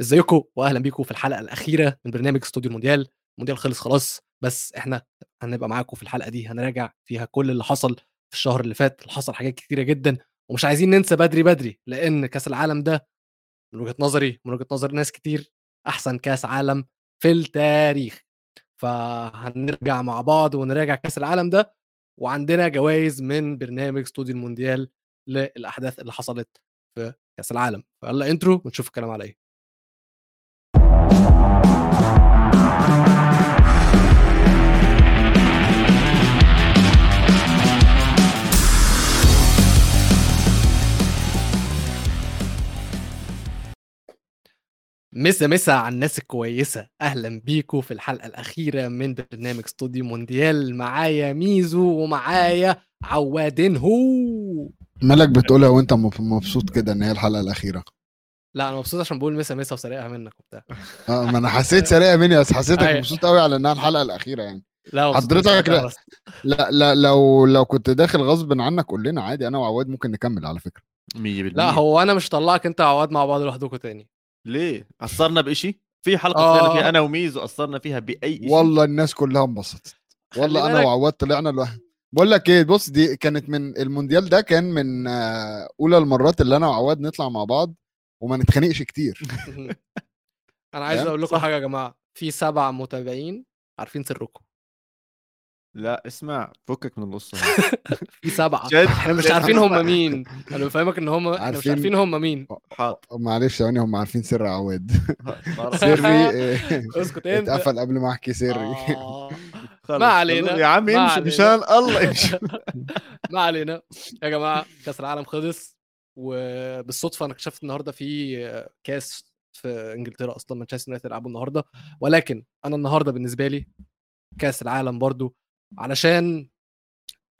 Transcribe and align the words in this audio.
ازيكم 0.00 0.42
واهلا 0.56 0.78
بيكم 0.78 1.02
في 1.02 1.10
الحلقة 1.10 1.40
الأخيرة 1.40 1.98
من 2.04 2.10
برنامج 2.10 2.40
استوديو 2.42 2.68
المونديال. 2.68 3.08
المونديال 3.38 3.58
خلص 3.58 3.80
خلاص 3.80 4.20
بس 4.44 4.72
إحنا 4.72 5.02
هنبقى 5.42 5.68
معاكم 5.68 5.96
في 5.96 6.02
الحلقة 6.02 6.28
دي 6.30 6.48
هنراجع 6.48 6.92
فيها 7.04 7.24
كل 7.24 7.50
اللي 7.50 7.64
حصل 7.64 7.96
في 8.30 8.36
الشهر 8.36 8.60
اللي 8.60 8.74
فات 8.74 9.02
اللي 9.02 9.12
حصل 9.12 9.34
حاجات 9.34 9.54
كتيرة 9.54 9.82
جدا 9.82 10.18
ومش 10.50 10.64
عايزين 10.64 10.90
ننسى 10.90 11.16
بدري 11.16 11.42
بدري 11.42 11.80
لأن 11.86 12.26
كأس 12.26 12.48
العالم 12.48 12.82
ده 12.82 13.08
من 13.74 13.80
وجهة 13.80 13.94
نظري 14.00 14.40
من 14.44 14.52
وجهة 14.52 14.66
نظر 14.72 14.92
ناس 14.92 15.12
كتير 15.12 15.52
أحسن 15.86 16.18
كأس 16.18 16.44
عالم 16.44 16.84
في 17.22 17.30
التاريخ. 17.32 18.22
فهنرجع 18.80 20.02
مع 20.02 20.20
بعض 20.20 20.54
ونراجع 20.54 20.94
كأس 20.94 21.18
العالم 21.18 21.50
ده 21.50 21.74
وعندنا 22.20 22.68
جوائز 22.68 23.22
من 23.22 23.58
برنامج 23.58 24.02
استوديو 24.02 24.34
المونديال 24.34 24.90
للأحداث 25.28 25.98
اللي 26.00 26.12
حصلت 26.12 26.48
في 26.98 27.12
كأس 27.38 27.52
العالم. 27.52 27.82
فيلا 28.04 28.30
intro 28.30 28.62
ونشوف 28.64 28.86
الكلام 28.86 29.10
على 29.10 29.24
إيه. 29.24 29.47
مسا 45.12 45.46
مسا 45.46 45.70
على 45.70 45.94
الناس 45.94 46.18
الكويسة. 46.18 46.86
أهلا 47.00 47.40
بيكم 47.44 47.80
في 47.80 47.94
الحلقة 47.94 48.26
الأخيرة 48.26 48.88
من 48.88 49.14
برنامج 49.14 49.62
استوديو 49.64 50.04
مونديال. 50.04 50.76
معايا 50.76 51.32
ميزو 51.32 51.88
ومعايا 51.88 52.76
عوادين 53.04 53.76
هو. 53.76 54.68
مالك 55.02 55.28
بتقولها 55.28 55.68
وأنت 55.68 55.92
مبسوط 56.20 56.70
كده 56.70 56.92
إن 56.92 57.02
هي 57.02 57.10
الحلقة 57.10 57.40
الأخيرة؟ 57.40 57.84
لا 58.58 58.68
أنا 58.68 58.76
مبسوط 58.76 59.00
عشان 59.00 59.18
بقول 59.18 59.34
مسا 59.36 59.54
مسا 59.54 59.74
وسرقها 59.74 60.08
منك 60.08 60.32
وبتاع. 60.40 60.62
آه 61.08 61.24
ما 61.24 61.38
أنا 61.38 61.48
حسيت 61.48 61.86
سريعه 61.86 62.16
مني 62.16 62.38
بس 62.38 62.52
حسيتك 62.52 62.82
أيوة. 62.82 62.98
مبسوط 62.98 63.24
قوي 63.26 63.40
على 63.40 63.56
إنها 63.56 63.72
الحلقة 63.72 64.02
الأخيرة 64.02 64.42
يعني. 64.42 64.62
لا 64.92 65.12
حضرتك 65.14 65.68
لا. 65.68 65.90
لا 66.44 66.70
لا 66.70 66.94
لو 66.94 67.46
لو 67.46 67.64
كنت 67.64 67.90
داخل 67.90 68.20
غصب 68.22 68.60
عنك 68.60 68.84
قول 68.84 69.02
لنا 69.02 69.22
عادي 69.22 69.46
أنا 69.48 69.58
وعواد 69.58 69.88
ممكن 69.88 70.10
نكمل 70.10 70.46
على 70.46 70.60
فكرة. 70.60 70.82
100% 71.16 71.18
لا 71.54 71.70
هو 71.70 72.02
أنا 72.02 72.14
مش 72.14 72.28
طلعك 72.28 72.66
أنت 72.66 72.80
وعواد 72.80 73.10
مع 73.10 73.24
بعض 73.24 73.40
لوحدكم 73.40 73.76
تاني. 73.76 74.08
ليه؟ 74.46 74.86
قصرنا 75.00 75.40
بشيء 75.40 75.76
في 76.04 76.18
حلقة 76.18 76.40
آه. 76.40 76.58
طلعنا 76.58 76.74
فيها 76.74 76.88
أنا 76.88 77.00
وميزو 77.00 77.40
قصرنا 77.40 77.78
فيها 77.78 77.98
بأي 77.98 78.36
شيء 78.38 78.50
والله 78.52 78.84
الناس 78.84 79.14
كلها 79.14 79.44
انبسطت. 79.44 79.94
والله 80.36 80.66
أنا. 80.66 80.80
وعواد 80.86 81.12
طلعنا 81.12 81.48
لوحدنا 81.48 81.80
بقول 82.12 82.30
لك 82.30 82.48
إيه 82.48 82.62
بص 82.62 82.90
دي 82.90 83.16
كانت 83.16 83.48
من 83.48 83.78
المونديال 83.78 84.28
ده 84.28 84.40
كان 84.40 84.64
من 84.64 85.06
آه، 85.06 85.68
أولى 85.80 85.98
المرات 85.98 86.40
اللي 86.40 86.56
أنا 86.56 86.68
وعواد 86.68 87.00
نطلع 87.00 87.28
مع 87.28 87.44
بعض. 87.44 87.74
وما 88.20 88.36
نتخانقش 88.36 88.82
كتير 88.82 89.20
أنا 90.74 90.84
عايز 90.84 90.98
فاهم؟ 91.00 91.08
أقول 91.08 91.22
لكم 91.22 91.36
صح. 91.36 91.42
حاجة 91.42 91.54
يا 91.54 91.58
جماعة 91.58 91.94
في 92.14 92.30
سبع 92.30 92.70
متابعين 92.70 93.44
عارفين 93.78 94.04
سركم 94.04 94.44
لا 95.74 96.02
اسمع 96.06 96.52
فكك 96.68 96.98
من 96.98 97.04
القصة. 97.08 97.36
في 98.22 98.30
سبعة 98.30 98.68
جد 98.68 98.74
إحنا 98.98 99.12
مش 99.12 99.30
عارفين 99.30 99.58
هم. 99.58 99.86
مين 99.86 100.24
أنا 100.52 100.64
بفهمك 100.64 100.98
إن 100.98 101.08
هم 101.08 101.28
إحنا 101.28 101.58
مش 101.58 101.66
عارفين. 101.68 101.94
هم 101.94 102.20
مين 102.20 102.46
حاضر 102.72 102.98
معلش 103.12 103.58
ثواني 103.58 103.80
هم 103.80 103.96
عارفين 103.96 104.22
سر 104.22 104.46
عواد. 104.46 104.90
سري 105.76 106.06
آه، 106.08 106.58
اسكت 106.96 107.26
انت 107.26 107.48
اتقفل 107.48 107.78
قبل 107.80 107.94
ما 107.94 108.10
أحكي 108.10 108.32
سري 108.32 108.50
آه. 108.60 109.30
ما 109.90 110.06
علينا. 110.06 110.56
يا 110.56 110.66
عم 110.66 110.88
امشي. 110.88 111.20
مشان 111.20 111.60
الله 111.70 112.08
امشي 112.08 112.38
ما 113.30 113.40
علينا 113.40 113.82
يا 114.22 114.28
جماعة 114.28 114.66
كأس 114.86 115.00
العالم 115.00 115.24
خلص 115.24 115.77
وبالصدفة 116.18 117.24
أنا 117.26 117.32
اكتشفت 117.32 117.62
النهارده 117.62 117.92
في 117.92 118.68
كاس 118.84 119.24
في 119.52 119.68
إنجلترا 119.94 120.36
أصلا 120.36 120.58
مانشستر 120.58 120.88
يونايتد 120.90 121.06
يلعبوا 121.06 121.28
النهارده. 121.28 121.64
ولكن 122.00 122.44
أنا 122.64 122.76
النهارده 122.76 123.12
بالنسبة 123.12 123.48
لي 123.48 123.66
كأس 124.38 124.62
العالم 124.62 124.98
برضو 124.98 125.36
علشان 125.78 126.50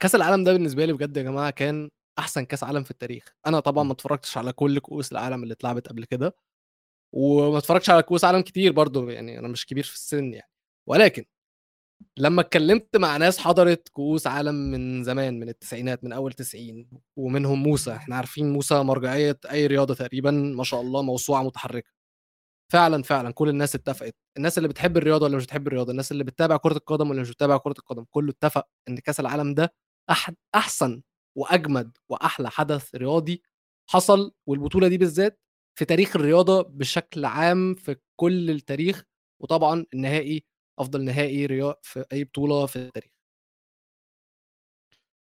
كأس 0.01 0.15
العالم 0.15 0.43
ده 0.43 0.53
بالنسبة 0.53 0.85
لي 0.85 0.93
بجد 0.93 1.17
يا 1.17 1.23
جماعة 1.23 1.49
كان 1.49 1.89
أحسن 2.19 2.45
كأس 2.45 2.63
عالم 2.63 2.83
في 2.83 2.91
التاريخ. 2.91 3.35
أنا 3.47 3.59
طبعا 3.59 3.83
ما 3.83 3.93
اتفرجتش 3.93 4.37
على 4.37 4.53
كل 4.53 4.79
كؤوس 4.79 5.11
العالم 5.11 5.43
اللي 5.43 5.53
اتلعبت 5.53 5.87
قبل 5.87 6.05
كده 6.05 6.35
وما 7.13 7.57
اتفرجتش 7.57 7.89
على 7.89 8.03
كؤوس 8.03 8.25
عالم 8.25 8.41
كتير 8.41 8.71
برضو 8.71 9.09
يعني 9.09 9.39
أنا 9.39 9.47
مش 9.47 9.65
كبير 9.65 9.83
في 9.83 9.95
السن 9.95 10.33
يعني. 10.33 10.51
ولكن 10.89 11.25
لما 12.17 12.41
اتكلمت 12.41 12.97
مع 12.97 13.17
ناس 13.17 13.37
حضرت 13.37 13.89
كؤوس 13.89 14.27
عالم 14.27 14.55
من 14.55 15.03
زمان 15.03 15.39
من 15.39 15.49
التسعينات 15.49 16.03
من 16.03 16.13
أول 16.13 16.33
90 16.33 16.89
ومنهم 17.17 17.63
موسى. 17.63 17.91
إحنا 17.95 18.15
عارفين 18.15 18.53
موسى 18.53 18.83
مرجعية 18.83 19.39
أي 19.51 19.67
رياضة 19.67 19.93
تقريبا 19.93 20.31
ما 20.31 20.63
شاء 20.63 20.81
الله 20.81 21.01
موسوعة 21.01 21.43
متحركة. 21.43 21.91
فعلا 22.71 23.03
فعلا 23.03 23.31
كل 23.31 23.49
الناس 23.49 23.75
اتفقت. 23.75 24.15
الناس 24.37 24.57
اللي 24.57 24.69
بتحب 24.69 24.97
الرياضة 24.97 25.25
ولا 25.25 25.37
مش 25.37 25.43
بتحب 25.45 25.67
الرياضة؟ 25.67 25.91
الناس 25.91 26.11
اللي 26.11 26.23
بتتابع 26.23 26.57
كرة 26.57 26.77
القدم 26.77 27.09
ولا 27.09 27.21
مش 27.21 27.29
بتتابع 27.29 27.57
كرة 27.57 27.75
القدم؟ 27.79 28.05
كله 28.11 28.31
اتفق 28.31 28.67
إن 28.89 28.97
كأس 28.97 29.19
العالم 29.19 29.53
ده 29.53 29.73
أحد 30.09 30.35
أحسن 30.55 31.01
وأجمد 31.37 31.97
وأحلى 32.09 32.49
حدث 32.49 32.95
رياضي 32.95 33.43
حصل 33.89 34.31
والبطولة 34.47 34.87
دي 34.87 34.97
بالذات 34.97 35.39
في 35.79 35.85
تاريخ 35.85 36.15
الرياضة 36.15 36.61
بشكل 36.63 37.25
عام 37.25 37.75
في 37.75 37.95
كل 38.19 38.49
التاريخ. 38.51 39.03
وطبعا 39.41 39.85
النهائي 39.93 40.43
أفضل 40.79 41.03
نهائي 41.03 41.45
رياض 41.45 41.79
في 41.83 42.05
أي 42.13 42.23
بطولة 42.23 42.65
في 42.65 42.75
التاريخ. 42.75 43.11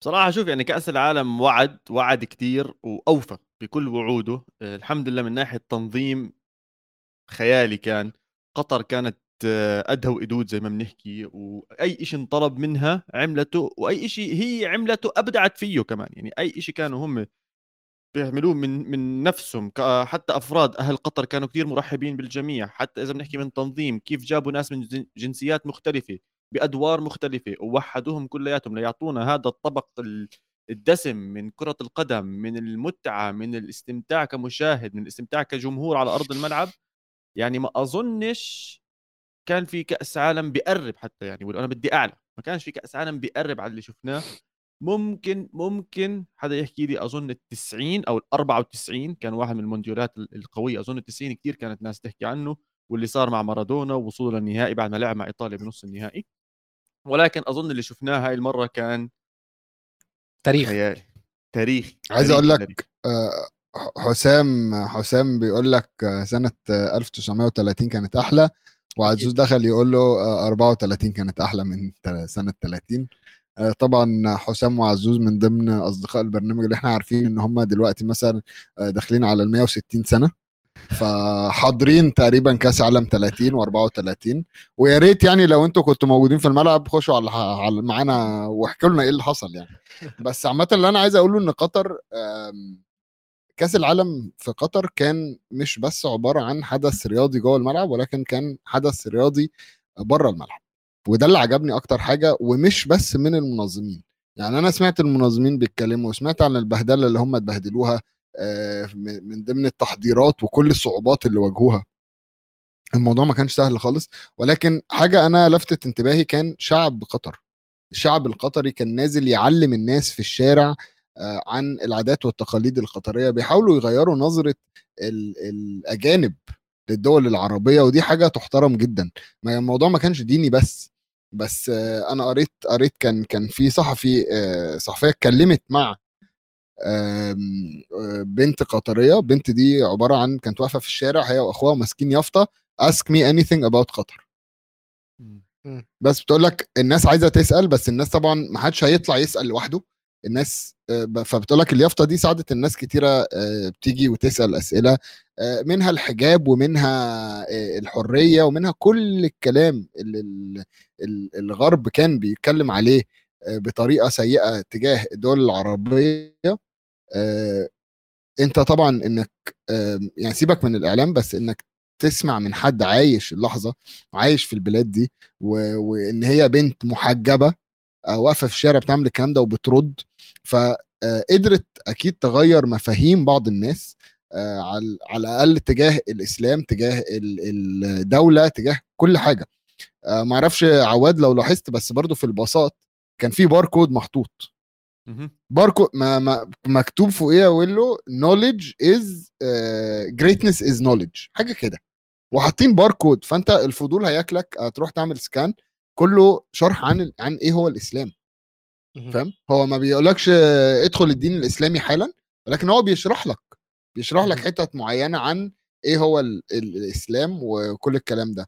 بصراحة 0.02 0.30
شوف 0.30 0.48
يعني 0.48 0.64
كأس 0.64 0.88
العالم 0.88 1.40
وعد 1.40 1.78
وعد 1.90 2.24
كتير 2.24 2.74
وأوفى 2.82 3.36
بكل 3.60 3.88
وعوده. 3.88 4.44
الحمد 4.62 5.08
لله 5.08 5.22
من 5.22 5.32
ناحية 5.32 5.60
تنظيم 5.68 6.32
خيالي 7.30 7.76
كان 7.76 8.12
قطر 8.56 8.82
كانت 8.82 9.18
أدهى 9.86 10.12
وإدود 10.12 10.48
زي 10.48 10.60
ما 10.60 10.68
بنحكي 10.68 11.26
وأي 11.32 12.04
شيء 12.04 12.20
انطلب 12.20 12.58
منها 12.58 13.04
عملته 13.14 13.70
وأي 13.78 14.08
شيء 14.08 14.34
هي 14.34 14.66
عملته 14.66 15.12
أبدعت 15.16 15.58
فيه 15.58 15.80
كمان. 15.82 16.08
يعني 16.12 16.30
أي 16.38 16.60
شيء 16.60 16.74
كانوا 16.74 17.06
هم 17.06 17.26
بيعملوه 18.14 18.54
من 18.54 18.90
من 18.90 19.22
نفسهم 19.22 19.72
حتى 20.04 20.36
أفراد 20.36 20.76
أهل 20.76 20.96
قطر 20.96 21.24
كانوا 21.24 21.48
كثير 21.48 21.66
مرحبين 21.66 22.16
بالجميع 22.16 22.66
حتى 22.66 23.02
إذا 23.02 23.12
بنحكي 23.12 23.38
من 23.38 23.52
تنظيم 23.52 23.98
كيف 23.98 24.22
جابوا 24.24 24.52
ناس 24.52 24.72
من 24.72 24.80
جن- 24.80 25.06
جنسيات 25.16 25.66
مختلفة 25.66 26.18
بأدوار 26.54 27.00
مختلفة 27.00 27.54
ووحدوهم 27.60 28.26
كلياتهم 28.26 28.78
ليعطونا 28.78 29.34
هذا 29.34 29.48
الطبق 29.48 29.88
ال- 29.98 30.28
الدسم 30.70 31.16
من 31.16 31.50
كرة 31.50 31.76
القدم 31.80 32.24
من 32.26 32.56
المتعة 32.56 33.32
من 33.32 33.54
الاستمتاع 33.54 34.24
كمشاهد 34.24 34.94
من 34.94 35.02
الاستمتاع 35.02 35.42
كجمهور 35.42 35.96
على 35.96 36.10
أرض 36.10 36.32
الملعب. 36.32 36.68
يعني 37.36 37.58
ما 37.58 37.70
أظنش 37.76 38.76
كان 39.48 39.64
في 39.64 39.84
كأس 39.84 40.16
عالم 40.18 40.52
بيقرب 40.52 40.96
حتى 40.96 41.26
يعني 41.26 41.44
وأنا 41.44 41.66
بدي 41.66 41.94
أعلى 41.94 42.12
ما 42.38 42.42
كانش 42.42 42.64
في 42.64 42.70
كأس 42.70 42.96
عالم 42.96 43.20
بيقرب 43.20 43.60
على 43.60 43.70
اللي 43.70 43.82
شفناه. 43.82 44.22
ممكن 44.80 45.48
ممكن 45.52 46.24
حدا 46.36 46.56
يحكي 46.58 46.86
لي 46.86 47.04
أظن 47.04 47.30
ال 47.30 47.46
90 47.48 48.04
أو 48.04 48.18
ال 48.18 48.22
94 48.34 49.14
كان 49.14 49.32
واحد 49.34 49.54
من 49.56 49.60
المونديالات 49.60 50.18
ال- 50.18 50.36
القوية. 50.36 50.80
أظن 50.80 50.98
ال 50.98 51.04
90 51.04 51.32
كثير 51.34 51.54
كانت 51.54 51.82
ناس 51.82 52.00
تحكي 52.00 52.24
عنه 52.24 52.56
واللي 52.90 53.06
صار 53.06 53.30
مع 53.30 53.42
مارادونا 53.42 53.94
ووصوله 53.94 54.38
للنهائي 54.38 54.74
بعد 54.74 54.90
ما 54.90 54.96
لعب 54.96 55.16
مع 55.16 55.26
إيطاليا 55.26 55.56
بنص 55.56 55.84
النهائي. 55.84 56.26
ولكن 57.06 57.42
أظن 57.46 57.70
اللي 57.70 57.82
شفناه 57.82 58.26
هاي 58.28 58.34
المرة 58.34 58.66
كان 58.66 59.08
تاريخ. 60.44 60.68
خيالي. 60.68 61.02
تاريخي 61.52 61.96
عايز 62.10 62.30
أقول 62.30 62.48
لك. 62.48 62.88
آه، 63.04 63.48
حسام 63.98 64.74
حسام 64.86 65.38
بيقول 65.40 65.72
لك 65.72 65.90
آه، 66.04 66.24
سنة 66.24 66.50
آه، 66.70 66.96
1930 66.96 67.88
كانت 67.88 68.16
أحلى 68.16 68.50
وعزوز 68.98 69.32
دخل 69.32 69.64
يقول 69.64 69.90
له 69.92 69.98
آه، 69.98 70.46
34 70.46 71.12
كانت 71.12 71.40
أحلى 71.40 71.64
من 71.64 71.92
سنة 72.26 72.52
30 72.60 73.00
آه، 73.00 73.06
طبعا 73.78 74.36
حسام 74.36 74.78
وعزوز 74.78 75.18
من 75.18 75.38
ضمن 75.38 75.68
أصدقاء 75.68 76.22
البرنامج 76.22 76.64
اللي 76.64 76.74
إحنا 76.74 76.90
عارفين 76.90 77.26
إن 77.26 77.38
هم 77.38 77.62
دلوقتي 77.62 78.04
مثلا 78.04 78.42
آه، 78.78 78.90
داخلين 78.90 79.24
على 79.24 79.42
ال 79.42 79.50
160 79.50 80.04
سنة. 80.04 80.30
فحاضرين 80.90 82.14
تقريبا 82.14 82.56
كأس 82.56 82.80
عالم 82.82 83.08
30 83.10 83.50
و34 83.64 84.42
ويا 84.78 84.98
ريت 84.98 85.24
يعني 85.24 85.46
لو 85.46 85.64
أنتوا 85.64 85.82
كنتوا 85.82 86.08
موجودين 86.08 86.38
في 86.38 86.48
الملعب 86.48 86.88
خشوا 86.88 87.16
على 87.16 87.30
على 87.30 87.82
معانا 87.82 88.46
واحكوا 88.46 88.88
لنا 88.88 89.02
إيه 89.02 89.08
اللي 89.08 89.22
حصل 89.22 89.54
يعني. 89.54 89.68
بس 90.20 90.46
عامة 90.46 90.68
اللي 90.72 90.88
أنا 90.88 90.98
عايز 90.98 91.16
أقوله 91.16 91.38
إن 91.38 91.50
قطر 91.50 91.98
كأس 93.56 93.76
العالم 93.76 94.32
في 94.38 94.50
قطر 94.52 94.90
كان 94.96 95.38
مش 95.50 95.78
بس 95.78 96.06
عبارة 96.06 96.40
عن 96.40 96.64
حدث 96.64 97.06
رياضي 97.06 97.40
جوه 97.40 97.56
الملعب 97.56 97.90
ولكن 97.90 98.24
كان 98.24 98.58
حدث 98.64 99.06
رياضي 99.06 99.50
بره 99.98 100.30
الملعب. 100.30 100.60
وده 101.08 101.26
اللي 101.26 101.38
عجبني 101.38 101.76
أكتر 101.76 101.98
حاجة 101.98 102.36
ومش 102.40 102.86
بس 102.88 103.16
من 103.16 103.34
المنظمين. 103.34 104.02
يعني 104.36 104.58
أنا 104.58 104.70
سمعت 104.70 105.00
المنظمين 105.00 105.58
بيتكلموا 105.58 106.10
وسمعت 106.10 106.42
عن 106.42 106.56
البهدلة 106.56 107.06
اللي 107.06 107.18
هم 107.18 107.36
اتبهدلوها 107.36 108.02
آه، 108.38 108.88
من 108.94 109.28
من 109.28 109.44
ضمن 109.44 109.66
التحضيرات 109.66 110.42
وكل 110.42 110.70
الصعوبات 110.70 111.26
اللي 111.26 111.38
واجهوها. 111.38 111.84
الموضوع 112.94 113.24
ما 113.24 113.34
كانش 113.34 113.54
سهل 113.54 113.80
خالص 113.80 114.08
ولكن 114.38 114.82
حاجة 114.90 115.26
أنا 115.26 115.48
لفتت 115.48 115.86
انتباهي 115.86 116.24
كان 116.24 116.54
شعب 116.58 117.04
قطر. 117.04 117.40
الشعب 117.92 118.26
القطري 118.26 118.72
كان 118.72 118.94
نازل 118.94 119.28
يعلم 119.28 119.72
الناس 119.72 120.10
في 120.10 120.20
الشارع 120.20 120.74
آه، 121.18 121.42
عن 121.46 121.78
العادات 121.84 122.24
والتقاليد 122.24 122.78
القطرية. 122.78 123.30
بيحاولوا 123.30 123.76
يغيروا 123.76 124.16
نظرة 124.16 124.54
ال- 125.02 125.34
الأجانب 125.48 126.34
للدول 126.90 127.26
العربية 127.26 127.80
ودي 127.82 128.02
حاجة 128.02 128.28
تحترم 128.28 128.76
جدا. 128.76 129.10
ما 129.42 129.58
الموضوع 129.58 129.88
ما 129.88 129.98
كانش 129.98 130.22
ديني 130.22 130.50
بس. 130.50 130.90
بس 131.36 131.68
آه، 131.68 132.12
أنا 132.12 132.24
قريت 132.26 132.52
قريت 132.68 132.94
كان 133.00 133.24
كان 133.24 133.48
في 133.48 133.70
صحفي 133.70 134.24
آه، 134.32 134.78
صحفية 134.78 135.08
اتكلمت 135.08 135.62
مع 135.70 135.96
آه، 136.86 137.36
بنت 138.26 138.62
قطرية. 138.62 139.20
بنت 139.20 139.50
دي 139.50 139.82
عبارة 139.82 140.16
عن 140.16 140.38
كانت 140.38 140.60
واقفة 140.60 140.78
في 140.78 140.86
الشارع 140.86 141.22
هي 141.22 141.38
وأخوها 141.38 141.74
ماسكين 141.74 142.12
يافطة. 142.12 142.46
Ask 142.82 143.12
me 143.12 143.20
anything 143.32 143.62
about 143.70 143.90
قطر 143.92 144.28
بس 146.00 146.20
بتقول 146.22 146.42
لك 146.42 146.70
الناس 146.78 147.06
عايزة 147.06 147.28
تسأل 147.28 147.68
بس 147.68 147.88
الناس 147.88 148.08
طبعا 148.08 148.34
ما 148.34 148.58
حدش 148.58 148.84
هيطلع 148.84 149.16
يسأل 149.16 149.46
لوحده. 149.46 149.80
الناس 150.24 150.74
آه، 150.90 151.22
فبتقول 151.24 151.58
لك 151.60 151.72
اليافطة 151.72 152.04
دي 152.04 152.16
ساعدت 152.16 152.52
الناس 152.52 152.76
كتيرة 152.76 153.08
آه، 153.32 153.68
بتيجي 153.68 154.08
وتسأل 154.08 154.54
أسئلة 154.54 154.98
آه، 155.38 155.62
منها 155.66 155.90
الحجاب 155.90 156.48
ومنها 156.48 157.46
الحرية 157.78 158.42
ومنها 158.42 158.74
كل 158.78 159.24
الكلام 159.24 159.88
اللي 159.98 160.20
ال- 160.20 160.64
ال- 161.02 161.30
الغرب 161.38 161.88
كان 161.88 162.18
بيتكلم 162.18 162.70
عليه 162.70 163.02
بطريقة 163.48 164.08
سيئة 164.08 164.60
تجاه 164.70 165.06
الدول 165.12 165.44
العربية 165.44 166.36
أنت 168.40 168.58
طبعا 168.60 168.88
إنك 169.06 169.30
يعني 170.16 170.34
سيبك 170.34 170.64
من 170.64 170.76
الإعلام 170.76 171.12
بس 171.12 171.34
إنك 171.34 171.64
تسمع 172.02 172.38
من 172.38 172.54
حد 172.54 172.82
عايش 172.82 173.32
اللحظة 173.32 173.74
وعايش 174.12 174.44
في 174.44 174.52
البلاد 174.52 174.90
دي. 174.90 175.10
وإن 175.40 176.24
هي 176.24 176.48
بنت 176.48 176.84
محجبة 176.84 177.54
واقفة 178.08 178.46
في 178.46 178.52
الشارع 178.54 178.78
بتعمل 178.78 179.06
الكلام 179.06 179.32
ده 179.32 179.40
وبترد. 179.40 180.00
فقدرت 180.44 181.66
أكيد 181.86 182.12
تغير 182.12 182.66
مفاهيم 182.66 183.24
بعض 183.24 183.48
الناس 183.48 183.96
آه، 184.32 184.60
على 184.60 184.98
على 185.10 185.20
الأقل 185.20 185.58
تجاه 185.58 186.00
الإسلام 186.08 186.62
تجاه 186.62 187.04
ال- 187.10 187.84
الدولة 187.84 188.48
تجاه 188.48 188.80
كل 188.96 189.18
حاجة. 189.18 189.46
آه، 190.04 190.22
ما 190.22 190.34
أعرفش 190.34 190.64
عواد 190.64 191.20
لو 191.20 191.32
لاحظت 191.34 191.70
بس 191.70 191.92
برضو 191.92 192.14
في 192.14 192.24
الباصات 192.24 192.76
كان 193.18 193.30
في 193.30 193.46
باركود 193.46 193.90
محطوط. 193.90 194.30
باركود 195.50 195.88
ما 195.94 196.18
ما 196.18 196.50
مكتوب 196.66 197.08
فوقيه 197.10 197.42
يقول 197.42 197.76
له 197.76 197.96
knowledge 197.96 198.64
is 198.82 199.30
uh, 199.44 200.12
greatness 200.22 200.66
is 200.66 200.80
knowledge. 200.82 201.28
حاجة 201.32 201.52
كده. 201.52 201.78
وحاطين 202.32 202.74
باركود. 202.74 203.24
فانت 203.24 203.50
الفضول 203.50 204.04
هياكلك 204.04 204.56
هتروح 204.60 204.90
تعمل 204.90 205.18
سكان 205.18 205.54
كله 205.98 206.42
شرح 206.52 206.84
عن 206.84 207.12
عن 207.20 207.34
إيه 207.34 207.52
هو 207.52 207.68
الإسلام. 207.68 208.12
فاهم 209.12 209.32
هو 209.50 209.66
ما 209.66 209.78
بيقولكش 209.78 210.28
ادخل 210.28 211.04
الدين 211.04 211.36
الإسلامي 211.36 211.80
حالا 211.80 212.12
ولكن 212.46 212.70
هو 212.70 212.82
بيشرح 212.82 213.26
لك 213.26 213.38
بيشرح 213.96 214.24
لك. 214.24 214.38
حتت 214.40 214.74
معينة 214.74 215.18
عن 215.18 215.52
إيه 215.84 215.98
هو 215.98 216.20
ال 216.20 216.42
ال 216.52 216.76
الإسلام 216.76 217.38
وكل 217.42 217.96
الكلام 217.96 218.34
ده 218.34 218.46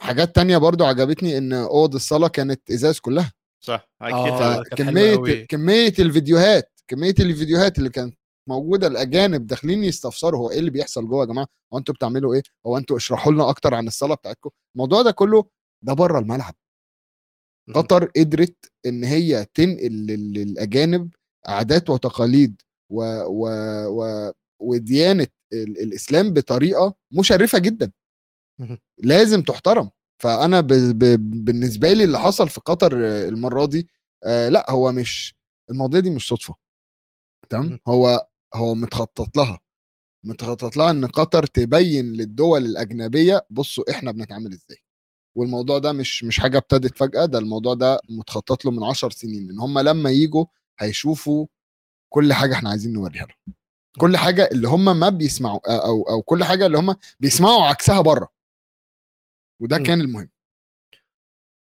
حاجات 0.00 0.34
تانية 0.34 0.58
برضو 0.58 0.84
عجبتني 0.84 1.38
إن 1.38 1.52
أوض 1.52 1.94
الصلاة 1.94 2.28
كانت 2.28 2.70
إزاز 2.70 2.98
كلها 2.98 3.32
صح 3.64 3.88
آه. 4.02 4.62
كميه 4.62 5.46
كمية 5.46 5.94
الفيديوهات 5.98 6.80
كمية 6.88 7.14
الفيديوهات 7.20 7.78
اللي 7.78 7.90
كانت 7.90 8.14
موجودة 8.48 8.86
الأجانب 8.86 9.46
داخلين 9.46 9.84
يستفسروا 9.84 10.40
هو 10.40 10.50
إيه 10.50 10.58
اللي 10.58 10.70
بيحصل 10.70 11.08
جوه 11.08 11.20
يا 11.20 11.26
جماعة 11.26 11.46
هو 11.74 11.78
أنتوا 11.78 11.94
بتعملوا 11.94 12.34
إيه 12.34 12.42
هو 12.66 12.78
أنتوا 12.78 12.96
اشرحوا 12.96 13.32
لنا 13.32 13.50
أكتر 13.50 13.74
عن 13.74 13.86
الصلاة 13.86 14.14
بتاعتكم 14.14 14.50
الموضوع 14.76 15.02
ده 15.02 15.10
كله 15.10 15.44
ده 15.84 15.92
بره 15.92 16.18
الملعب. 16.18 16.54
قطر 17.74 18.04
قدرت 18.04 18.72
إن 18.86 19.04
هي 19.04 19.46
تنقل 19.54 19.92
لل- 20.06 20.32
للأجانب 20.32 21.10
عادات 21.46 21.90
وتقاليد 21.90 22.62
و 22.90 23.02
و 23.26 23.48
و 23.88 24.32
وديانة 24.60 25.26
ال- 25.52 25.82
الإسلام 25.82 26.32
بطريقة 26.32 26.94
مشرفة 27.18 27.58
جدا. 27.58 27.92
لازم 28.98 29.42
تحترم. 29.42 29.90
فأنا 30.22 30.60
ب... 30.60 30.66
ب... 30.72 31.04
بالنسبة 31.44 31.92
لي 31.92 32.04
اللي 32.04 32.18
حصل 32.18 32.48
في 32.48 32.60
قطر 32.60 32.96
المرة 33.28 33.66
دي 33.66 33.88
آه 34.24 34.48
لأ 34.48 34.70
هو 34.70 34.92
مش 34.92 35.34
المواضيع 35.70 36.00
دي 36.00 36.10
مش 36.10 36.28
صدفة. 36.28 36.54
تمام. 37.50 37.78
هو 37.88 38.28
هو 38.54 38.74
متخطط 38.74 39.36
لها. 39.36 39.60
متخطط 40.24 40.76
لها 40.76 40.90
إن 40.90 41.06
قطر 41.06 41.46
تبين 41.46 42.12
للدول 42.12 42.64
الأجنبية 42.64 43.46
بصوا 43.50 43.90
إحنا 43.90 44.12
بنتعامل 44.12 44.52
إزاي. 44.52 44.78
والموضوع 45.34 45.78
ده 45.78 45.92
مش 45.92 46.24
مش 46.24 46.40
حاجة 46.40 46.58
ابتدت 46.58 46.98
فجأة 46.98 47.24
ده 47.24 47.38
الموضوع 47.38 47.74
ده 47.74 48.00
متخطط 48.08 48.64
له 48.64 48.70
من 48.70 48.84
عشر 48.84 49.10
سنين 49.10 49.50
إن 49.50 49.60
هم 49.60 49.78
لما 49.78 50.10
يجوا 50.10 50.44
هيشوفوا 50.78 51.46
كل 52.12 52.32
حاجة 52.32 52.54
إحنا 52.54 52.70
عايزين 52.70 52.92
نوريها 52.92 53.26
لهم. 53.26 53.54
كل 53.98 54.16
حاجة 54.16 54.48
اللي 54.52 54.68
هم 54.68 54.84
ما 55.00 55.08
بيسمعوا 55.08 55.86
أو 55.86 56.02
أو 56.02 56.22
كل 56.22 56.44
حاجة 56.44 56.66
اللي 56.66 56.78
هم 56.78 56.96
بيسمعوا 57.20 57.64
عكسها 57.64 58.00
بره. 58.00 58.28
وده. 59.60 59.78
كان 59.78 60.00
المهم. 60.00 60.30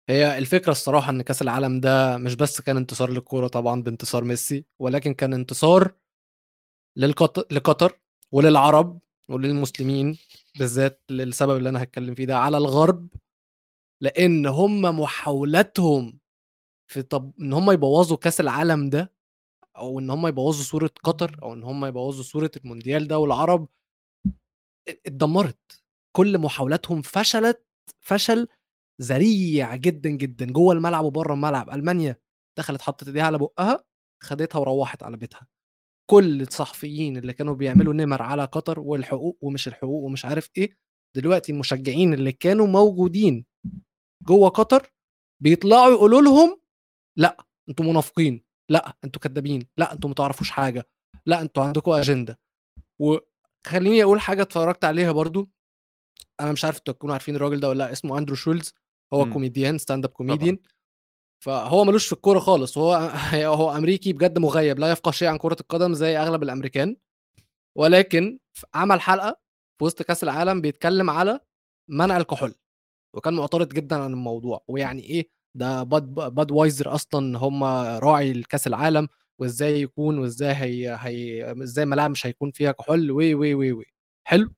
هي 0.08 0.38
الفكرة 0.38 0.72
الصراحة 0.72 1.10
إن 1.10 1.22
كأس 1.22 1.42
العالم 1.42 1.80
ده 1.80 2.16
مش 2.18 2.34
بس 2.34 2.60
كان 2.60 2.76
انتصار 2.76 3.10
للكورة 3.10 3.48
طبعا 3.48 3.82
بانتصار 3.82 4.24
ميسي 4.24 4.64
ولكن 4.78 5.14
كان 5.14 5.32
انتصار 5.34 5.94
للقطر 6.96 7.44
لقطر 7.50 8.00
وللعرب 8.32 9.00
وللمسلمين 9.28 10.18
بالذات 10.58 11.02
للسبب 11.10 11.56
اللي 11.56 11.68
أنا 11.68 11.82
هتكلم 11.82 12.14
فيه 12.14 12.24
ده 12.24 12.38
على 12.38 12.56
الغرب 12.56 13.08
لأن 14.02 14.46
هم 14.46 14.80
محاولاتهم 15.00 16.18
في 16.90 17.02
طب 17.02 17.32
إن 17.40 17.52
هم 17.52 17.70
يبوظوا 17.70 18.16
كأس 18.16 18.40
العالم 18.40 18.90
ده 18.90 19.12
أو 19.76 19.98
إن 19.98 20.10
هم 20.10 20.26
يبوظوا 20.26 20.64
صورة 20.64 20.90
قطر 21.04 21.38
أو 21.42 21.52
إن 21.54 21.62
هم 21.62 21.84
يبوظوا 21.84 22.22
صورة 22.24 22.50
المونديال 22.56 23.08
ده 23.08 23.18
والعرب 23.18 23.68
اتدمرت. 24.88 25.82
كل 26.16 26.38
محاولاتهم 26.38 27.02
فشلت 27.02 27.66
فشل 28.00 28.48
ذريع 29.02 29.76
جدا 29.76 30.10
جدا. 30.10 30.46
جوه 30.52 30.74
الملعب 30.74 31.04
وبره 31.04 31.34
الملعب. 31.34 31.70
ألمانيا 31.70 32.16
دخلت 32.58 32.82
حطت 32.82 33.06
إيديها 33.06 33.24
على 33.24 33.38
بقها 33.38 33.84
خدتها 34.22 34.58
وروحت 34.58 35.02
على 35.02 35.16
بيتها. 35.16 35.46
كل 36.10 36.42
الصحفيين 36.42 37.16
اللي 37.16 37.32
كانوا 37.32 37.54
بيعملوا 37.54 37.94
نمر 37.94 38.22
على 38.22 38.44
قطر 38.44 38.80
والحقوق 38.80 39.38
ومش 39.42 39.68
الحقوق 39.68 40.04
ومش 40.04 40.24
عارف 40.24 40.50
إيه 40.56 40.76
دلوقتي 41.16 41.52
المشجعين 41.52 42.14
اللي 42.14 42.32
كانوا 42.32 42.66
موجودين. 42.66 43.51
جوه 44.26 44.48
قطر 44.48 44.92
بيطلعوا 45.42 45.92
يقولوا 45.92 46.22
لهم 46.22 46.60
لا 47.16 47.46
أنتوا 47.68 47.84
منافقين 47.84 48.44
لا 48.70 48.96
أنتوا 49.04 49.20
كدابين 49.22 49.68
لا 49.76 49.92
أنتوا 49.92 50.08
ما 50.08 50.14
تعرفوش 50.14 50.50
حاجة 50.50 50.88
لا 51.26 51.40
أنتوا 51.40 51.62
عندكم 51.62 51.90
أجندة. 51.90 52.38
وخليني 52.98 54.02
أقول 54.02 54.20
حاجة 54.20 54.42
اتفرجت 54.42 54.84
عليها 54.84 55.12
برضو. 55.12 55.48
أنا 56.40 56.52
مش 56.52 56.64
عارف 56.64 56.78
أنتوا 56.78 56.94
تكونوا 56.94 57.14
عارفين 57.14 57.36
الراجل 57.36 57.60
ده 57.60 57.68
ولا 57.68 57.78
لأ 57.78 57.92
اسمه 57.92 58.18
أندرو 58.18 58.36
شولز 58.36 58.74
هو 59.12 59.24
مم. 59.24 59.32
كوميديان 59.32 59.78
stand 59.78 60.04
up 60.04 60.10
comedian 60.10 60.58
فهو 61.44 61.84
ملوش 61.84 62.06
في 62.06 62.12
الكورة 62.12 62.38
خالص. 62.38 62.76
وهو 62.76 62.94
هو 63.56 63.76
أمريكي 63.76 64.12
بجد 64.12 64.38
مغيب 64.38 64.78
لا 64.78 64.92
يفقه 64.92 65.10
شيء 65.10 65.28
عن 65.28 65.38
كرة 65.38 65.56
القدم 65.60 65.94
زي 65.94 66.18
أغلب 66.18 66.42
الأمريكان. 66.42 66.96
ولكن 67.76 68.38
عمل 68.74 69.00
حلقة 69.00 69.40
في 69.78 69.84
وسط 69.84 70.02
كأس 70.02 70.24
العالم 70.24 70.60
بيتكلم 70.60 71.10
على 71.10 71.40
منع 71.88 72.16
الكحول. 72.16 72.54
وكان 73.16 73.34
معترض 73.34 73.68
جدا 73.68 73.96
عن 73.96 74.12
الموضوع. 74.12 74.64
ويعني 74.68 75.02
إيه 75.02 75.28
ده 75.56 75.82
Bud 75.82 76.14
Budweiser 76.14 76.94
أصلا 76.94 77.38
هم 77.38 77.64
راعي 77.98 78.30
الكاس 78.30 78.66
العالم 78.66 79.08
وإزاي 79.40 79.80
يكون 79.82 80.18
وإزاي 80.18 80.54
هي, 80.54 80.96
هي 81.00 81.52
إزاي 81.62 81.86
ملاعب 81.86 82.10
مش 82.10 82.26
هيكون 82.26 82.50
فيها 82.50 82.72
كحول 82.72 83.10
وي 83.10 83.34
وي 83.34 83.54
وي 83.54 83.72
وي 83.72 83.84
حلو. 84.28 84.50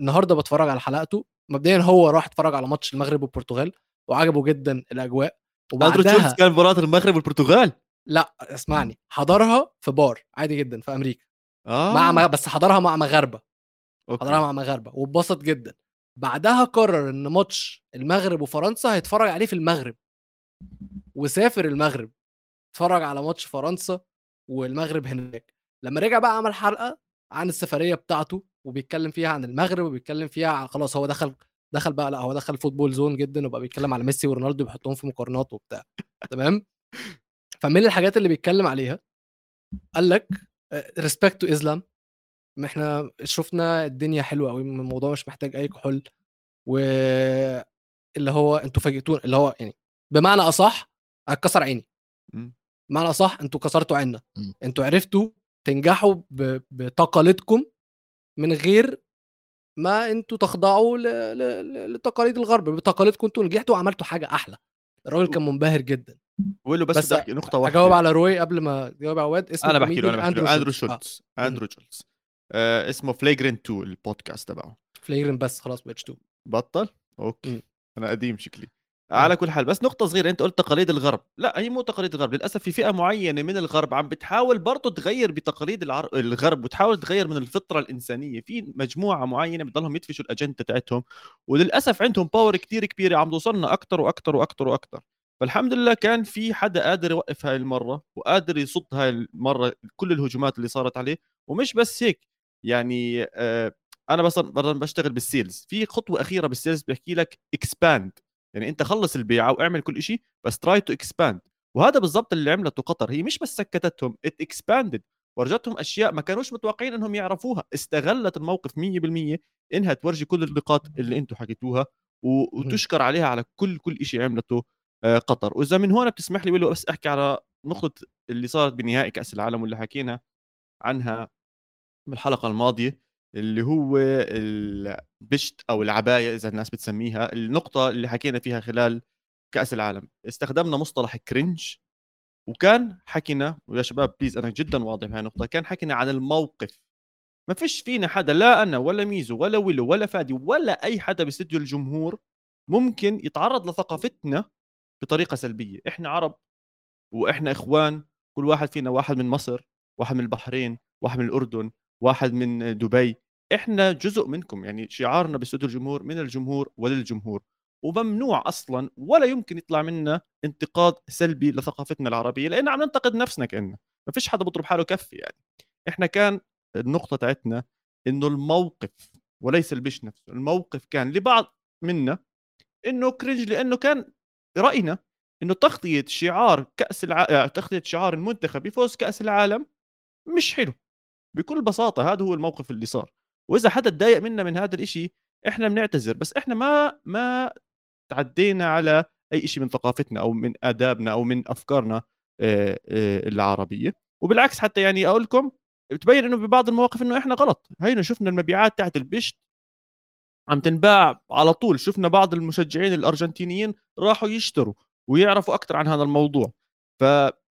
النهارده 0.00 0.34
بتفرج 0.34 0.68
على 0.68 0.80
حلقته. 0.80 1.24
مبدئيا 1.50 1.78
هو 1.78 2.10
راح 2.10 2.26
اتفرج 2.26 2.54
على 2.54 2.68
ماتش 2.68 2.94
المغرب 2.94 3.22
والبرتغال 3.22 3.72
وعجبه 4.10 4.42
جدا 4.44 4.84
الأجواء. 4.92 5.36
وبعدها 5.72 6.32
كان 6.34 6.52
مباراة 6.52 6.78
المغرب 6.78 7.14
والبرتغال؟ 7.14 7.72
لا 8.08 8.34
اسمعني. 8.40 8.98
حضرها 9.08 9.70
في 9.80 9.90
بار 9.90 10.20
عادي 10.36 10.56
جدا 10.56 10.80
في 10.80 10.94
أمريكا. 10.94 11.24
مع 11.94 12.12
مع- 12.12 12.26
بس 12.26 12.48
حضرها 12.48 12.80
مع 12.80 12.96
مغاربة. 12.96 13.40
okay. 14.10 14.24
حضرها 14.24 14.40
مع 14.40 14.52
مغاربة. 14.52 14.90
واتبسط 14.94 15.42
جدا. 15.42 15.74
بعدها 16.18 16.64
قرر 16.64 17.10
إن 17.10 17.26
ماتش 17.26 17.84
المغرب 17.94 18.40
وفرنسا 18.42 18.94
هيتفرج 18.94 19.28
عليه 19.28 19.46
في 19.46 19.52
المغرب 19.52 19.96
وسافر 21.14 21.64
المغرب 21.64 22.10
اتفرج 22.72 23.02
على 23.02 23.22
ماتش 23.22 23.44
فرنسا 23.44 24.00
والمغرب 24.50 25.06
هناك. 25.06 25.54
لما 25.84 26.00
رجع 26.00 26.18
بقى 26.18 26.36
عمل 26.36 26.54
حلقة 26.54 26.98
عن 27.32 27.48
السفرية 27.48 27.94
بتاعته 27.94 28.44
وبيتكلم 28.66 29.10
فيها 29.10 29.28
عن 29.28 29.44
المغرب 29.44 29.86
وبيتكلم 29.86 30.28
فيها 30.28 30.48
عن 30.48 30.66
خلاص 30.66 30.96
هو 30.96 31.06
دخل 31.06 31.34
دخل 31.74 31.92
بقى 31.92 32.10
لا 32.10 32.18
هو 32.18 32.32
دخل 32.34 32.58
football 32.58 32.92
zone 32.92 33.16
جدا 33.16 33.46
وبقى 33.46 33.60
بيتكلم 33.60 33.94
على 33.94 34.04
ميسي 34.04 34.26
ورونالدو 34.26 34.64
بيحطهم 34.64 34.94
في 34.94 35.06
مقارنات 35.06 35.52
وبتاع. 35.52 35.82
تمام؟ 36.30 36.64
فمن 37.60 37.84
الحاجات 37.84 38.16
اللي 38.16 38.28
بيتكلم 38.28 38.66
عليها 38.66 38.98
قال 39.94 40.08
لك 40.08 40.28
respect 40.98 41.40
to 41.40 41.46
Islam 41.46 41.82
ما 42.58 42.66
إحنا 42.66 43.10
شفنا 43.24 43.84
الدنيا 43.84 44.22
حلوة 44.22 44.50
قوي 44.50 44.62
الموضوع 44.62 45.12
مش 45.12 45.28
محتاج 45.28 45.56
أي 45.56 45.68
كحول 45.68 46.02
و 46.68 46.78
اللي 48.16 48.30
هو 48.30 48.56
أنتوا 48.56 48.82
فاجئتونا 48.82 49.20
اللي 49.24 49.36
هو 49.36 49.54
يعني 49.60 49.76
بمعنى 50.14 50.40
أصح 50.42 50.90
هتكسر 51.28 51.62
عيني. 51.62 51.86
مم. 52.34 52.54
بمعنى 52.90 53.10
أصح 53.10 53.38
أنتوا 53.40 53.60
كسرتوا 53.60 53.96
عيننا. 53.96 54.20
مم. 54.36 54.54
أنتوا 54.62 54.84
عرفتوا 54.84 55.28
تنجحوا 55.66 56.14
ب- 56.30 56.60
بتقاليدكم 56.70 57.64
من 58.38 58.52
غير 58.52 59.00
ما 59.78 60.10
أنتوا 60.10 60.38
تخضعوا 60.38 60.98
ل... 60.98 61.02
ل... 61.02 61.38
ل- 61.38 61.92
لتقاليد 61.94 62.38
الغرب. 62.38 62.68
بتقاليدكم 62.68 63.26
أنتوا 63.26 63.44
نجحتوا 63.44 63.74
وعملتوا 63.74 64.06
حاجة 64.06 64.26
أحلى. 64.32 64.56
الراجل 65.06 65.26
كان 65.32 65.46
منبهر 65.46 65.80
جدا. 65.80 66.18
بقول 66.64 66.80
له 66.80 66.86
بس, 66.86 67.12
بس 67.12 67.28
نقطة 67.28 67.58
واحدة 67.58 67.78
اجاوب 67.78 67.92
على 67.92 68.12
روي 68.12 68.38
قبل 68.38 68.60
ما 68.60 68.88
تجاوب 68.88 69.18
على 69.18 69.24
عواد 69.26 69.50
اسمه 69.50 69.70
أنا 69.70 69.78
بحكي 69.78 70.00
له 70.00 70.08
أنا 70.08 70.16
بحكي 70.16 70.40
له. 70.40 70.54
أندرو. 70.54 70.68
آه، 70.70 70.72
شولتز. 70.72 71.22
أندرو 71.38 71.66
شولتز. 71.70 72.02
آه 72.52 72.90
اسمه 72.90 73.12
Flagrant 73.12 73.70
2 73.70 73.82
البودكاست 73.82 74.48
تبعه. 74.48 74.76
Flagrant 75.02 75.38
بس 75.38 75.60
خلاص 75.60 75.82
بقتش 75.82 76.02
two 76.02 76.14
بطل؟ 76.48 76.88
okay. 77.18 77.50
مم. 77.50 77.62
أنا 77.98 78.10
قديم 78.10 78.38
شكلي. 78.38 78.66
على 79.12 79.36
كل 79.36 79.50
حال 79.50 79.64
بس 79.64 79.82
نقطة 79.82 80.06
صغيرة 80.06 80.30
أنت 80.30 80.42
قلت 80.42 80.58
تقاليد 80.58 80.90
الغرب، 80.90 81.20
لا 81.38 81.58
هي 81.58 81.70
مو 81.70 81.80
تقاليد 81.80 82.14
الغرب، 82.14 82.34
للأسف 82.34 82.62
في 82.62 82.72
فئة 82.72 82.90
معينة 82.90 83.42
من 83.42 83.56
الغرب 83.56 83.94
عم 83.94 84.08
بتحاول 84.08 84.58
برضه 84.58 84.90
تغير 84.90 85.32
بتقاليد 85.32 85.82
العر... 85.82 86.08
الغرب 86.14 86.64
وتحاول 86.64 87.00
تغير 87.00 87.28
من 87.28 87.36
الفطرة 87.36 87.78
الإنسانية، 87.78 88.40
في 88.40 88.72
مجموعة 88.76 89.24
معينة 89.24 89.64
بتضلهم 89.64 89.96
يدفشوا 89.96 90.24
الأجندة 90.24 90.64
تاعتهم 90.64 91.04
وللأسف 91.48 92.02
عندهم 92.02 92.30
power 92.34 92.56
كتير 92.56 92.86
كبيرة 92.86 93.16
عم 93.16 93.30
توصلنا 93.30 93.72
أكتر 93.72 94.00
وأكتر 94.00 94.36
وأكتر 94.36 94.68
وأكتر، 94.68 95.00
فالحمد 95.40 95.72
لله 95.72 95.94
كان 95.94 96.22
في 96.22 96.54
حدا 96.54 96.82
قادر 96.82 97.10
يوقف 97.10 97.46
هاي 97.46 97.56
المرة 97.56 98.02
وقادر 98.16 98.58
يصد 98.58 98.86
هاي 98.92 99.08
المرة 99.08 99.72
كل 99.96 100.12
الهجومات 100.12 100.56
اللي 100.56 100.68
صارت 100.68 100.96
عليه، 100.96 101.18
ومش 101.48 101.74
بس 101.74 102.02
هيك 102.02 102.31
يعني 102.64 103.22
آه 103.34 103.72
أنا 104.10 104.22
مثلا 104.22 104.50
بشتغل 104.72 105.12
بال 105.12 105.27
sales 105.27 105.66
في 105.68 105.86
خطوة 105.86 106.20
أخيرة 106.20 106.46
بال 106.46 106.56
sales 106.56 106.82
بيحكي 106.82 107.14
لك 107.14 107.38
expand 107.54 108.12
يعني 108.56 108.68
أنت 108.68 108.82
خلص 108.82 109.16
البيعه 109.16 109.52
واعمل 109.52 109.80
كل 109.82 110.02
شيء 110.02 110.22
بس 110.46 110.58
try 110.58 110.80
to 110.80 110.92
expand 110.92 111.40
وهذا 111.76 111.98
بالضبط 112.00 112.32
اللي 112.32 112.50
عملته 112.50 112.82
قطر. 112.82 113.10
هي 113.10 113.22
مش 113.22 113.38
بس 113.38 113.56
سكتتهم 113.56 114.16
it 114.24 114.40
expanded 114.40 115.02
ورجتهم 115.38 115.78
أشياء 115.78 116.12
ما 116.12 116.22
كانوش 116.22 116.52
متوقعين 116.52 116.94
إنهم 116.94 117.14
يعرفوها. 117.14 117.64
استغلت 117.74 118.36
الموقف 118.36 118.78
100% 118.78 119.38
إنها 119.74 119.94
تورجي 119.94 120.24
كل 120.24 120.42
النقاط 120.42 120.86
اللي 120.98 121.18
أنتم 121.18 121.36
حكيتوها 121.36 121.86
وتشكر 122.24 123.02
عليها 123.02 123.26
على 123.26 123.44
كل 123.56 123.78
كل 123.78 124.04
شيء 124.06 124.22
عملته 124.22 124.62
آه، 125.04 125.18
قطر. 125.18 125.52
وإذا 125.58 125.78
من 125.78 125.90
هون 125.92 126.10
بتسمح 126.10 126.44
لي 126.46 126.50
ولو 126.52 126.70
بس 126.70 126.86
أحكي 126.86 127.08
على 127.08 127.38
نقطة 127.66 128.06
اللي 128.30 128.46
صارت 128.48 128.72
بنهائي 128.72 129.10
كأس 129.10 129.34
العالم 129.34 129.62
واللي 129.62 129.76
حكينا 129.76 130.20
عنها. 130.82 131.28
بالحلقة 132.08 132.48
الماضية 132.48 132.98
اللي 133.36 133.62
هو 133.62 133.98
البشت 133.98 135.60
أو 135.70 135.82
العباية 135.82 136.34
إذا 136.34 136.48
الناس 136.48 136.70
بتسميها 136.70 137.32
النقطة 137.32 137.88
اللي 137.88 138.08
حكينا 138.08 138.38
فيها 138.38 138.60
خلال 138.60 139.02
كأس 139.54 139.74
العالم. 139.74 140.08
استخدمنا 140.28 140.76
مصطلح 140.76 141.16
cringe 141.16 141.76
وكان 142.48 142.98
حكينا 143.06 143.58
ويا 143.68 143.82
شباب 143.82 144.14
please 144.20 144.38
أنا 144.38 144.50
جدا 144.50 144.84
واضح 144.84 145.06
بهاي 145.08 145.20
النقطة 145.20 145.46
كان 145.46 145.66
حكينا 145.66 145.94
عن 145.94 146.08
الموقف. 146.08 146.78
ما 147.48 147.54
فيش 147.54 147.80
فينا 147.80 148.08
حدا 148.08 148.32
لا 148.32 148.62
أنا 148.62 148.78
ولا 148.78 149.04
ميزو 149.04 149.36
ولا 149.38 149.58
ويلو 149.58 149.86
ولا 149.86 150.06
فادي 150.06 150.32
ولا 150.32 150.84
أي 150.84 151.00
حدا 151.00 151.24
باستديو 151.24 151.58
الجمهور 151.58 152.18
ممكن 152.70 153.20
يتعرض 153.24 153.70
لثقافتنا 153.70 154.50
بطريقة 155.02 155.34
سلبية. 155.34 155.80
إحنا 155.88 156.08
عرب 156.08 156.38
وإحنا 157.14 157.50
إخوان 157.52 158.04
كل 158.36 158.46
واحد 158.46 158.72
فينا 158.72 158.90
واحد 158.90 159.16
من 159.16 159.28
مصر 159.28 159.68
واحد 160.00 160.16
من 160.16 160.20
البحرين 160.20 160.78
واحد 161.04 161.18
من 161.18 161.24
الأردن 161.24 161.70
واحد 162.02 162.32
من 162.32 162.78
دبي 162.78 163.16
إحنا 163.54 163.92
جزء 163.92 164.28
منكم 164.28 164.64
يعني 164.64 164.88
شعارنا 164.90 165.38
باستوديو 165.38 165.68
الجمهور 165.68 166.02
من 166.02 166.18
الجمهور 166.18 166.72
وللجمهور 166.76 167.42
وممنوع 167.84 168.42
أصلا 168.46 168.90
ولا 168.96 169.26
يمكن 169.26 169.58
يطلع 169.58 169.82
منا 169.82 170.20
انتقاد 170.44 170.94
سلبي 171.08 171.50
لثقافتنا 171.50 172.08
العربية 172.08 172.48
لأن 172.48 172.68
عم 172.68 172.82
ننتقد 172.82 173.14
نفسنا 173.14 173.46
كاننا 173.46 173.76
ما 174.06 174.12
فيش 174.12 174.28
حدا 174.28 174.44
بضرب 174.44 174.64
حاله 174.64 174.82
كفي 174.84 175.16
يعني. 175.16 175.36
إحنا 175.88 176.06
كان 176.06 176.40
النقطة 176.76 177.16
تاعتنا 177.16 177.64
إنه 178.06 178.26
الموقف 178.26 178.90
وليس 179.42 179.72
البش 179.72 180.04
نفسه 180.04 180.32
الموقف 180.32 180.84
كان 180.90 181.12
لبعض 181.12 181.56
منا 181.84 182.18
إنه 182.86 183.10
كرنج 183.10 183.50
لأنه 183.50 183.76
كان 183.76 184.12
رأينا 184.58 184.98
إنه 185.42 185.54
تغطية 185.54 186.04
شعار 186.08 186.66
كأس 186.76 187.04
الع... 187.04 187.46
تغطية 187.46 187.82
شعار 187.84 188.14
المنتخب 188.14 188.62
بفوز 188.62 188.96
كأس 188.96 189.20
العالم 189.22 189.66
مش 190.36 190.54
حلو. 190.54 190.72
بكل 191.36 191.62
بساطة 191.62 192.12
هذا 192.12 192.24
هو 192.24 192.34
الموقف 192.34 192.70
اللي 192.70 192.86
صار. 192.86 193.10
وإذا 193.50 193.70
حدا 193.70 193.90
تضايق 193.90 194.18
منا 194.22 194.42
من 194.42 194.56
هذا 194.56 194.74
الإشي 194.74 195.12
إحنا 195.48 195.68
بنعتذر 195.68 196.16
بس 196.16 196.32
إحنا 196.32 196.54
ما 196.54 196.98
ما 197.04 197.52
تعدينا 198.10 198.66
على 198.66 199.04
أي 199.32 199.46
شيء 199.46 199.62
من 199.62 199.68
ثقافتنا 199.68 200.20
أو 200.20 200.32
من 200.32 200.54
آدابنا 200.62 201.12
أو 201.12 201.24
من 201.24 201.44
أفكارنا 201.48 202.02
آه، 202.40 202.80
آه، 202.88 203.28
العربية. 203.28 203.94
وبالعكس 204.22 204.58
حتى 204.58 204.80
يعني 204.80 205.06
أقول 205.06 205.22
لكم 205.22 205.50
بتبين 205.92 206.24
إنه 206.24 206.36
ببعض 206.36 206.68
المواقف 206.68 207.02
إنه 207.02 207.18
إحنا 207.18 207.34
غلط. 207.34 207.68
هينا 207.80 208.02
شفنا 208.02 208.30
المبيعات 208.30 208.78
تاعت 208.78 208.96
البشت 208.96 209.36
عم 210.48 210.60
تنباع 210.60 211.20
على 211.30 211.54
طول. 211.54 211.80
شفنا 211.80 212.08
بعض 212.08 212.34
المشجعين 212.34 212.92
الأرجنتينيين 212.92 213.74
راحوا 213.98 214.28
يشتروا 214.28 214.74
ويعرفوا 215.08 215.54
أكثر 215.54 215.76
عن 215.76 215.88
هذا 215.88 216.02
الموضوع. 216.02 216.52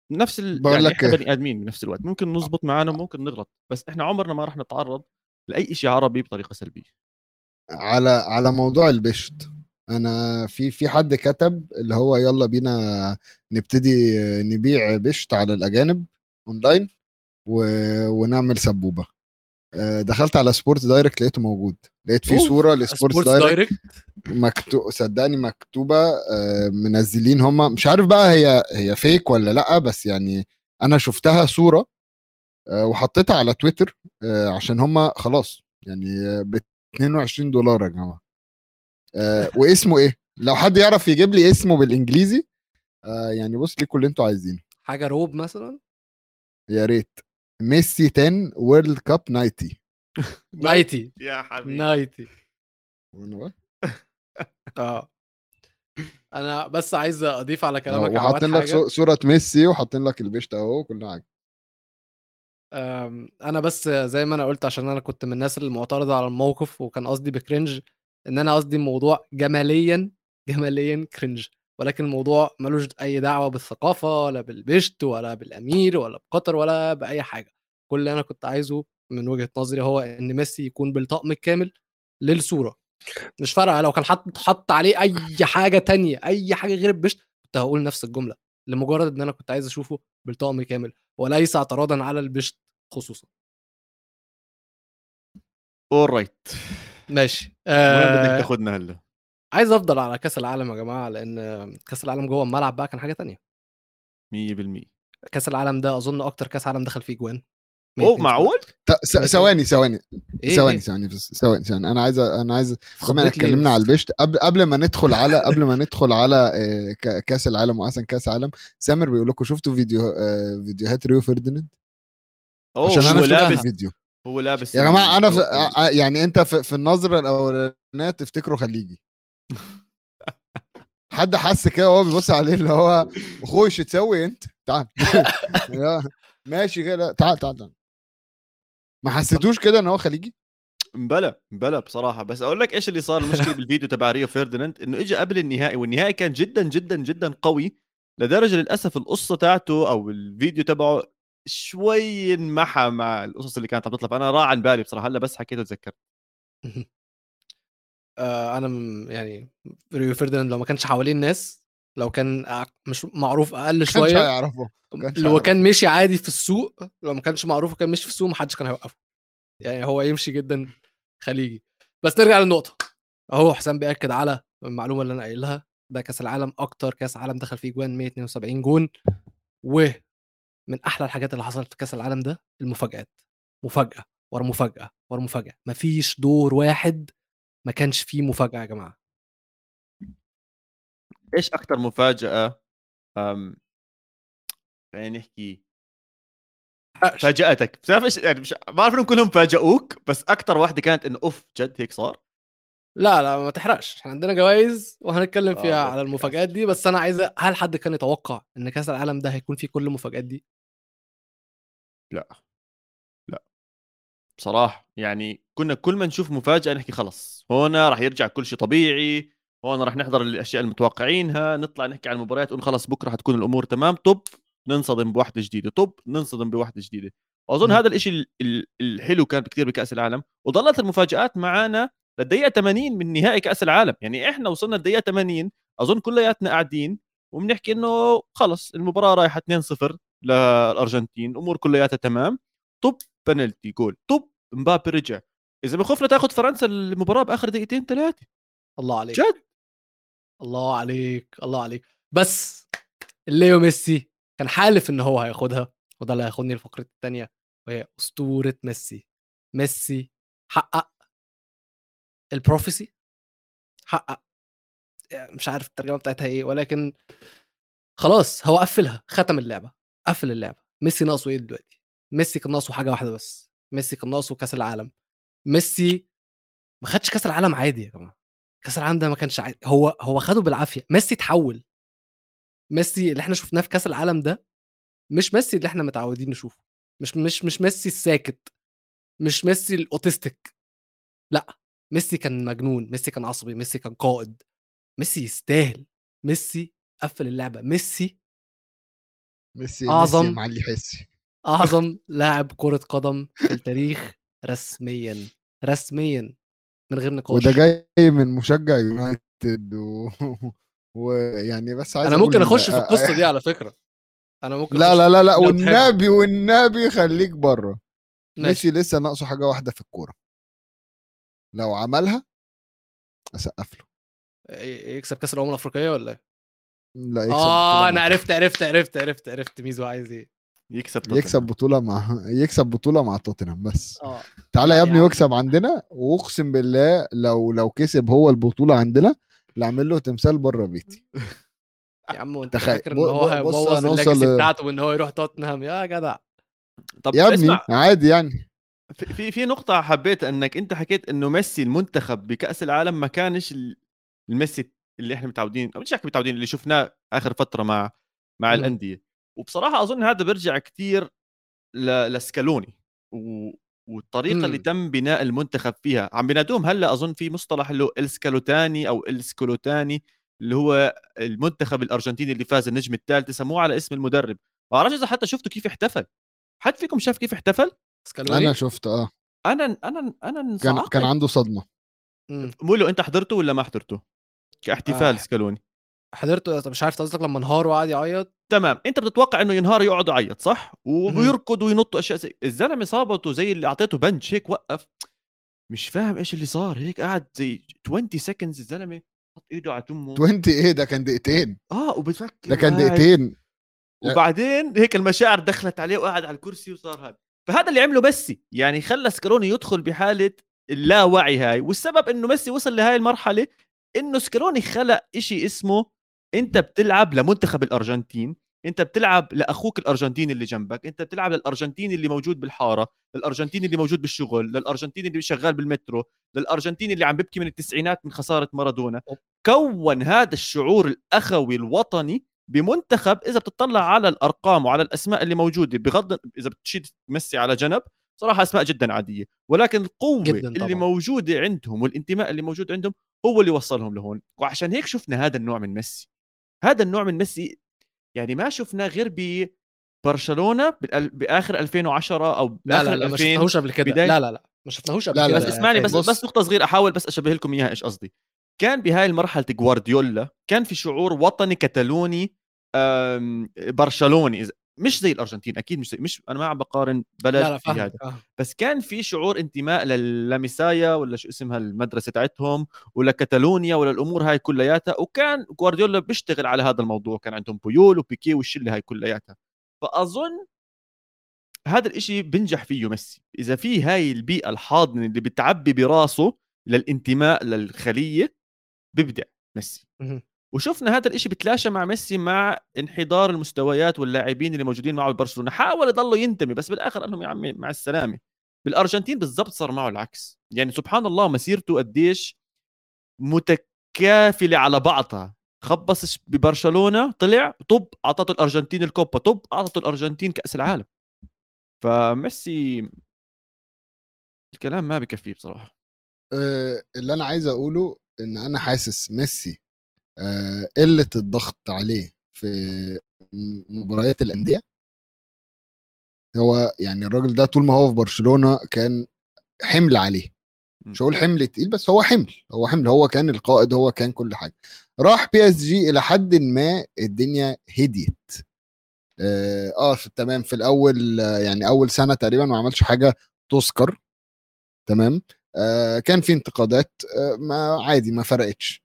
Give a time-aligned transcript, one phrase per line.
[0.10, 0.62] فنفس ال...
[0.62, 1.16] بقول يعني لك إحنا إيه.
[1.18, 5.04] بني آدمين بنفس الوقت ممكن نزبط معانا ممكن نغلط بس إحنا عمرنا ما راح نتعرض
[5.50, 7.08] لأي شيء عربي بطريقة سلبية
[7.72, 9.50] على على موضوع البشت
[9.90, 13.18] أنا في في حد كتب اللي هو يلا بينا
[13.52, 16.06] نبتدي نبيع بشت على الأجانب
[16.48, 16.90] أونلاين
[17.46, 17.64] و...
[18.08, 19.17] ونعمل سبوبة
[20.02, 21.76] دخلت على Sport Direct لقيته موجود.
[22.06, 23.74] لقيت في أوف، صورة ل Sport Sports Direct.
[24.28, 30.06] مكتوب صدقني مكتوبة آه، منزلين هم مش عارف بقى هي هي fake ولا لأ بس
[30.06, 30.48] يعني
[30.82, 31.86] أنا شفتها صورة
[32.68, 36.06] آه، وحطيتها على تويتر آه، عشان هم خلاص يعني
[36.44, 36.60] ب
[36.96, 38.22] 22 دولار يا جماعة.
[39.16, 42.44] آه، واسمه إيه؟ لو حد يعرف يجيب لي اسمه بالإنجليزي
[43.06, 44.60] آه، يعني بص ليكوا اللي أنتوا عايزينه.
[44.84, 45.80] حاجة روب مثلا؟
[46.70, 47.20] يا ريت.
[47.68, 49.52] ميسي 10 World Cup 90
[50.54, 51.12] nightie.
[51.22, 51.78] يا حبيبي.
[51.78, 52.28] nightie.
[53.16, 53.52] وأنا بقى-
[54.78, 55.10] آه.
[56.34, 60.84] أنا بس عايز أضيف على آه، كلامك وحاطين لك صورة ميسي وحاطين لك البيشت أهو
[60.84, 61.26] كل حاجة.
[63.44, 67.08] أنا بس زي ما أنا قلت عشان أنا كنت من الناس المعترضة على الموقف وكان
[67.08, 67.80] قصدي ب cringe
[68.28, 70.12] إن أنا قصدي الموضوع جماليا
[70.50, 71.48] جماليا كرنج
[71.80, 77.54] ولكن الموضوع ملوش أي دعوة بالثقافة ولا بالبشت ولا بالأمير ولا بقطر ولا بأي حاجة.
[77.92, 81.74] كل اللي أنا كنت عايزه من وجهة نظري هو إن ميسي يكون بالطقم الكامل
[82.22, 82.76] للصورة.
[83.42, 87.58] مش فارقة لو كان حط حط عليه أي حاجة تانية أي حاجة غير البشت كنت
[87.58, 88.36] هقول نفس الجملة.
[88.68, 92.60] لمجرد إن أنا كنت عايز أشوفه بالطقم كامل وليس اعتراضا على البشت
[92.94, 93.28] خصوصا.
[95.94, 96.48] alright
[97.10, 97.46] ماشي.
[97.46, 97.54] وين
[98.08, 98.38] بدك آه.
[98.38, 99.00] تاخذنا هلا.
[99.54, 101.36] عايز أفضل على كأس العالم يا جماعة لأن
[101.86, 103.40] كأس العالم جوه الملعب بقى كان حاجة تانية.
[104.36, 104.84] 100%
[105.32, 107.42] كأس العالم ده أظن أكتر كأس عالم دخل فيه جوان.
[108.00, 108.60] أوه معقول؟
[109.26, 110.00] ثواني ثواني
[110.44, 111.92] إيه ثواني إيه؟ ثواني بس ثواني ثواني.
[111.92, 112.76] أنا عايز أنا عايز
[113.10, 113.70] بما اتكلمنا.
[113.70, 114.12] على البشت.
[114.12, 118.28] قبل قبل ما ندخل على قبل ما ندخل على آه، ك- كأس العالم وأحسن كأس
[118.28, 121.68] عالم سامر بيقول لكم شفتوا فيديو آه، فيديوهات ريو فرديناند
[122.78, 123.92] أوه عشان أنا لابس الفيديو.
[124.28, 125.40] هو لابس يا جماعة أنا في.
[125.42, 129.02] آه، يعني أنت في, في النظرة الأولانية تفتكروا خليجي.
[131.14, 133.08] حد حس كده وهو بيبص عليه اللي هو
[133.44, 134.88] اخويش تسوي انت تعال.
[136.48, 137.12] ماشي كده.
[137.12, 137.74] تعال تعال تعال.
[139.06, 140.36] ما حسيتوش كده إن هو خليجي؟
[140.96, 142.24] مبلا مبلا بصراحة.
[142.24, 143.22] بس أقول لك إيش اللي صار.
[143.24, 147.78] المشكلة بالفيديو تبع ريو فيرديناند إنه اجى قبل النهائي والنهائي كان جدا جدا جدا قوي
[148.20, 151.04] لدرجة للأسف القصة تاعته أو الفيديو تبعه
[151.48, 154.10] شوي انمحى مع القصص اللي كانت عم تطلع.
[154.10, 155.08] فأنا راح عن بالي بصراحة.
[155.08, 155.96] هلا بس حكيته تذكرت
[158.18, 159.50] آه أنا م- يعني
[159.94, 161.64] ريو فيرديناند لو ما كانش حوالين ناس
[161.98, 162.46] لو كان
[162.88, 165.44] مش معروف أقل كانش شوية هيعرفه كانش لو هيعرفه.
[165.46, 168.68] كان مشي عادي في السوق لو ما كانش معروف وكان مشي في السوق محدش كان
[168.68, 168.96] هيوقفه.
[169.62, 170.70] يعني هو يمشي جدا
[171.24, 171.64] خليجي.
[172.06, 172.78] بس نرجع للنقطة.
[173.34, 177.58] أهو حسام بيأكد على المعلومة اللي أنا قايلها ده كأس العالم أكتر كأس عالم دخل
[177.58, 178.90] فيه جوان 172 جون
[179.66, 183.10] ومن أحلى الحاجات اللي حصلت في كأس العالم ده المفاجآت.
[183.66, 185.54] مفاجأة ورا مفاجأة ورا مفاجأة.
[185.68, 187.10] مفيش دور واحد
[187.68, 188.98] ما كانش فيه مفاجأة يا جماعة.
[191.38, 192.62] إيش أكثر مفاجأة
[193.18, 193.56] أم...
[194.94, 195.64] خلينا نحكي
[197.20, 201.20] فاجأتك؟ بتعرف إيش يعني مش ما بعرف إنهم كلهم فاجئوك بس أكثر واحدة كانت انه
[201.24, 202.22] أوف جد هيك صار؟
[202.98, 204.00] لا لا ما تحرقش.
[204.00, 207.76] إحنا عندنا جوائز وهنتكلم آه، فيها بس على المفاجآت دي بس أنا عايز هل حد
[207.76, 210.46] كان يتوقع إن كأس العالم ده هيكون فيه كل المفاجآت دي؟
[214.38, 219.30] بصراحة يعني كنا كل ما نشوف مفاجأة نحكي خلص هون راح يرجع كل شيء طبيعي
[219.66, 223.96] هون راح نحضر الأشياء المتوقعينها نطلع نحكي عن المباريات نقول خلص بكرة حتكون الأمور تمام
[223.96, 224.22] طب
[224.68, 227.12] ننصدم بواحدة جديدة طب ننصدم بواحدة جديدة
[227.50, 227.72] واظن.
[227.72, 231.90] هذا الشيء ال- ال- الحلو كان كثير بكأس العالم وظلت المفاجآت معنا
[232.20, 237.00] للدقيقة 80 من نهائي كأس العالم يعني إحنا وصلنا الدقيقه 80 أظن كلياتنا قاعدين
[237.34, 239.42] وبنحكي إنه خلص المباراة رايحة
[239.84, 242.40] 2-0 للأرجنتين الأمور كلياتها تمام
[242.84, 245.20] طب بنالتي جول طب مبابي رجع.
[245.66, 248.26] إذا بخفنا تاخذ فرنسا المباراة بآخر دقيقتين ثلاثة
[248.80, 249.16] الله عليك.
[249.16, 249.44] جد؟
[250.42, 251.86] الله عليك الله عليك.
[252.16, 252.68] بس
[253.28, 257.32] ليو ميسي كان حالف إن هو هياخدها وده اللي هياخدني الفقره الثانية
[257.68, 259.08] وهي أسطورة ميسي.
[259.56, 260.12] ميسي
[260.52, 260.92] حقق
[262.34, 262.94] البروفيسي
[263.86, 264.24] حقق
[265.14, 266.94] مش عارف الترجمة بتاعتها إيه ولكن
[268.00, 269.72] خلاص هو قفلها ختم اللعبة
[270.08, 270.64] قفل اللعبة.
[270.84, 271.77] ميسي ناقصه إيه دلوقتي؟
[272.12, 274.92] ميسي كان ناقصه حاجة واحدة بس ميسي كان ناقصه كأس العالم.
[275.46, 276.08] ميسي
[276.84, 278.18] ما خدش كأس العالم عادي يا جماعة.
[278.62, 280.86] كأس العالم ده ما كانش عادي هو هو خده بالعافية.
[280.90, 281.64] ميسي اتحول.
[282.72, 284.46] ميسي اللي إحنا شفناه في كأس العالم ده
[285.12, 286.64] مش ميسي اللي إحنا متعودين نشوفه.
[287.02, 288.54] مش مش مش ميسي الساكت.
[289.22, 290.56] مش ميسي ال autistic
[291.32, 291.58] لا
[291.94, 292.92] ميسي كان مجنون.
[292.92, 293.54] ميسي كان عصبي.
[293.56, 294.44] ميسي كان قائد.
[295.00, 295.86] ميسي يستاهل.
[296.26, 297.62] ميسي قفل اللعبة.
[297.62, 298.18] ميسي
[299.58, 300.22] ميسي أعظم.
[300.22, 301.08] ميسي معلي حسي.
[301.48, 304.14] أعظم لاعب كرة قدم في التاريخ
[304.46, 305.28] رسميا
[305.66, 306.36] رسميا
[306.92, 307.46] من غير نقاش.
[307.46, 310.10] وده جاي من مشجع يونايتد و...
[310.98, 313.76] ويعني بس عايز أنا ممكن أخش في القصة دي على فكرة.
[314.44, 315.36] أنا ممكن لا لا لا لا.
[315.36, 317.80] والنبي والنبي خليك بره.
[318.38, 318.68] ماشي.
[318.68, 320.14] ميسي لسه ناقصه حاجة واحدة في الكورة.
[321.56, 322.24] لو عملها
[323.36, 323.88] أسقف له.
[324.96, 326.22] يكسب كأس الأمم الأفريقية ولا إيه؟
[326.96, 330.37] لا يكسب آه أنا عرفت عرفت عرفت عرفت عرفت ميزو عايز إيه.
[330.72, 331.46] يكسب يكسب توتنهام.
[331.46, 335.04] بطولة مع يكسب بطولة مع توتنهام بس آه تعالى يا ابني عم.
[335.04, 339.16] واكسب عندنا واقسم بالله لو لو كسب هو البطولة عندنا
[339.56, 341.04] لا اعمل له تمثال بره بيتي
[342.14, 342.76] يا عم وانت تخيل.
[342.76, 346.16] فاكر إن هو هيبوظ ال legacy ل- بتاعته وإن هو يروح توتنهام يا جدع
[347.04, 348.50] طب يا ابني اسمع عادي يعني
[348.96, 353.78] في- في نقطة حبيت إنك أنت حكيت إنه ميسي المنتخب بكأس العالم ما كانش ال-
[354.30, 357.92] الميسي اللي إحنا متعودين أو مش احكي متعودين اللي شفناه آخر فترة مع
[358.42, 358.60] مع مم.
[358.60, 359.07] الأندية
[359.38, 361.10] وبصراحة أظن هذا بيرجع كتير
[361.76, 362.74] ل- لسكالوني
[363.14, 363.52] و...
[363.90, 364.64] والطريقة اللي مم.
[364.64, 370.04] تم بناء المنتخب فيها عم بينادوهم هلأ أظن في مصطلح اللي هو السكالوتاني أو السكولوتاني
[370.42, 374.38] اللي هو المنتخب الأرجنتيني اللي فاز النجم الثالث سموه على اسم المدرب
[374.72, 376.06] ما بعرفش إذا حتى شفتوا كيف احتفل
[376.64, 377.72] حد فيكم شاف كيف احتفل
[378.08, 379.10] سكالوني أنا شفت آه
[379.46, 381.66] أنا أنا أنا كان كان عنده صدمة
[382.32, 382.52] مم.
[382.62, 384.02] مولو أنت حضرته ولا ما حضرته؟
[384.62, 385.16] كاحتفال.
[385.16, 385.18] آه.
[385.18, 385.62] سكالوني
[386.18, 388.78] حضرته طب مش عارف قصدك لما انهار وقعد يعيط؟ تمام.
[388.86, 393.68] أنت بتتوقع إنه ينهار يقعد يعيط صح؟ ويركض وينط أشياء زي الزلمة صابته زي اللي
[393.68, 394.86] أعطيته بنش هيك وقف.
[395.72, 399.02] مش فاهم إيش اللي صار هيك قعد زي 20 seconds الزلمة
[399.38, 401.58] حط إيده على تمه 20 إيه؟ ده كان دقيقتين.
[401.72, 402.78] آه وبفكر ده كان.
[402.78, 403.36] دقيقتين.
[404.06, 407.18] وبعدين هيك المشاعر دخلت عليه وقعد على الكرسي وصار هذا.
[407.48, 408.42] فهذا اللي عمله ميسي.
[408.52, 410.32] يعني خلى سكالوني يدخل بحالة
[410.70, 411.62] اللاوعي هاي.
[411.62, 413.48] والسبب إنه ميسي وصل لهاي المرحلة
[413.96, 415.86] إنه سكالوني خلق إشي اسمه
[416.34, 418.36] انت بتلعب لمنتخب الأرجنتين
[418.66, 424.02] انت بتلعب لأخوك الأرجنتيني اللي جنبك انت بتلعب للأرجنتيني اللي موجود بالحارة للأرجنتيني اللي موجود
[424.02, 426.04] بالشغل للأرجنتيني اللي شغال بالمترو
[426.36, 429.02] للأرجنتيني اللي عم بيبكي من التسعينات من خسارة مارادونا.
[429.46, 436.18] كون هذا الشعور الأخوي الوطني بمنتخب إذا بتطلع على الأرقام وعلى الأسماء اللي موجودة بغض
[436.38, 437.82] إذا بتشيل ميسي على جنب
[438.22, 439.26] صراحة أسماء جدا عادية.
[439.50, 440.74] ولكن القوة اللي طبعاً.
[440.74, 442.94] موجودة عندهم والانتماء اللي موجود عندهم
[443.26, 444.22] هو اللي وصلهم لهون.
[444.40, 446.10] وعشان هيك شفنا هذا النوع من ميسي.
[446.64, 447.60] هذا النوع من ميسي
[448.18, 449.14] يعني ما شفناه غير
[450.06, 454.06] ببرشلونه بآخر 2010 أو لا لا لا ما 2000 شفناهوش قبل كده.
[454.06, 455.38] لا لا لا ما شفناهوش قبل لا، كده.
[455.38, 455.96] بس اسمعني بس.
[455.96, 458.14] بس نقطة صغيرة أحاول بس أشبه لكم إياها إيش قصدي؟
[458.62, 462.36] كان بهاي المرحلة جوارديولا كان في شعور وطني كتالوني
[463.58, 467.58] برشلوني مش زي الأرجنتين أكيد مش زي مش أنا ما عم بقارن بلد لا لا
[467.58, 468.22] في هذا.
[468.38, 474.24] بس كان في شعور انتماء للميسايا ولا شو اسمها المدرسة تاعتهم ولا كتالونيا ولا الأمور
[474.24, 479.36] هاي كلياتها وكان جوارديولا بيشتغل على هذا الموضوع كان عندهم بويول وبيكي والشلة هاي كلياتها
[479.82, 480.46] فأظن
[481.68, 486.34] هذا الإشي بنجح فيه ميسي إذا في هاي البيئة الحاضنة اللي بتعبي براسه
[486.68, 488.36] للانتماء للخلية
[488.94, 489.24] بيبدع
[489.56, 489.88] ميسي.
[490.56, 495.52] وشفنا هذا الإشي بتلاشى مع ميسي مع انحدار المستويات واللاعبين اللي موجودين معه ببرشلونة.
[495.52, 498.20] حاول يضله ينتمي بس بالآخر قال لهم يا عمي مع السلامة.
[498.66, 500.40] بالأرجنتين بالضبط صار معه العكس.
[500.52, 502.38] يعني سبحان الله مسيرته قديش
[503.22, 505.36] متكافلة على بعضها.
[505.64, 510.86] خبص ببرشلونة طلع طب أعطته الأرجنتين الكوبا طب أعطته الأرجنتين كأس العالم.
[511.84, 512.90] فميسي
[514.54, 515.78] الكلام ما بكفيه بصراحة.
[516.34, 519.62] آه، اللي أنا عايز أقوله إن أنا حاسس ميسي
[520.78, 523.00] قلة الضغط عليه في
[523.70, 524.60] مباريات الأندية.
[526.38, 529.08] هو يعني الراجل ده طول ما هو في برشلونة كان
[529.64, 530.34] حمل عليه.
[530.86, 532.34] مش هقول حمل تقيل بس هو حمل.
[532.54, 534.54] هو حمل هو كان القائد هو كان كل حاجة.
[535.00, 538.18] راح بي اس جي إلى حد ما الدنيا هديت.
[539.20, 543.16] آه, آه في تمام في الأول آه، يعني أول سنة تقريبا ما عملش حاجة
[543.52, 544.00] تذكر.
[544.90, 545.22] تمام؟
[545.56, 546.92] آه كان في انتقادات.
[547.18, 548.84] آه ما عادي ما فرقتش.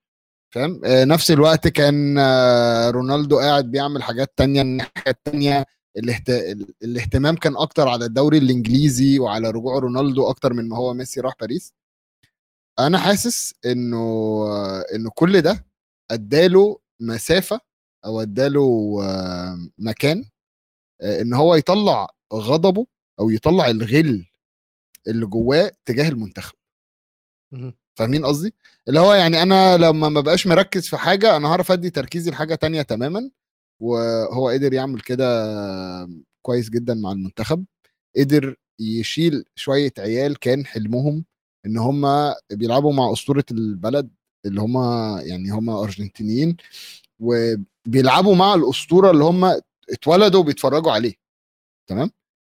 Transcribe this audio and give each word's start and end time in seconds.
فاهم؟ 0.55 0.81
آه 0.85 1.05
نفس 1.05 1.31
الوقت 1.31 1.69
كان 1.69 2.19
آه 2.19 2.91
رونالدو 2.91 3.39
قاعد 3.39 3.71
بيعمل 3.71 4.03
حاجات 4.03 4.33
تانية 4.37 4.63
الناحية 4.63 4.91
التانية 5.09 5.67
الاهت... 5.97 6.31
ال- 6.31 6.75
الاهتمام 6.83 7.37
كان 7.37 7.57
أكتر 7.57 7.89
على 7.89 8.05
الدوري 8.05 8.39
الإنجليزي 8.39 9.19
وعلى 9.19 9.51
رجوع 9.51 9.79
رونالدو 9.79 10.31
أكتر 10.31 10.53
من 10.53 10.69
ما 10.69 10.77
هو 10.77 10.95
ميسي 10.95 11.21
راح 11.21 11.35
باريس. 11.41 11.73
أنا 12.79 12.99
حاسس 12.99 13.55
إنه 13.67 13.97
آه، 14.47 14.85
إنه 14.95 15.11
كل 15.15 15.41
ده 15.41 15.67
أداله 16.11 16.79
مسافة 17.01 17.61
أو 18.05 18.21
أداله 18.21 18.99
مكان 19.79 20.25
إن 21.03 21.35
هو 21.35 21.55
يطلع 21.55 22.09
غضبه 22.35 22.87
أو 23.21 23.31
يطلع 23.31 23.67
الغل 23.71 24.27
اللي 25.09 25.27
جواه 25.27 25.73
تجاه 25.85 26.09
المنتخب. 26.09 26.55
فاهمين 27.99 28.25
قصدي؟ 28.27 28.55
اللي 28.89 29.01
هو 29.01 29.13
يعني 29.15 29.43
أنا 29.43 29.77
لما 29.77 30.09
ما 30.09 30.21
بقاش 30.21 30.47
مركز 30.47 30.89
في 30.89 30.97
حاجة 30.97 31.37
أنا 31.37 31.49
هعرف 31.49 31.73
أدي 31.73 31.91
تركيزي 31.91 32.31
لحاجة 32.31 32.55
تانية 32.55 32.83
تماما 32.83 33.31
وهو 33.83 34.49
قدر 34.49 34.73
يعمل 34.73 35.01
كده 35.01 35.27
كويس 36.43 36.71
جدا 36.71 36.95
مع 36.95 37.13
المنتخب. 37.13 37.65
قدر 38.17 38.57
يشيل 38.81 39.45
شوية 39.57 39.93
عيال 39.99 40.39
كان 40.39 40.67
حلمهم 40.67 41.25
إن 41.67 41.79
هم 41.79 42.07
بيلعبوا 42.53 42.93
مع 42.93 43.13
أسطورة 43.13 43.45
البلد 43.51 44.11
اللي 44.47 44.61
هم 44.61 44.77
يعني 45.27 45.51
هم 45.51 45.71
أرجنتينيين 45.71 46.57
وبيلعبوا 47.21 48.35
مع 48.37 48.55
الأسطورة 48.55 49.11
اللي 49.11 49.25
هم 49.25 49.61
اتولدوا 49.91 50.43
بيتفرجوا 50.45 50.93
عليه 50.93 51.15
تمام؟ 51.91 52.11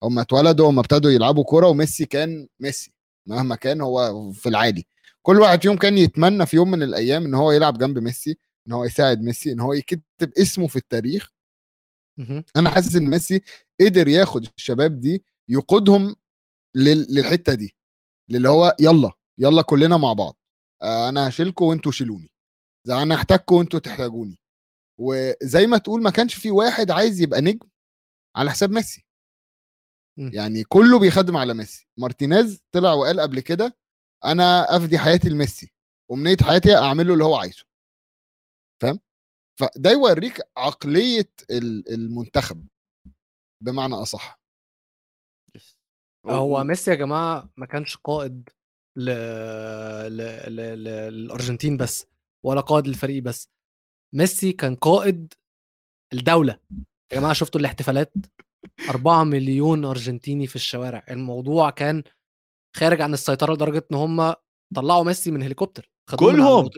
هم 0.04 0.18
اتولدوا 0.18 0.70
هم 0.70 0.78
ابتدوا 0.78 1.10
يلعبوا 1.10 1.44
كورة 1.44 1.68
وميسي 1.68 2.06
كان 2.06 2.48
ميسي 2.60 2.92
مهما 3.28 3.56
كان 3.56 3.80
هو 3.80 4.32
في 4.32 4.48
العادي. 4.48 4.86
كل 5.26 5.40
واحد 5.40 5.62
فيهم 5.62 5.76
كان 5.76 5.98
يتمنى 5.98 6.46
في 6.46 6.56
يوم 6.56 6.70
من 6.70 6.82
الأيام 6.82 7.24
إن 7.24 7.34
هو 7.34 7.52
يلعب 7.52 7.78
جنب 7.78 7.98
ميسي 7.98 8.36
إن 8.66 8.72
هو 8.72 8.84
يساعد 8.84 9.22
ميسي 9.22 9.52
إن 9.52 9.60
هو 9.60 9.72
يكتب 9.72 10.02
اسمه 10.38 10.66
في 10.66 10.76
التاريخ. 10.76 11.30
أنا 12.56 12.70
حاسس 12.70 12.96
إن 12.96 13.10
ميسي 13.10 13.42
قدر 13.80 14.08
ياخد 14.08 14.46
الشباب 14.58 15.00
دي 15.00 15.24
يقودهم 15.48 16.16
لل- 16.76 17.06
للحتة 17.14 17.54
دي 17.54 17.76
اللي 18.30 18.48
هو 18.48 18.76
يلا 18.80 19.12
يلا 19.38 19.62
كلنا 19.62 19.96
مع 19.96 20.12
بعض. 20.12 20.36
آه، 20.82 21.08
أنا 21.08 21.28
هشيلكم 21.28 21.64
وأنتوا 21.64 21.92
شيلوني. 21.92 22.30
زي 22.86 22.94
أنا 23.02 23.14
احتاجكم 23.14 23.54
وأنتوا 23.56 23.80
تحتاجوني. 23.80 24.38
وزي 25.00 25.66
ما 25.66 25.78
تقول 25.78 26.02
ما 26.02 26.10
كانش 26.10 26.34
في 26.34 26.50
واحد 26.50 26.90
عايز 26.90 27.20
يبقى 27.20 27.40
نجم 27.40 27.68
على 28.36 28.50
حساب 28.50 28.70
ميسي. 28.70 29.06
يعني 30.34 30.64
كله 30.64 30.98
بيخدم 30.98 31.36
على 31.36 31.54
ميسي. 31.54 31.88
مارتينيز 31.98 32.62
طلع 32.72 32.92
وقال 32.92 33.20
قبل 33.20 33.40
كده 33.40 33.76
أنا 34.24 34.76
أفدي 34.76 34.98
حياتي 34.98 35.28
لميسي 35.28 35.72
ومنية 36.10 36.36
حياتي 36.42 36.76
أعمل 36.76 37.06
له 37.06 37.12
اللي 37.12 37.24
هو 37.24 37.36
عايزه. 37.36 37.64
فاهم؟ 38.82 39.00
فده 39.60 39.90
يوريك 39.90 40.40
عقلية 40.56 41.30
ال- 41.50 41.92
المنتخب. 41.94 42.66
بمعنى 43.62 43.94
أصح. 43.94 44.40
هو 46.26 46.64
ميسي 46.64 46.90
يا 46.90 46.96
جماعة 46.96 47.50
ما 47.56 47.66
كانش 47.66 47.96
قائد 47.96 48.48
ل... 48.96 49.04
ل... 49.04 50.16
ل... 50.16 50.56
ل... 50.56 50.84
للأرجنتين 50.84 51.76
بس 51.76 52.06
ولا 52.44 52.60
قائد 52.60 52.86
للفريق 52.86 53.22
بس. 53.22 53.48
ميسي 54.14 54.52
كان 54.52 54.74
قائد 54.76 55.32
الدولة. 56.12 56.58
يا 57.12 57.18
جماعة 57.18 57.32
شفتوا 57.32 57.60
الاحتفالات؟ 57.60 58.12
4 58.90 59.24
مليون 59.24 59.84
أرجنتيني 59.84 60.46
في 60.46 60.56
الشوارع. 60.56 61.04
الموضوع 61.10 61.70
كان 61.70 62.02
خارج 62.76 63.00
عن 63.00 63.12
السيطرة 63.14 63.54
لدرجة 63.54 63.86
إن 63.92 63.96
هم 63.96 64.34
طلعوا 64.74 65.04
ميسي 65.04 65.30
من 65.30 65.42
هليكوبتر 65.42 65.90
كلهم. 66.18 66.68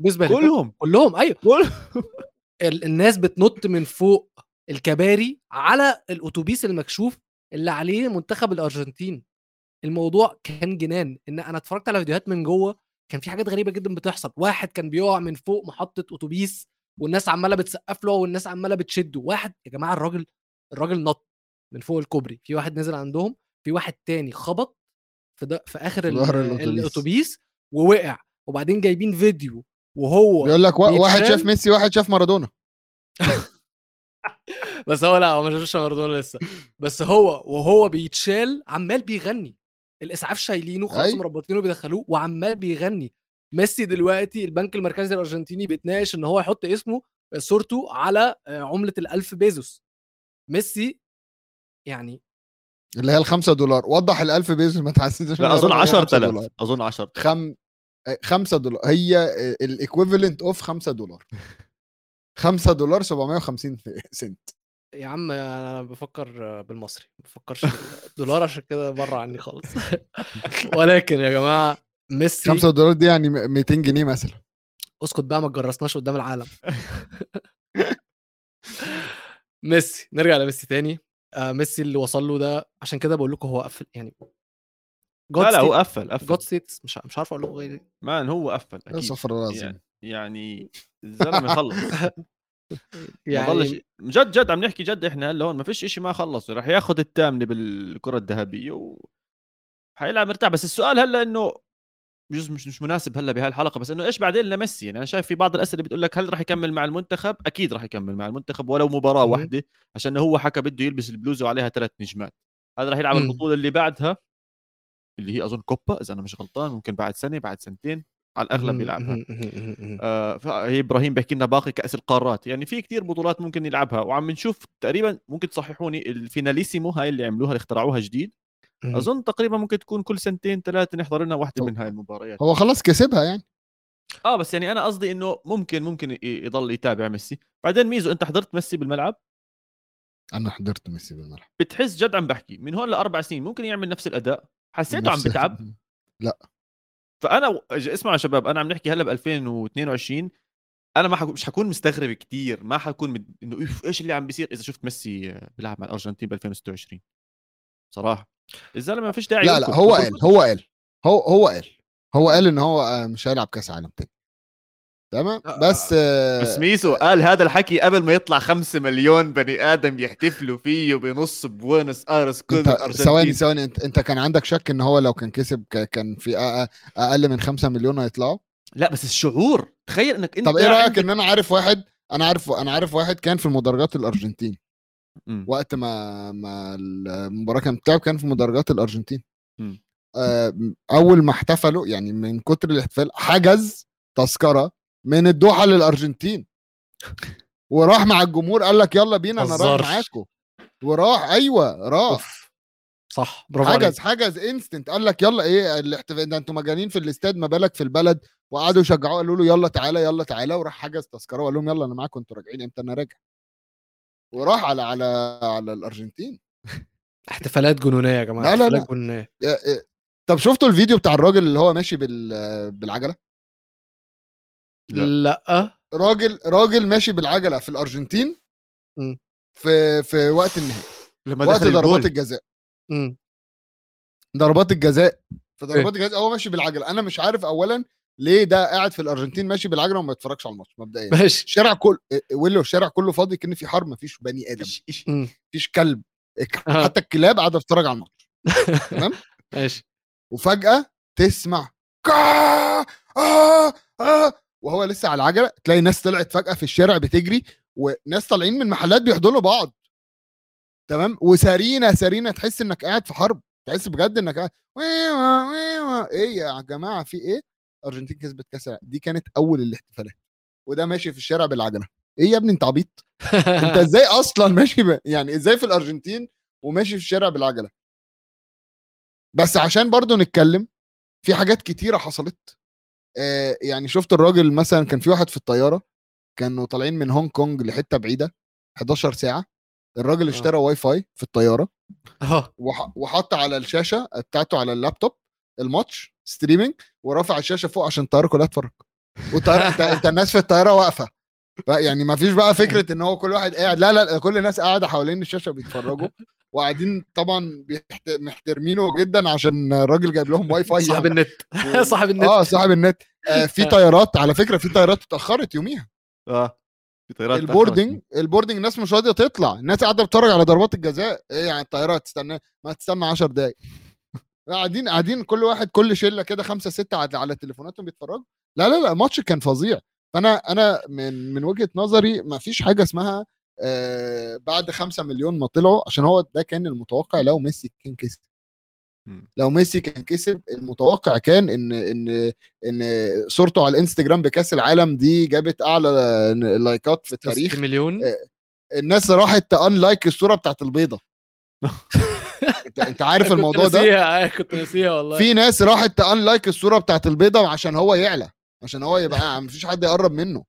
كلهم. 0.41 0.73
كلهم 0.79 1.17
أيوه. 1.17 1.37
كل 1.43 1.65
ال- 2.63 2.85
الناس 2.85 3.17
بتنط 3.19 3.67
من 3.67 3.85
فوق 3.85 4.31
الكباري 4.71 5.41
على 5.53 6.03
الأتوبيس 6.11 6.65
المكشوف 6.65 7.19
اللي 7.55 7.71
عليه 7.71 8.09
منتخب 8.09 8.53
الأرجنتين. 8.53 9.23
الموضوع 9.85 10.41
كان 10.45 10.79
جنان. 10.79 11.19
إن 11.29 11.41
أنا 11.41 11.59
اتفرجت 11.59 11.89
على 11.89 11.99
فيديوهات 11.99 12.29
من 12.29 12.43
جوه 12.43 12.79
كان 13.13 13.21
في 13.21 13.31
حاجات 13.31 13.49
غريبة 13.49 13.71
جدا 13.71 13.95
بتحصل. 13.95 14.33
واحد 14.37 14.69
كان 14.69 14.91
بيقع 14.91 15.19
من 15.19 15.35
فوق 15.35 15.67
محطة 15.67 16.01
أتوبيس 16.15 16.69
والناس 17.01 17.29
عمالة 17.29 17.57
بتسقف 17.57 18.05
له 18.05 18.13
والناس 18.13 18.47
عمالة 18.47 18.75
بتشده. 18.75 19.21
واحد 19.21 19.53
يا 19.67 19.71
جماعة 19.71 19.93
الراجل 19.93 20.27
الراجل 20.73 21.03
نط 21.03 21.27
من 21.75 21.81
فوق 21.81 21.99
الكوبري. 21.99 22.41
في 22.45 22.55
واحد 22.55 22.79
نزل 22.79 22.95
عندهم 22.95 23.37
في 23.65 23.73
واحد 23.73 23.93
تاني 24.07 24.33
خبط 24.33 24.79
في, 25.37 25.47
ده 25.47 25.65
في 25.67 25.79
آخر. 25.79 26.09
الأتوبيس 26.09 27.39
ووقع 27.75 28.19
وبعدين 28.49 28.81
جايبين 28.81 29.13
فيديو 29.17 29.65
وهو 29.99 30.43
بيقول 30.45 30.63
لك 30.63 30.79
وا- 30.79 30.89
واحد. 30.91 31.25
شاف 31.25 31.45
ميسي 31.45 31.71
واحد 31.71 31.93
شاف 31.93 32.11
مارادونا 32.11 32.49
بس 34.89 35.05
هو 35.05 35.17
لأ 35.17 35.29
هو 35.31 35.43
ما 35.43 35.51
شافش 35.51 35.77
مارادونا 35.77 36.17
لسه 36.21 36.39
بس 36.79 37.03
هو 37.03 37.43
وهو 37.47 37.89
بيتشال 37.89 38.63
عمال 38.69 39.03
بيغني 39.03 39.57
الإسعاف 40.03 40.39
شايلينه 40.39 40.87
خلاص. 40.89 41.15
مربطينه 41.15 41.61
بيدخلوه 41.61 42.05
وعمال 42.09 42.57
بيغني 42.57 43.13
ميسي 43.55 43.87
دلوقتي 43.87 44.45
البنك 44.45 44.77
المركزي 44.77 45.15
الأرجنتيني 45.15 45.67
بيتناقش 45.67 46.15
إن 46.15 46.25
هو 46.25 46.41
يحط 46.41 46.65
اسمه 46.65 47.03
صورته 47.39 47.93
على 47.93 48.35
آه، 48.47 48.61
عملة 48.63 48.93
الألف 48.99 49.35
بيزوس 49.35 49.83
ميسي 50.51 51.01
يعني 51.89 52.23
اللي 52.97 53.13
هي 53.13 53.17
الخمسة 53.17 53.53
دولار. 53.53 53.87
وضح 53.87 54.21
الألف 54.21 54.53
بيزو 54.53 54.83
ما 54.83 54.91
تحسسش 54.91 55.41
لا 55.41 55.55
أظن 55.55 55.73
10000 55.73 56.51
أظن 56.61 56.81
10 56.81 57.11
خم... 57.17 57.55
خمسة 58.25 58.57
دولار. 58.57 58.81
هي 58.85 59.35
ال 59.61 59.68
equivalent 59.68 60.43
of 60.43 60.61
خمسة 60.61 60.93
دولار. 60.93 61.25
خمسة 62.39 62.73
دولار 62.73 63.03
750 63.03 63.77
سنت. 64.11 64.51
يا 64.95 65.07
عم 65.07 65.31
أنا 65.31 65.83
بفكر 65.83 66.63
بالمصري 66.63 67.05
ما 67.19 67.25
بفكرش 67.25 67.67
بالدولار 68.05 68.43
عشان 68.43 68.63
كده 68.69 68.91
بره 68.91 69.17
عني 69.17 69.39
خالص. 69.39 69.67
ولكن 70.77 71.21
يا 71.21 71.31
جماعة 71.31 71.79
ميسي 72.13 72.51
5 72.51 72.71
دولار 72.71 72.93
دي 72.93 73.07
يعني 73.07 73.29
200 73.29 73.75
جنيه 73.75 74.05
مثلا. 74.05 74.33
اسكت 75.03 75.25
بقى 75.25 75.43
ما 75.43 75.49
تجرسناش 75.49 75.97
قدام 75.97 76.17
العالم. 76.17 76.47
ميسي 79.65 80.09
نرجع 80.13 80.37
لميسي 80.37 80.67
تاني. 80.67 80.93
آه 80.93 80.99
ميسي 81.39 81.83
اللي 81.83 81.97
وصل 81.99 82.29
له 82.29 82.39
ده 82.39 82.69
عشان 82.83 82.99
كده 82.99 83.17
بقول 83.17 83.33
لكم 83.33 83.49
هو 83.49 83.61
قفل 83.61 83.87
يعني 83.95 84.15
لا 85.31 85.51
لا 85.51 85.61
هو 85.61 85.75
قفل 85.75 86.11
قفل. 86.11 86.27
God 86.27 86.43
status 86.43 86.85
مش 86.85 86.99
مش 87.05 87.19
عارف 87.19 87.33
أقول 87.33 87.43
لكم 87.43 87.53
غير 87.53 87.71
إيه. 87.71 87.91
man 88.03 88.29
هو 88.29 88.51
قفل 88.51 88.79
أكيد. 88.87 88.99
صفر 89.01 89.31
العظيم 89.39 89.63
يعني, 89.63 89.81
يعني 90.03 90.71
الزلمة 91.05 91.55
خلص. 91.55 91.77
يعني 93.27 93.85
جد 94.01 94.31
جد 94.31 94.51
عم 94.51 94.65
نحكي 94.65 94.83
جد 94.83 95.05
إحنا 95.05 95.31
هلأ 95.31 95.45
هون 95.45 95.57
ما 95.57 95.63
فيش 95.63 95.85
شيء 95.85 96.03
ما 96.03 96.13
خلص 96.13 96.51
راح 96.51 96.69
ياخذ 96.69 96.99
الثامنه 96.99 97.45
بالكرة 97.45 98.19
الذهبية 98.19 98.73
و 98.73 98.99
حيلعب 99.99 100.27
مرتاح. 100.27 100.49
بس 100.51 100.65
السؤال 100.65 100.99
هلأ 100.99 101.23
إنه 101.23 101.53
بجوز 102.33 102.51
مش 102.51 102.69
مش 102.69 102.83
مناسب 102.83 103.19
هلا 103.19 103.33
بهاي 103.33 103.49
الحلقة 103.49 103.79
بس 103.79 103.91
إنه 103.91 104.05
إيش 104.05 104.19
بعدين 104.19 104.45
لميسي؟ 104.45 104.87
يعني 104.87 104.99
أنا 104.99 105.07
شايف 105.07 105.27
في 105.27 105.35
بعض 105.35 105.55
الأسئلة 105.55 105.83
بتقول 105.83 106.03
لك 106.03 106.19
هل 106.19 106.31
راح 106.31 106.41
يكمل 106.41 106.73
مع 106.73 106.85
المنتخب؟ 106.85 107.37
أكيد 107.47 107.73
راح 107.73 107.83
يكمل 107.83 108.17
مع 108.17 108.27
المنتخب 108.27 108.69
ولو 108.69 108.89
مباراة. 108.89 109.25
واحدة 109.25 109.63
عشان 109.95 110.17
هو 110.17 110.39
حكى 110.39 110.61
بده 110.61 110.85
يلبس 110.85 111.11
البلوزة 111.11 111.45
وعليها 111.45 111.69
ثلاث 111.69 111.91
نجمات. 112.01 112.35
هذا 112.79 112.91
راح 112.91 112.99
يلعب. 112.99 113.17
البطولة 113.17 113.55
اللي 113.55 113.71
بعدها 113.71 114.17
اللي 115.19 115.35
هي 115.35 115.45
أظن 115.45 115.61
كوبا 115.61 116.01
إذا 116.01 116.15
أنا 116.15 116.23
مش 116.23 116.41
غلطان 116.41 116.71
ممكن 116.71 116.95
بعد 116.95 117.17
سنة 117.17 117.39
بعد 117.39 117.61
سنتين 117.61 118.05
على 118.37 118.47
الأغلب 118.47 118.81
يلعبها. 118.81 119.25
آه 120.01 120.37
فهي 120.37 120.81
إبراهيم 120.81 121.15
بيحكي 121.15 121.35
لنا 121.35 121.47
باقي 121.47 121.73
كأس 121.73 121.95
القارات. 121.95 122.47
يعني 122.47 122.67
في 122.67 122.83
كتير 122.83 123.05
بطولات 123.05 123.41
ممكن 123.41 123.67
يلعبها 123.67 124.01
وعم 124.01 124.31
نشوف 124.31 124.65
تقريبا 124.81 125.19
ممكن 125.29 125.49
تصححوني 125.49 126.11
الفيناليسيمو 126.11 126.91
هاي 126.91 127.09
اللي 127.09 127.25
عملوها 127.25 127.51
اللي 127.51 127.57
اخترعوها 127.57 128.01
جديد 128.01 128.33
أظن 128.85 129.25
تقريبا 129.25 129.57
ممكن 129.57 129.79
تكون 129.79 130.03
كل 130.03 130.19
سنتين 130.19 130.61
ثلاثة 130.61 130.99
نحضر 130.99 131.25
لنا 131.25 131.35
واحدة 131.35 131.65
من 131.65 131.79
هاي 131.79 131.89
المباريات. 131.89 132.43
هو 132.43 132.55
خلاص 132.55 132.83
كسبها 132.83 133.25
يعني؟ 133.25 133.43
آه 134.25 134.37
بس 134.37 134.55
يعني 134.55 134.73
أنا 134.73 134.85
قصدي 134.85 135.13
إنه 135.13 135.39
ممكن 135.45 135.83
ممكن 135.83 136.19
يضل 136.23 136.71
يتابع 136.71 137.09
ميسي. 137.09 137.39
بعدين 137.65 137.87
ميزو 137.87 138.13
أنت 138.13 138.25
حضرت 138.25 138.55
ميسي 138.55 138.77
بالملعب؟ 138.77 139.21
أنا 140.35 140.51
حضرت 140.51 140.91
ميسي 140.91 141.15
بالملعب. 141.15 141.49
بتحس 141.61 141.97
جد 141.97 142.15
عم 142.15 142.27
بحكي. 142.27 142.59
من 142.59 142.75
هون 142.75 142.91
لأربع 142.91 143.21
سنين 143.21 143.45
ممكن 143.45 143.65
يعمل 143.65 143.89
نفس 143.89 144.07
الأداء. 144.07 144.45
حسيته 144.75 145.11
عم 145.11 145.19
بتعب. 145.27 145.59
لا. 146.21 146.39
فأنا 147.23 147.61
اسمعوا 147.71 148.13
يا 148.13 148.19
شباب 148.19 148.47
أنا 148.47 148.61
عم 148.61 148.69
نحكي 148.69 148.93
هلأ 148.93 149.03
ب 149.03 149.09
2022 149.09 150.31
أنا 150.97 151.09
ما 151.09 151.17
حكون 151.17 151.33
مش 151.33 151.45
حكون 151.45 151.67
مستغرب 151.67 152.13
كتير. 152.13 152.65
ما 152.65 152.79
حكون 152.79 153.11
مد... 153.11 153.37
إنه 153.43 153.69
إيش 153.85 154.01
اللي 154.01 154.13
عم 154.13 154.27
بيصير 154.27 154.49
إذا 154.53 154.63
شفت 154.63 154.85
ميسي 154.85 155.41
بيلعب 155.59 155.81
مع 155.81 155.87
الأرجنتين 155.87 156.29
ب 156.29 156.33
2026 156.33 157.01
صراحة. 157.95 158.36
الزلمة 158.77 159.01
ما 159.01 159.13
فيش 159.13 159.29
داعي 159.29 159.47
لا 159.47 159.61
لا. 159.61 159.75
هو 159.75 159.95
قال 159.95 160.25
هو 160.25 160.41
قال 160.41 160.65
هو 161.07 161.21
هو 161.21 161.49
قال 161.49 161.65
هو 162.17 162.31
قال 162.31 162.47
إن 162.47 162.59
هو 162.59 162.83
آه، 162.83 163.07
مش 163.07 163.29
هيلعب 163.29 163.47
كأس 163.47 163.71
عالم 163.71 163.91
تاني. 163.97 164.11
تمام؟ 165.13 165.41
بس 165.63 165.91
آه، 165.93 166.43
بس 166.43 166.59
ميزو 166.59 166.95
قال 166.95 167.23
هذا 167.23 167.43
الحكي 167.43 167.81
قبل 167.81 168.03
ما 168.03 168.13
يطلع 168.13 168.39
خمسة 168.39 168.81
مليون 168.81 169.33
بني 169.33 169.63
آدم 169.65 169.99
يحتفلوا 169.99 170.59
فيه 170.59 170.95
بنص 170.95 171.47
بوينس 171.47 172.05
ايرس 172.11 172.43
كل 172.43 172.65
ثواني 172.93 173.33
ثواني 173.33 173.65
أنت 173.65 173.79
أنت 173.85 174.01
كان 174.01 174.19
عندك 174.19 174.45
شك 174.45 174.71
إن 174.71 174.81
هو 174.81 174.99
لو 174.99 175.13
كان 175.13 175.31
كسب 175.31 175.65
كان 175.93 176.17
في 176.17 176.37
أقل 176.97 177.29
من 177.29 177.41
5 177.41 177.69
مليون 177.69 177.99
هيطلعوا؟ 177.99 178.39
لا 178.75 178.91
بس 178.93 179.05
الشعور 179.05 179.73
تخيل 179.87 180.15
إنك 180.15 180.39
أنت 180.39 180.47
طب 180.47 180.57
إيه 180.57 180.67
رأيك 180.67 180.83
عندك- 180.85 180.99
إن 180.99 181.11
أنا 181.11 181.25
عارف 181.25 181.53
واحد 181.53 181.85
أنا 182.13 182.27
عارف 182.27 182.51
أنا 182.53 182.73
عارف 182.73 182.95
واحد 182.95 183.21
كان 183.21 183.37
في 183.37 183.47
المدرجات 183.47 183.97
الأرجنتين؟ 183.97 184.57
وقت 185.47 185.75
ما 185.75 186.33
ما 186.33 186.75
المباراة 186.75 187.61
كانت 187.61 187.81
بتلعب 187.81 188.01
كان 188.01 188.17
في 188.17 188.27
مدرجات 188.27 188.71
الأرجنتين. 188.71 189.23
آه، 190.17 190.55
أول 190.91 191.23
ما 191.23 191.31
احتفلوا 191.31 191.87
يعني 191.87 192.13
من 192.13 192.41
كتر 192.41 192.71
الاحتفال 192.71 193.11
حجز 193.15 193.87
تذكرة 194.19 194.71
من 195.07 195.27
الدوحة 195.27 195.65
للأرجنتين. 195.67 196.47
وراح 197.71 198.07
مع 198.07 198.23
الجمهور 198.23 198.63
قال 198.63 198.79
لك 198.79 198.95
يلا 198.97 199.17
بينا 199.17 199.43
أنا 199.43 199.57
رايح. 199.57 199.81
معاكم. 199.81 200.25
وراح 200.85 201.31
أيوه 201.31 201.89
راح. 201.89 202.11
أوف. 202.11 202.51
صح 203.13 203.47
برافو 203.51 203.71
حجز 203.71 203.99
حجز 203.99 204.39
انستنت 204.39 204.91
قال 204.91 205.05
لك 205.05 205.23
يلا 205.23 205.43
إيه 205.43 205.79
الاحتفال 205.79 206.29
ده 206.29 206.37
أنتوا 206.37 206.55
مجانين 206.55 206.89
في 206.89 206.99
الاستاد 206.99 207.37
ما 207.37 207.47
بالك 207.47 207.75
في 207.75 207.81
البلد. 207.81 208.21
وقعدوا 208.51 208.83
يشجعوه 208.83 209.17
قالوا 209.17 209.37
له 209.37 209.47
يلا 209.47 209.69
تعالى 209.69 210.03
يلا 210.03 210.25
تعالى. 210.25 210.55
وراح 210.55 210.79
حجز 210.79 211.07
تذكرة 211.07 211.43
وقال 211.43 211.55
لهم 211.55 211.69
يلا 211.69 211.85
أنا 211.85 211.95
معاكم 211.95 212.21
أنتوا 212.21 212.37
راجعين 212.37 212.63
إمتى 212.63 212.81
أنا 212.81 212.95
راجع. 212.95 213.17
وراح 214.35 214.65
على 214.65 214.83
على 214.83 215.05
على 215.43 215.73
الأرجنتين 215.73 216.41
احتفالات 217.31 217.81
جنونية 217.83 218.09
يا 218.09 218.25
جماعة 218.25 218.43
لا، 218.45 218.57
لا، 218.57 218.65
احتفالات 218.65 218.89
لا. 218.91 218.95
جنونية 218.95 219.31
إيه. 219.43 219.87
طب 220.29 220.37
شفتوا 220.37 220.69
الفيديو 220.69 220.99
بتاع 220.99 221.15
الراجل 221.15 221.39
اللي 221.39 221.59
هو 221.59 221.73
ماشي 221.73 221.97
بال 221.97 222.31
بالعجلة 222.73 223.15
لا. 224.91 225.05
لا 225.07 225.79
راجل 225.95 226.39
راجل 226.47 226.87
ماشي 226.87 227.13
بالعجلة 227.13 227.59
في 227.59 227.69
الأرجنتين 227.69 228.37
مم. 228.99 229.19
في 229.59 230.03
في 230.03 230.31
وقت 230.31 230.59
النهائي 230.59 230.83
لما 231.27 231.47
وقت 231.47 231.61
دخل 231.61 231.73
ضربات 231.73 232.07
الجزاء 232.07 232.43
مم. 232.91 233.17
ضربات 234.37 234.73
الجزاء 234.73 235.21
في 235.57 235.67
ضربات 235.67 235.97
إيه. 235.97 236.03
الجزاء 236.05 236.21
هو 236.21 236.31
ماشي 236.31 236.51
بالعجلة 236.51 236.91
أنا 236.91 237.03
مش 237.03 237.21
عارف 237.21 237.45
اولا 237.45 237.85
ليه 238.19 238.45
ده 238.45 238.67
قاعد 238.71 238.93
في 238.93 239.03
الأرجنتين 239.03 239.47
ماشي 239.49 239.69
بالعجلة 239.69 239.99
وما 239.99 240.13
يتفرجش 240.13 240.47
على 240.47 240.53
الماتش؟ 240.53 240.75
مبدئيا. 240.79 241.11
ماشي. 241.11 241.45
الشارع 241.45 241.75
كله 241.75 241.99
ويلو 242.35 242.61
الشارع 242.61 242.89
كله 242.89 243.13
فاضي 243.13 243.37
كان 243.37 243.55
في 243.55 243.67
حرب 243.67 243.87
مفيش 243.87 244.19
بني 244.21 244.53
آدم. 244.53 244.65
مم. 245.09 245.29
مفيش. 245.49 245.69
كلب. 245.69 246.03
آه. 246.69 246.85
حتى 246.85 247.01
الكلاب 247.01 247.39
قاعدة 247.39 247.59
تتفرج 247.61 247.87
على 247.87 247.95
الماتش. 247.95 248.29
تمام؟ 248.91 249.13
ماشي. 249.55 249.87
وفجأة 250.33 250.87
تسمع 251.19 251.71
كا 252.07 252.13
آه 253.17 253.73
آه 254.01 254.33
وهو 254.65 254.85
لسه 254.85 255.09
على 255.09 255.23
العجلة 255.23 255.51
تلاقي 255.65 255.81
ناس 255.81 256.03
طلعت 256.03 256.33
فجأة 256.33 256.55
في 256.55 256.63
الشارع 256.63 256.99
بتجري 256.99 257.43
وناس 257.77 258.27
طالعين 258.27 258.59
من 258.59 258.69
محلات 258.69 259.03
بيحضنوا 259.03 259.41
بعض. 259.41 259.73
تمام؟ 260.91 261.19
وسارينا 261.21 261.95
سارينا 261.95 262.31
تحس 262.31 262.61
إنك 262.61 262.85
قاعد 262.85 263.07
في 263.07 263.15
حرب. 263.15 263.41
تحس 263.69 263.89
بجد 263.89 264.19
إنك 264.19 264.37
قاعد 264.37 264.51
ويوا 264.77 265.51
ويوا. 265.51 266.13
إيه 266.13 266.37
يا 266.37 266.61
جماعة 266.61 267.05
في 267.05 267.17
إيه؟ 267.17 267.41
الارجنتين 267.85 268.19
كسبت 268.19 268.47
كأس 268.53 268.69
العالم. 268.69 268.89
دي 268.89 268.99
كانت 268.99 269.29
أول 269.37 269.61
الاحتفالات. 269.63 270.15
وده 270.69 270.87
ماشي 270.87 271.13
في 271.13 271.19
الشارع 271.19 271.47
بالعجله 271.47 271.87
إيه 272.19 272.27
يا 272.31 272.37
ابني 272.37 272.53
أنت 272.53 272.65
عبيط؟ 272.65 273.05
أنت 273.35 273.77
إزاي 273.87 274.05
أصلا 274.07 274.49
ماشي 274.49 274.83
ب... 274.83 275.01
يعني 275.05 275.35
إزاي 275.35 275.59
في 275.59 275.67
الأرجنتين 275.67 276.29
وماشي 276.65 276.91
في 276.91 276.97
الشارع 276.97 277.29
بالعجلة؟ 277.29 277.71
بس 279.37 279.57
عشان 279.57 279.91
برضو 279.91 280.17
نتكلم 280.17 280.69
في 281.27 281.35
حاجات 281.35 281.63
كتيرة 281.63 281.97
حصلت. 281.99 282.57
آه 283.19 283.57
يعني 283.63 283.89
شفت 283.89 284.13
الراجل 284.13 284.53
مثلا 284.53 284.87
كان 284.87 285.01
في 285.01 285.11
واحد 285.11 285.31
في 285.31 285.37
الطيارة 285.37 285.83
كانوا 286.39 286.67
طالعين 286.67 286.95
من 286.95 287.11
هونج 287.11 287.31
كونج 287.31 287.63
لحتة 287.63 287.97
بعيدة 287.97 288.35
11 288.79 289.13
ساعة. 289.13 289.45
الراجل 289.99 290.27
آه. 290.27 290.31
اشترى 290.31 290.57
واي 290.57 290.77
فاي 290.77 291.07
في 291.15 291.23
الطيارة. 291.23 291.69
آه. 292.23 292.55
وح- 292.59 292.93
وحط 292.97 293.35
على 293.35 293.57
الشاشة 293.57 294.09
بتاعته 294.17 294.59
على 294.61 294.73
اللابتوب. 294.73 295.13
الماتش 295.61 296.15
streaming 296.25 296.75
ورافع 297.03 297.39
الشاشة 297.39 297.67
فوق 297.67 297.87
عشان 297.87 298.05
الطيارة 298.05 298.27
كلها 298.27 298.47
تتفرج. 298.47 298.71
والطيارة 299.35 299.69
انت, 299.69 299.81
انت 299.81 300.07
الناس 300.07 300.33
في 300.33 300.39
الطيارة 300.39 300.73
واقفة. 300.73 301.09
يعني 301.69 302.05
ما 302.05 302.17
فيش 302.17 302.33
بقى 302.33 302.55
فكرة 302.55 302.93
إن 302.93 303.03
هو 303.03 303.19
كل 303.19 303.33
واحد 303.33 303.55
قاعد 303.55 303.79
لا 303.79 303.93
لا 303.93 304.19
كل 304.19 304.39
الناس 304.39 304.61
قاعدة 304.61 304.89
حوالين 304.89 305.23
الشاشة 305.23 305.51
بيتفرجوا. 305.51 306.09
وقاعدين 306.53 307.05
طبعا 307.15 307.65
محترمينه 308.09 308.97
جدا 308.99 309.29
عشان 309.29 309.73
الراجل 309.73 310.13
جايب 310.13 310.31
لهم 310.31 310.51
واي 310.51 310.65
فاي 310.65 310.81
صاحب 310.81 311.07
يعني. 311.07 311.21
النت 311.21 311.83
صاحب 311.91 312.11
النت. 312.11 312.25
آه 312.25 312.43
صاحب 312.43 312.71
النت. 312.71 313.03
آه 313.29 313.47
في 313.47 313.65
طيارات 313.65 314.17
على 314.17 314.35
فكرة 314.35 314.57
في 314.57 314.69
طيارات 314.69 315.03
اتأخرت 315.03 315.55
يوميها. 315.55 315.89
آه. 316.29 316.59
في 317.09 317.15
طيارات 317.15 317.41
ال 317.41 317.47
boarding 317.47 318.01
ال 318.17 318.21
boarding 318.21 318.57
الناس 318.57 318.79
مش 318.79 318.93
راضية 318.93 319.13
تطلع. 319.13 319.53
الناس 319.53 319.79
قاعدة 319.85 320.05
بتتفرج 320.05 320.31
على 320.31 320.43
ضربات 320.45 320.75
الجزاء. 320.75 321.21
إيه 321.31 321.45
يعني 321.47 321.61
الطيارات 321.61 322.05
تستنى 322.05 322.39
ما 322.65 322.73
تستنى 322.73 323.07
10 323.07 323.27
دقايق. 323.27 323.57
قاعدين 324.49 324.89
قاعدين 324.89 325.23
كل 325.23 325.45
واحد 325.45 325.69
كل 325.71 325.97
شلة 325.97 326.23
كده 326.23 326.43
خمسة 326.43 326.71
ستة 326.71 326.97
على 326.97 327.19
على 327.19 327.35
تليفوناتهم 327.35 327.87
بيتفرجوا. 327.87 328.25
لا 328.57 328.69
لا 328.69 328.81
لا 328.83 328.93
الماتش 328.93 329.21
كان 329.21 329.41
فظيع. 329.41 329.81
فأنا 330.15 330.35
أنا 330.37 330.83
من 330.89 331.35
من 331.35 331.45
وجهة 331.45 331.69
نظري 331.75 332.23
ما 332.23 332.39
فيش 332.39 332.63
حاجة 332.63 332.83
اسمها 332.83 333.27
آه 333.61 334.37
بعد 334.37 334.71
خمسة 334.71 335.03
مليون 335.03 335.39
ما 335.39 335.47
طلعوا 335.47 335.83
عشان 335.87 336.05
هو 336.05 336.25
ده 336.35 336.43
كان 336.43 336.67
المتوقع 336.67 337.21
لو 337.21 337.39
ميسي 337.39 337.73
كان 337.85 337.95
كسب. 337.95 338.19
لو 339.37 339.51
ميسي 339.51 339.81
كان 339.81 340.05
كسب 340.05 340.43
المتوقع 340.51 341.19
كان 341.19 341.49
إن 341.51 341.73
إن 341.73 342.33
إن 342.67 342.83
صورته 343.29 343.65
على 343.67 343.75
الإنستجرام 343.75 344.23
بكأس 344.23 344.55
العالم 344.55 344.97
دي 344.97 345.27
جابت 345.27 345.63
أعلى 345.63 345.89
لايكات 346.61 347.07
في 347.07 347.13
التاريخ 347.13 347.51
60 347.53 347.63
مليون؟ 347.63 348.05
آه، 348.05 348.17
الناس 348.79 349.11
راحت 349.11 349.51
تعمل 349.51 349.75
unlike 349.75 350.07
الصورة 350.07 350.35
بتاعت 350.35 350.63
البيضة. 350.63 351.01
انت 352.67 352.79
انت 352.79 353.03
عارف 353.03 353.27
الموضوع 353.33 353.65
كنت 353.65 353.73
ده؟ 353.73 353.79
ناسيها 353.81 354.25
آه، 354.25 354.29
كنت 354.29 354.55
ناسيها 354.55 354.93
والله. 354.93 355.19
في 355.19 355.35
ناس 355.35 355.63
راحت 355.63 355.99
تعمل 355.99 356.25
unlike 356.25 356.49
الصورة 356.49 356.79
بتاعت 356.79 357.07
البيضة 357.07 357.49
عشان 357.49 357.77
هو 357.77 357.95
يعلى 357.95 358.31
عشان 358.63 358.83
هو 358.83 358.99
يبقى 358.99 359.43
مفيش 359.43 359.67
حد 359.67 359.85
يقرب 359.85 360.13
منه. 360.13 360.45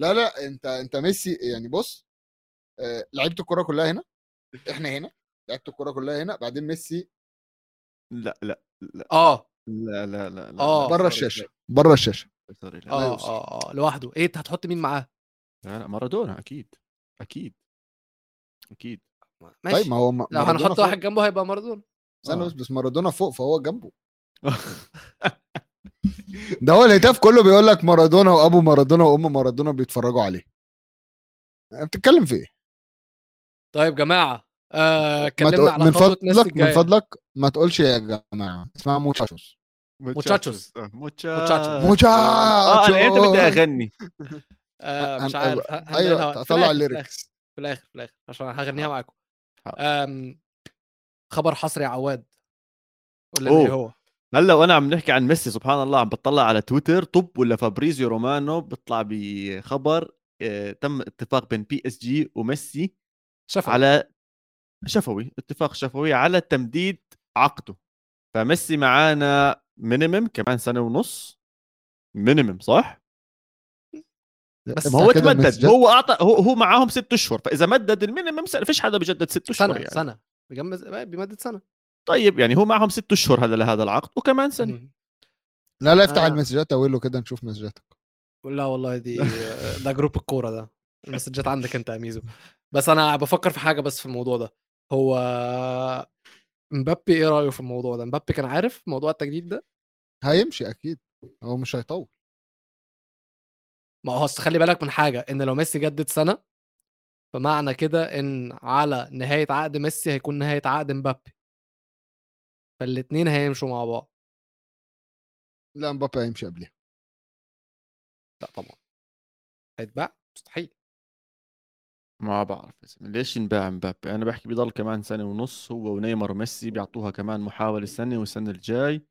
لا 0.00 0.12
لا 0.12 0.46
انت 0.46 0.66
انت 0.66 0.96
ميسي 0.96 1.38
يعني 1.52 1.68
بص 1.68 2.06
آه، 2.80 3.04
لعيبة 3.12 3.34
الكورة 3.40 3.62
كلها 3.62 3.90
هنا 3.90 4.02
إحنا 4.70 4.88
هنا 4.88 5.10
لعيبة 5.48 5.64
الكورة 5.68 5.92
كلها 5.92 6.22
هنا 6.22 6.36
بعدين 6.36 6.66
ميسي. 6.66 7.08
لا 8.12 8.34
لا 8.42 8.60
آه. 9.12 9.50
لا 9.68 10.06
لا 10.06 10.30
لا 10.30 10.52
لا 10.52 10.60
آه. 10.60 10.88
بره 10.88 11.06
الشاشة 11.06 11.48
بره 11.70 11.92
الشاشة. 11.92 12.28
sorry 12.60 12.78
لا. 12.80 12.84
لا 12.86 12.92
آه. 12.92 13.14
آه 13.28 13.68
آه 13.70 13.72
لوحده. 13.74 14.10
إيه 14.16 14.26
أنت 14.26 14.38
هتحط 14.38 14.66
مين 14.66 14.78
معاه؟ 14.78 15.08
لا 15.64 15.78
لا 15.78 15.86
مارادونا 15.86 16.38
أكيد. 16.38 16.74
أكيد. 17.20 17.54
أكيد. 18.72 19.00
ماشي 19.42 19.76
طيب 19.82 19.88
ما 19.90 19.96
هو 19.96 20.26
لو 20.30 20.40
هنحط. 20.42 20.78
واحد 20.78 21.00
جنبه 21.00 21.26
هيبقى 21.26 21.46
مارادونا. 21.46 21.82
استنى 22.24 22.42
آه. 22.42 22.46
بس 22.46 22.52
بس 22.52 22.70
مارادونا 22.70 23.10
فوق 23.10 23.32
فهو 23.34 23.60
جنبه. 23.60 23.92
ده 26.62 26.72
هو 26.72 26.84
الهتاف 26.84 27.18
كله 27.18 27.42
بيقول 27.42 27.66
لك 27.66 27.84
مارادونا 27.84 28.30
وأبو 28.30 28.60
مارادونا 28.60 29.04
وأم 29.04 29.32
مارادونا 29.32 29.70
بيتفرجوا 29.70 30.22
عليه. 30.22 30.42
بتتكلم 31.82 32.24
في 32.24 32.34
إيه؟ 32.34 32.46
طيب 33.74 33.94
جماعة 33.94 34.44
آه 34.72 35.26
اتكلمنا 35.26 35.56
تقول- 35.56 35.68
على 35.68 35.84
من 35.84 35.90
فضلك 35.90 36.56
من 36.56 36.72
فضلك 36.72 37.14
ما 37.34 37.48
تقولش 37.48 37.80
يا 37.80 37.98
جماعة 37.98 38.68
اسمها 38.76 38.98
موتشاتشوس 38.98 39.58
موتشاتشوس. 40.02 40.72
آه، 40.76 40.90
موتشاتشوس. 40.94 41.84
موتشاتشوس 41.84 42.04
آه 42.14 42.86
أنا 42.88 43.06
إمتى 43.06 43.20
بدي 43.28 43.38
أغني. 43.40 43.92
آه 44.80 45.18
مش 45.24 45.34
عارف 45.34 45.60
أيوه 45.70 46.42
في 46.42 46.48
طلع 46.48 46.70
ال 46.70 46.78
lyrics. 46.78 47.32
في 47.54 47.60
الآخر 47.60 47.82
في 47.82 47.94
الآخر 47.94 48.12
عشان 48.28 48.46
هغنيها 48.46 48.88
معاكم. 48.88 49.12
خبر 51.32 51.54
حصري 51.54 51.84
عواد 51.84 52.24
قول. 53.38 53.48
إيه 53.48 53.72
هو 53.72 53.92
هلأ 54.34 54.54
وأنا 54.54 54.74
عم 54.74 54.90
نحكي 54.94 55.12
عن 55.12 55.26
ميسي 55.26 55.50
سبحان 55.50 55.82
الله 55.82 56.00
عم 56.00 56.08
بطلع 56.08 56.42
على 56.42 56.62
تويتر 56.62 57.04
طب 57.04 57.38
ولا 57.38 57.56
فابريزيو 57.56 58.08
رومانو 58.08 58.60
بيطلع 58.60 59.02
بخبر 59.06 60.10
آه، 60.42 60.72
تم 60.72 61.00
اتفاق 61.00 61.50
بين 61.50 61.62
بي 61.62 61.82
اس 61.86 61.98
جي 61.98 62.30
وميسي 62.34 62.94
شفا 63.50 63.72
على 63.72 64.10
شفوي 64.86 65.32
اتفاق 65.38 65.74
شفوي 65.74 66.12
على 66.12 66.40
تمديد 66.40 67.02
عقده 67.36 67.76
فميسي 68.34 68.76
معانا 68.76 69.62
minimum 69.76 70.26
كمان 70.26 70.58
سنة 70.58 70.80
ونص 70.80 71.40
minimum 72.16 72.58
صح؟ 72.60 73.03
بس 74.66 74.92
ما 74.92 75.02
هو 75.02 75.12
تمدد. 75.12 75.64
هو 75.64 75.88
أعطى 75.88 76.16
هو 76.20 76.34
هو 76.34 76.54
معاهم 76.54 76.88
ست 76.88 77.12
أشهر 77.12 77.38
فإذا 77.44 77.66
مدد 77.66 78.02
ال 78.02 78.08
minimum 78.08 78.46
سنه 78.46 78.64
فيش 78.64 78.80
حدا 78.80 78.98
بجدد 78.98 79.30
ست 79.30 79.50
أشهر 79.50 79.68
سنة 79.68 79.76
يعني. 79.76 79.90
سنة. 79.90 80.18
بيجدد 80.50 80.84
بيمدد 80.84 81.40
سنة. 81.40 81.60
طيب 82.08 82.38
يعني 82.38 82.56
هو 82.56 82.64
معهم 82.64 82.88
ست 82.88 83.12
أشهر 83.12 83.44
هذا 83.44 83.56
لهذا 83.56 83.82
العقد 83.82 84.10
وكمان 84.16 84.50
سنة. 84.50 84.88
لا 85.82 85.94
لا 85.94 86.04
افتح 86.04 86.22
آه. 86.22 86.26
المسجات 86.26 86.72
أقول 86.72 86.92
له 86.92 87.00
كده 87.00 87.20
نشوف 87.20 87.44
مسجاتك 87.44 87.84
لا 88.44 88.64
والله 88.64 88.96
دي 88.96 89.16
ده 89.84 89.92
جروب 89.92 90.16
الكورة 90.16 90.50
ده. 90.50 90.70
المسجات 91.08 91.48
عندك 91.48 91.76
انت 91.76 91.88
يا 91.88 91.98
ميزو. 91.98 92.20
بس 92.74 92.88
أنا 92.88 93.16
بفكر 93.16 93.50
في 93.50 93.58
حاجة 93.58 93.80
بس 93.80 94.00
في 94.00 94.06
الموضوع 94.06 94.36
ده. 94.36 94.52
هو 94.92 95.18
مبابي 96.72 97.12
إيه 97.14 97.28
رأيه 97.28 97.50
في 97.50 97.60
الموضوع 97.60 97.96
ده؟ 97.96 98.04
مبابي 98.04 98.32
كان 98.32 98.44
عارف 98.44 98.82
موضوع 98.86 99.10
التجديد 99.10 99.48
ده؟ 99.48 99.64
هيمشي 100.24 100.70
أكيد. 100.70 100.98
هو 101.42 101.56
مش 101.56 101.76
هيطول. 101.76 102.06
ما 104.06 104.12
هو 104.12 104.24
أصل 104.24 104.42
خلي 104.42 104.58
بالك 104.58 104.82
من 104.82 104.90
حاجة 104.90 105.20
إن 105.30 105.42
لو 105.42 105.54
ميسي 105.54 105.78
جدد 105.78 106.08
سنة 106.08 106.38
فمعنى 107.34 107.74
كده 107.74 108.18
إن 108.20 108.52
على 108.62 109.08
نهاية 109.12 109.46
عقد 109.50 109.76
ميسي 109.76 110.10
هيكون 110.12 110.38
نهاية 110.38 110.62
عقد 110.66 110.92
مبابي. 110.92 111.34
فالاثنين 112.80 113.28
هيمشوا 113.28 113.68
مع 113.68 113.84
بعض. 113.84 114.10
لا 115.76 115.92
مبابي 115.92 116.20
هيمشي 116.20 116.46
قبلها 116.46 116.70
لا 118.42 118.48
طبعا. 118.54 118.76
هيتباع؟ 119.80 120.16
مستحيل. 120.36 120.74
ما 122.22 122.42
بعرف. 122.42 122.74
ليش 123.00 123.36
ينباع 123.36 123.70
مبابي؟ 123.70 124.14
أنا 124.14 124.24
بحكي 124.24 124.48
بضل 124.48 124.70
كمان 124.70 125.02
سنة 125.02 125.24
ونص 125.24 125.72
هو 125.72 125.94
ونيمار 125.94 126.32
وميسي 126.32 126.70
بيعطوها 126.70 127.10
كمان 127.10 127.40
محاولة 127.40 127.86
سنه 127.86 128.18
والسنة 128.18 128.50
الجاي 128.50 129.06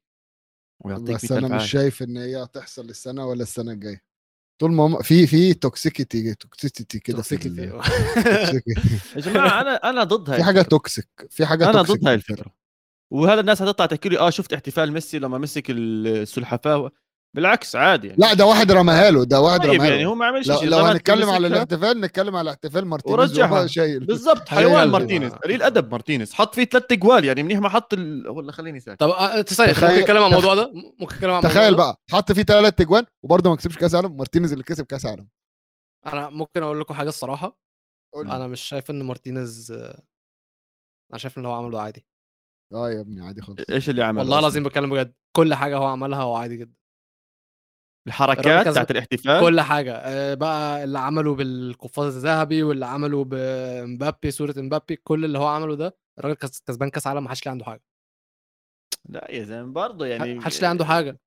ويعطيك 0.85 1.15
بس 1.15 1.31
100 1.31 1.45
أنا 1.45 1.55
مش. 1.55 1.71
شايف 1.71 2.01
إن 2.03 2.17
هي 2.17 2.43
هتحصل 2.43 2.89
السنة 2.89 3.25
ولا 3.27 3.43
السنة 3.43 3.71
الجاية. 3.71 4.12
طول 4.63 4.71
ما 4.73 4.83
هم 4.85 5.01
في 5.01 5.27
في 5.27 5.53
توكسيكيتي 5.53 6.35
توكسيتي 6.35 6.99
كده 6.99 7.21
في 7.21 7.37
توكسيكي 7.37 7.47
ال- 7.47 7.83
في- 7.83 8.61
toxicity. 8.61 9.15
يا 9.15 9.21
جماعة 9.21 9.61
أنا 9.61 9.75
أنا 9.89 10.03
ضد 10.03 10.29
هاي 10.29 10.37
في 10.37 10.43
حاجة 10.43 10.59
الفكرة. 10.59 10.69
توكسيك 10.69 11.07
في 11.29 11.45
حاجة 11.45 11.69
أنا 11.69 11.81
ضد 11.81 12.07
هاي. 12.07 12.13
الفكرة 12.15 12.53
وهذا 13.11 13.39
الناس 13.41 13.61
هتطلع 13.61 13.85
تحكي 13.85 14.09
لي 14.09 14.19
آه 14.19 14.29
شفت 14.29 14.53
احتفال 14.53 14.91
ميسي 14.91 15.19
لما 15.19 15.37
مسك 15.37 15.63
السلحفاة 15.69 16.91
بالعكس 17.35 17.75
عادي 17.75 18.07
يعني. 18.07 18.19
لا 18.21 18.33
ده 18.33 18.45
واحد 18.45 18.71
رماها 18.71 19.11
له 19.11 19.23
ده 19.25 19.41
واحد 19.41 19.59
طيب 19.61 19.71
رماها 19.73 19.89
يعني 19.89 20.05
هو 20.05 20.15
ما 20.15 20.25
عملش 20.25 20.47
لو, 20.47 20.57
شيء. 20.57 20.69
لو 20.69 20.77
هنتكلم 20.77 21.29
على. 21.29 21.47
الاحتفال 21.47 22.01
نتكلم 22.01 22.35
على 22.35 22.49
احتفال 22.49 22.85
مارتينيز 22.85 23.19
ورجعها. 23.19 23.67
شايل. 23.67 24.05
بالضبط 24.05 24.49
حيوان. 24.49 24.65
حيوان 24.71 24.87
ما- 24.87 24.99
مارتينيز 24.99 25.31
قليل 25.33 25.63
أدب 25.63 25.91
مارتينيز. 25.91 26.33
حط 26.33 26.55
فيه 26.55 26.63
ثلاث 26.65 26.93
جوال 26.93 27.25
يعني 27.25 27.43
منيح 27.43 27.59
ما 27.59 27.69
حط 27.69 27.93
ال... 27.93 28.27
والله 28.29 28.51
خليني 28.51 28.79
ساكت. 28.79 28.99
طب 28.99 29.09
آه، 29.09 29.41
تخيل- 29.41 29.67
ممكن 29.69 30.01
نتكلم 30.01 30.17
عن 30.23 30.25
الموضوع 30.29 30.55
ده؟ 30.55 30.71
ممكن 30.99 31.15
نتكلم 31.15 31.31
عن 31.31 31.37
الموضوع 31.39 31.49
تخيل؟ 31.49 31.75
بقى 31.75 32.01
حط 32.11 32.31
فيه 32.31 32.43
ثلاث 32.43 32.81
اجوان 32.81 33.05
وبرضه 33.23 33.49
ما 33.49 33.55
كسبش 33.55 33.77
كأس 33.77 33.95
عالم 33.95 34.17
مارتينيز 34.17 34.51
اللي 34.51 34.63
كسب 34.63 34.85
كأس 34.85 35.05
عالم 35.05 35.27
أنا 36.05 36.29
ممكن 36.29 36.63
أقول 36.63 36.79
لكم 36.79 36.93
حاجة 36.93 37.09
الصراحة. 37.09 37.59
قول 38.13 38.27
لي. 38.27 38.35
أنا 38.35 38.47
مش 38.47 38.61
شايف 38.61 38.89
إن 38.91 39.03
مارتينيز 39.03 39.71
أنا 41.11 41.17
شايف 41.17 41.37
إن 41.37 41.43
اللي 41.43 41.53
هو 41.55 41.57
عمله 41.57 41.81
عادي. 41.81 42.05
آه 42.73 42.89
يا 42.91 43.01
ابني 43.01 43.21
عادي 43.21 43.41
خالص. 43.41 43.59
إيش 43.69 43.89
اللي 43.89 44.03
عمل 44.03 44.19
والله؟ 44.19 44.39
العظيم 44.39 44.63
بتكلم 44.63 44.89
بجد. 44.89 45.13
كل 45.35 45.53
حاجة 45.53 45.77
هو 45.77 45.85
عملها 45.85 46.21
هو 46.21 46.35
عادي 46.35 46.57
جدا. 46.57 46.73
الحركات 48.07 48.67
بتاعت 48.67 48.91
الاحتفال. 48.91 49.41
كل 49.41 49.61
حاجة. 49.61 49.93
آه، 49.95 50.33
بقى 50.33 50.83
اللي 50.83 50.99
عمله 50.99 51.35
بالقفاز 51.35 52.15
الذهبي 52.15 52.63
واللي 52.63 52.85
عمله 52.85 53.23
بمبابي 53.29 54.31
صورة 54.31 54.53
مبابي 54.57 54.95
كل 54.95 55.25
اللي 55.25 55.39
هو 55.39 55.47
عمله 55.47 55.75
ده 55.75 55.95
الراجل 56.19 56.35
كس- 56.35 56.63
كسبان 56.67 56.89
كاس 56.89 57.07
عالم 57.07 57.23
ما 57.23 57.29
حدش 57.29 57.45
ليه 57.45 57.51
عنده 57.51 57.65
حاجة. 57.65 57.83
لا 59.09 59.27
يا 59.31 59.43
زلمة 59.43 59.73
برضه 59.73 60.05
يعني 60.05 60.33
ما 60.33 60.41
حدش 60.41 60.61
ليه 60.61 60.67
عنده 60.67 60.85
حاجة. 60.85 61.19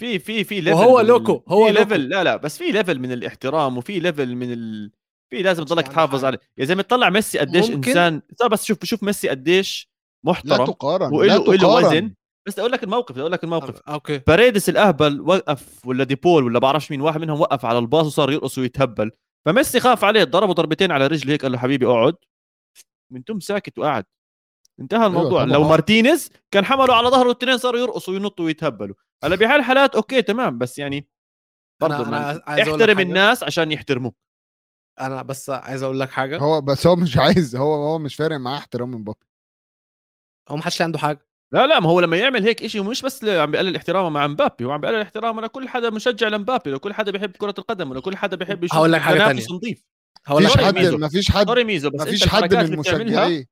في 0.00 0.18
في 0.18 0.44
في 0.44 0.60
level 0.60 0.76
وهو 0.76 1.00
loco، 1.00 1.42
هو. 1.48 1.68
level 1.68 2.00
لا 2.08 2.24
لا 2.24 2.36
بس 2.36 2.58
في 2.58 2.72
level 2.72 2.98
من 2.98 3.12
الاحترام 3.12 3.78
وفي 3.78 4.00
level 4.00 4.34
من 4.34 4.52
ال... 4.52 4.90
في 5.30 5.42
لازم 5.42 5.64
تضلك 5.64 5.88
تحافظ. 5.88 6.24
عليه. 6.24 6.38
يا 6.58 6.64
زلمة 6.64 6.82
تطلع 6.82 7.10
ميسي 7.10 7.38
قديش 7.38 7.70
ممكن- 7.70 7.88
إنسان. 7.88 8.22
بس 8.50 8.64
شوف 8.64 8.84
شوف 8.84 9.02
ميسي 9.02 9.28
قديش 9.28 9.90
لا 10.24 10.30
محترم. 10.30 10.66
تقارن 10.66 11.14
وإله 11.14 11.36
لا 11.36 11.56
تقارن 11.56 11.86
وزن. 11.86 12.14
بس 12.46 12.58
أقول 12.58 12.72
لك 12.72 12.84
الموقف 12.84 13.18
أقول 13.18 13.32
لك 13.32 13.44
الموقف. 13.44 13.80
okay. 13.88 14.18
باريدس 14.18 14.68
الأهبل 14.68 15.20
وقف 15.20 15.86
ولا 15.86 16.04
دي 16.04 16.20
بول 16.20 16.44
ولا 16.44 16.58
بعرفش 16.58 16.90
مين 16.90 17.00
واحد 17.00 17.20
منهم 17.20 17.40
وقف 17.40 17.64
على 17.64 17.78
الباص 17.78 18.06
وصار 18.06 18.30
يرقص 18.32 18.58
ويتهبل. 18.58 19.10
فميسي 19.46 19.80
خاف 19.80 20.04
عليه 20.04 20.24
ضربه 20.24 20.52
ضربتين 20.52 20.92
على 20.92 21.06
رجله 21.06 21.32
هيك 21.32 21.42
قال 21.42 21.52
له 21.52 21.58
حبيبي 21.58 21.86
أقعد. 21.86 22.14
من 23.12 23.22
ثم 23.22 23.40
ساكت 23.40 23.78
وقعد. 23.78 24.04
انتهى 24.80 25.06
الموضوع. 25.06 25.44
طبعاً. 25.44 25.52
لو 25.52 25.68
مارتينيز 25.68 26.30
كان 26.50 26.64
حمله 26.64 26.94
على 26.94 27.08
ظهره 27.08 27.26
الاثنين 27.30 27.58
صاروا 27.58 27.80
يرقصوا 27.80 28.14
وينطوا 28.14 28.44
ويتهبلوا. 28.44 28.94
هلا 29.24 29.36
بهالحالات 29.36 29.94
okay 29.96 30.22
تمام. 30.22 30.58
بس 30.58 30.78
يعني 30.78 31.08
برضه 31.82 32.04
من- 32.04 32.14
أقول 32.14 32.36
لك 32.36 32.48
احترم 32.48 32.96
حاجة. 32.96 33.02
الناس 33.06 33.42
عشان 33.42 33.72
يحترموك. 33.72 34.16
أنا 35.00 35.22
بس 35.22 35.50
عايز 35.50 35.82
أقول 35.82 36.00
لك 36.00 36.10
حاجة. 36.10 36.38
هو 36.38 36.60
بس 36.60 36.86
هو 36.86 36.96
مش 36.96 37.16
عايز 37.18 37.56
هو 37.56 37.74
هو 37.74 37.98
مش 37.98 38.14
فارق 38.16 38.36
معاه 38.36 38.58
احترام 38.58 38.90
مبابي. 38.90 39.26
هو 40.48 40.56
ما 40.56 40.62
حدش 40.62 40.82
عنده 40.82 40.98
حاجة. 40.98 41.29
لا 41.52 41.66
لا 41.66 41.80
ما 41.80 41.88
هو 41.90 42.00
لما 42.00 42.16
يعمل 42.16 42.42
هيك 42.42 42.66
شيء 42.66 42.82
مش 42.82 43.02
بس 43.02 43.24
عم 43.24 43.50
بيقلل 43.50 43.76
احترامه 43.76 44.08
مع 44.08 44.26
مبابي 44.26 44.64
هو 44.64 44.70
عم 44.70 44.80
بيقلل 44.80 45.00
احترامه 45.00 45.42
لكل 45.42 45.68
حدا 45.68 45.90
مشجع 45.90 46.28
لمبابي 46.28 46.70
لكل 46.70 46.92
حدا 46.94 47.12
بيحب 47.12 47.30
كرة 47.30 47.54
القدم 47.58 47.90
ولكل 47.90 48.16
حدا 48.16 48.36
بيحب 48.36 48.64
يشوف 48.64 48.76
هقول 48.76 48.92
لك 48.92 49.00
حاجة 49.00 49.18
تنافس 49.18 49.46
تانية. 49.46 49.56
نظيف 49.58 49.84
هقول 50.26 50.44
لك 50.44 50.50
حد 50.50 50.74
ميزو. 50.74 50.98
مفيش 50.98 51.30
حد 51.30 51.46
مفيش 51.50 52.22
أنت 52.22 52.32
حد 52.32 52.54
من 52.54 52.80
بتعملها 52.80 53.28
مشجعي 53.28 53.48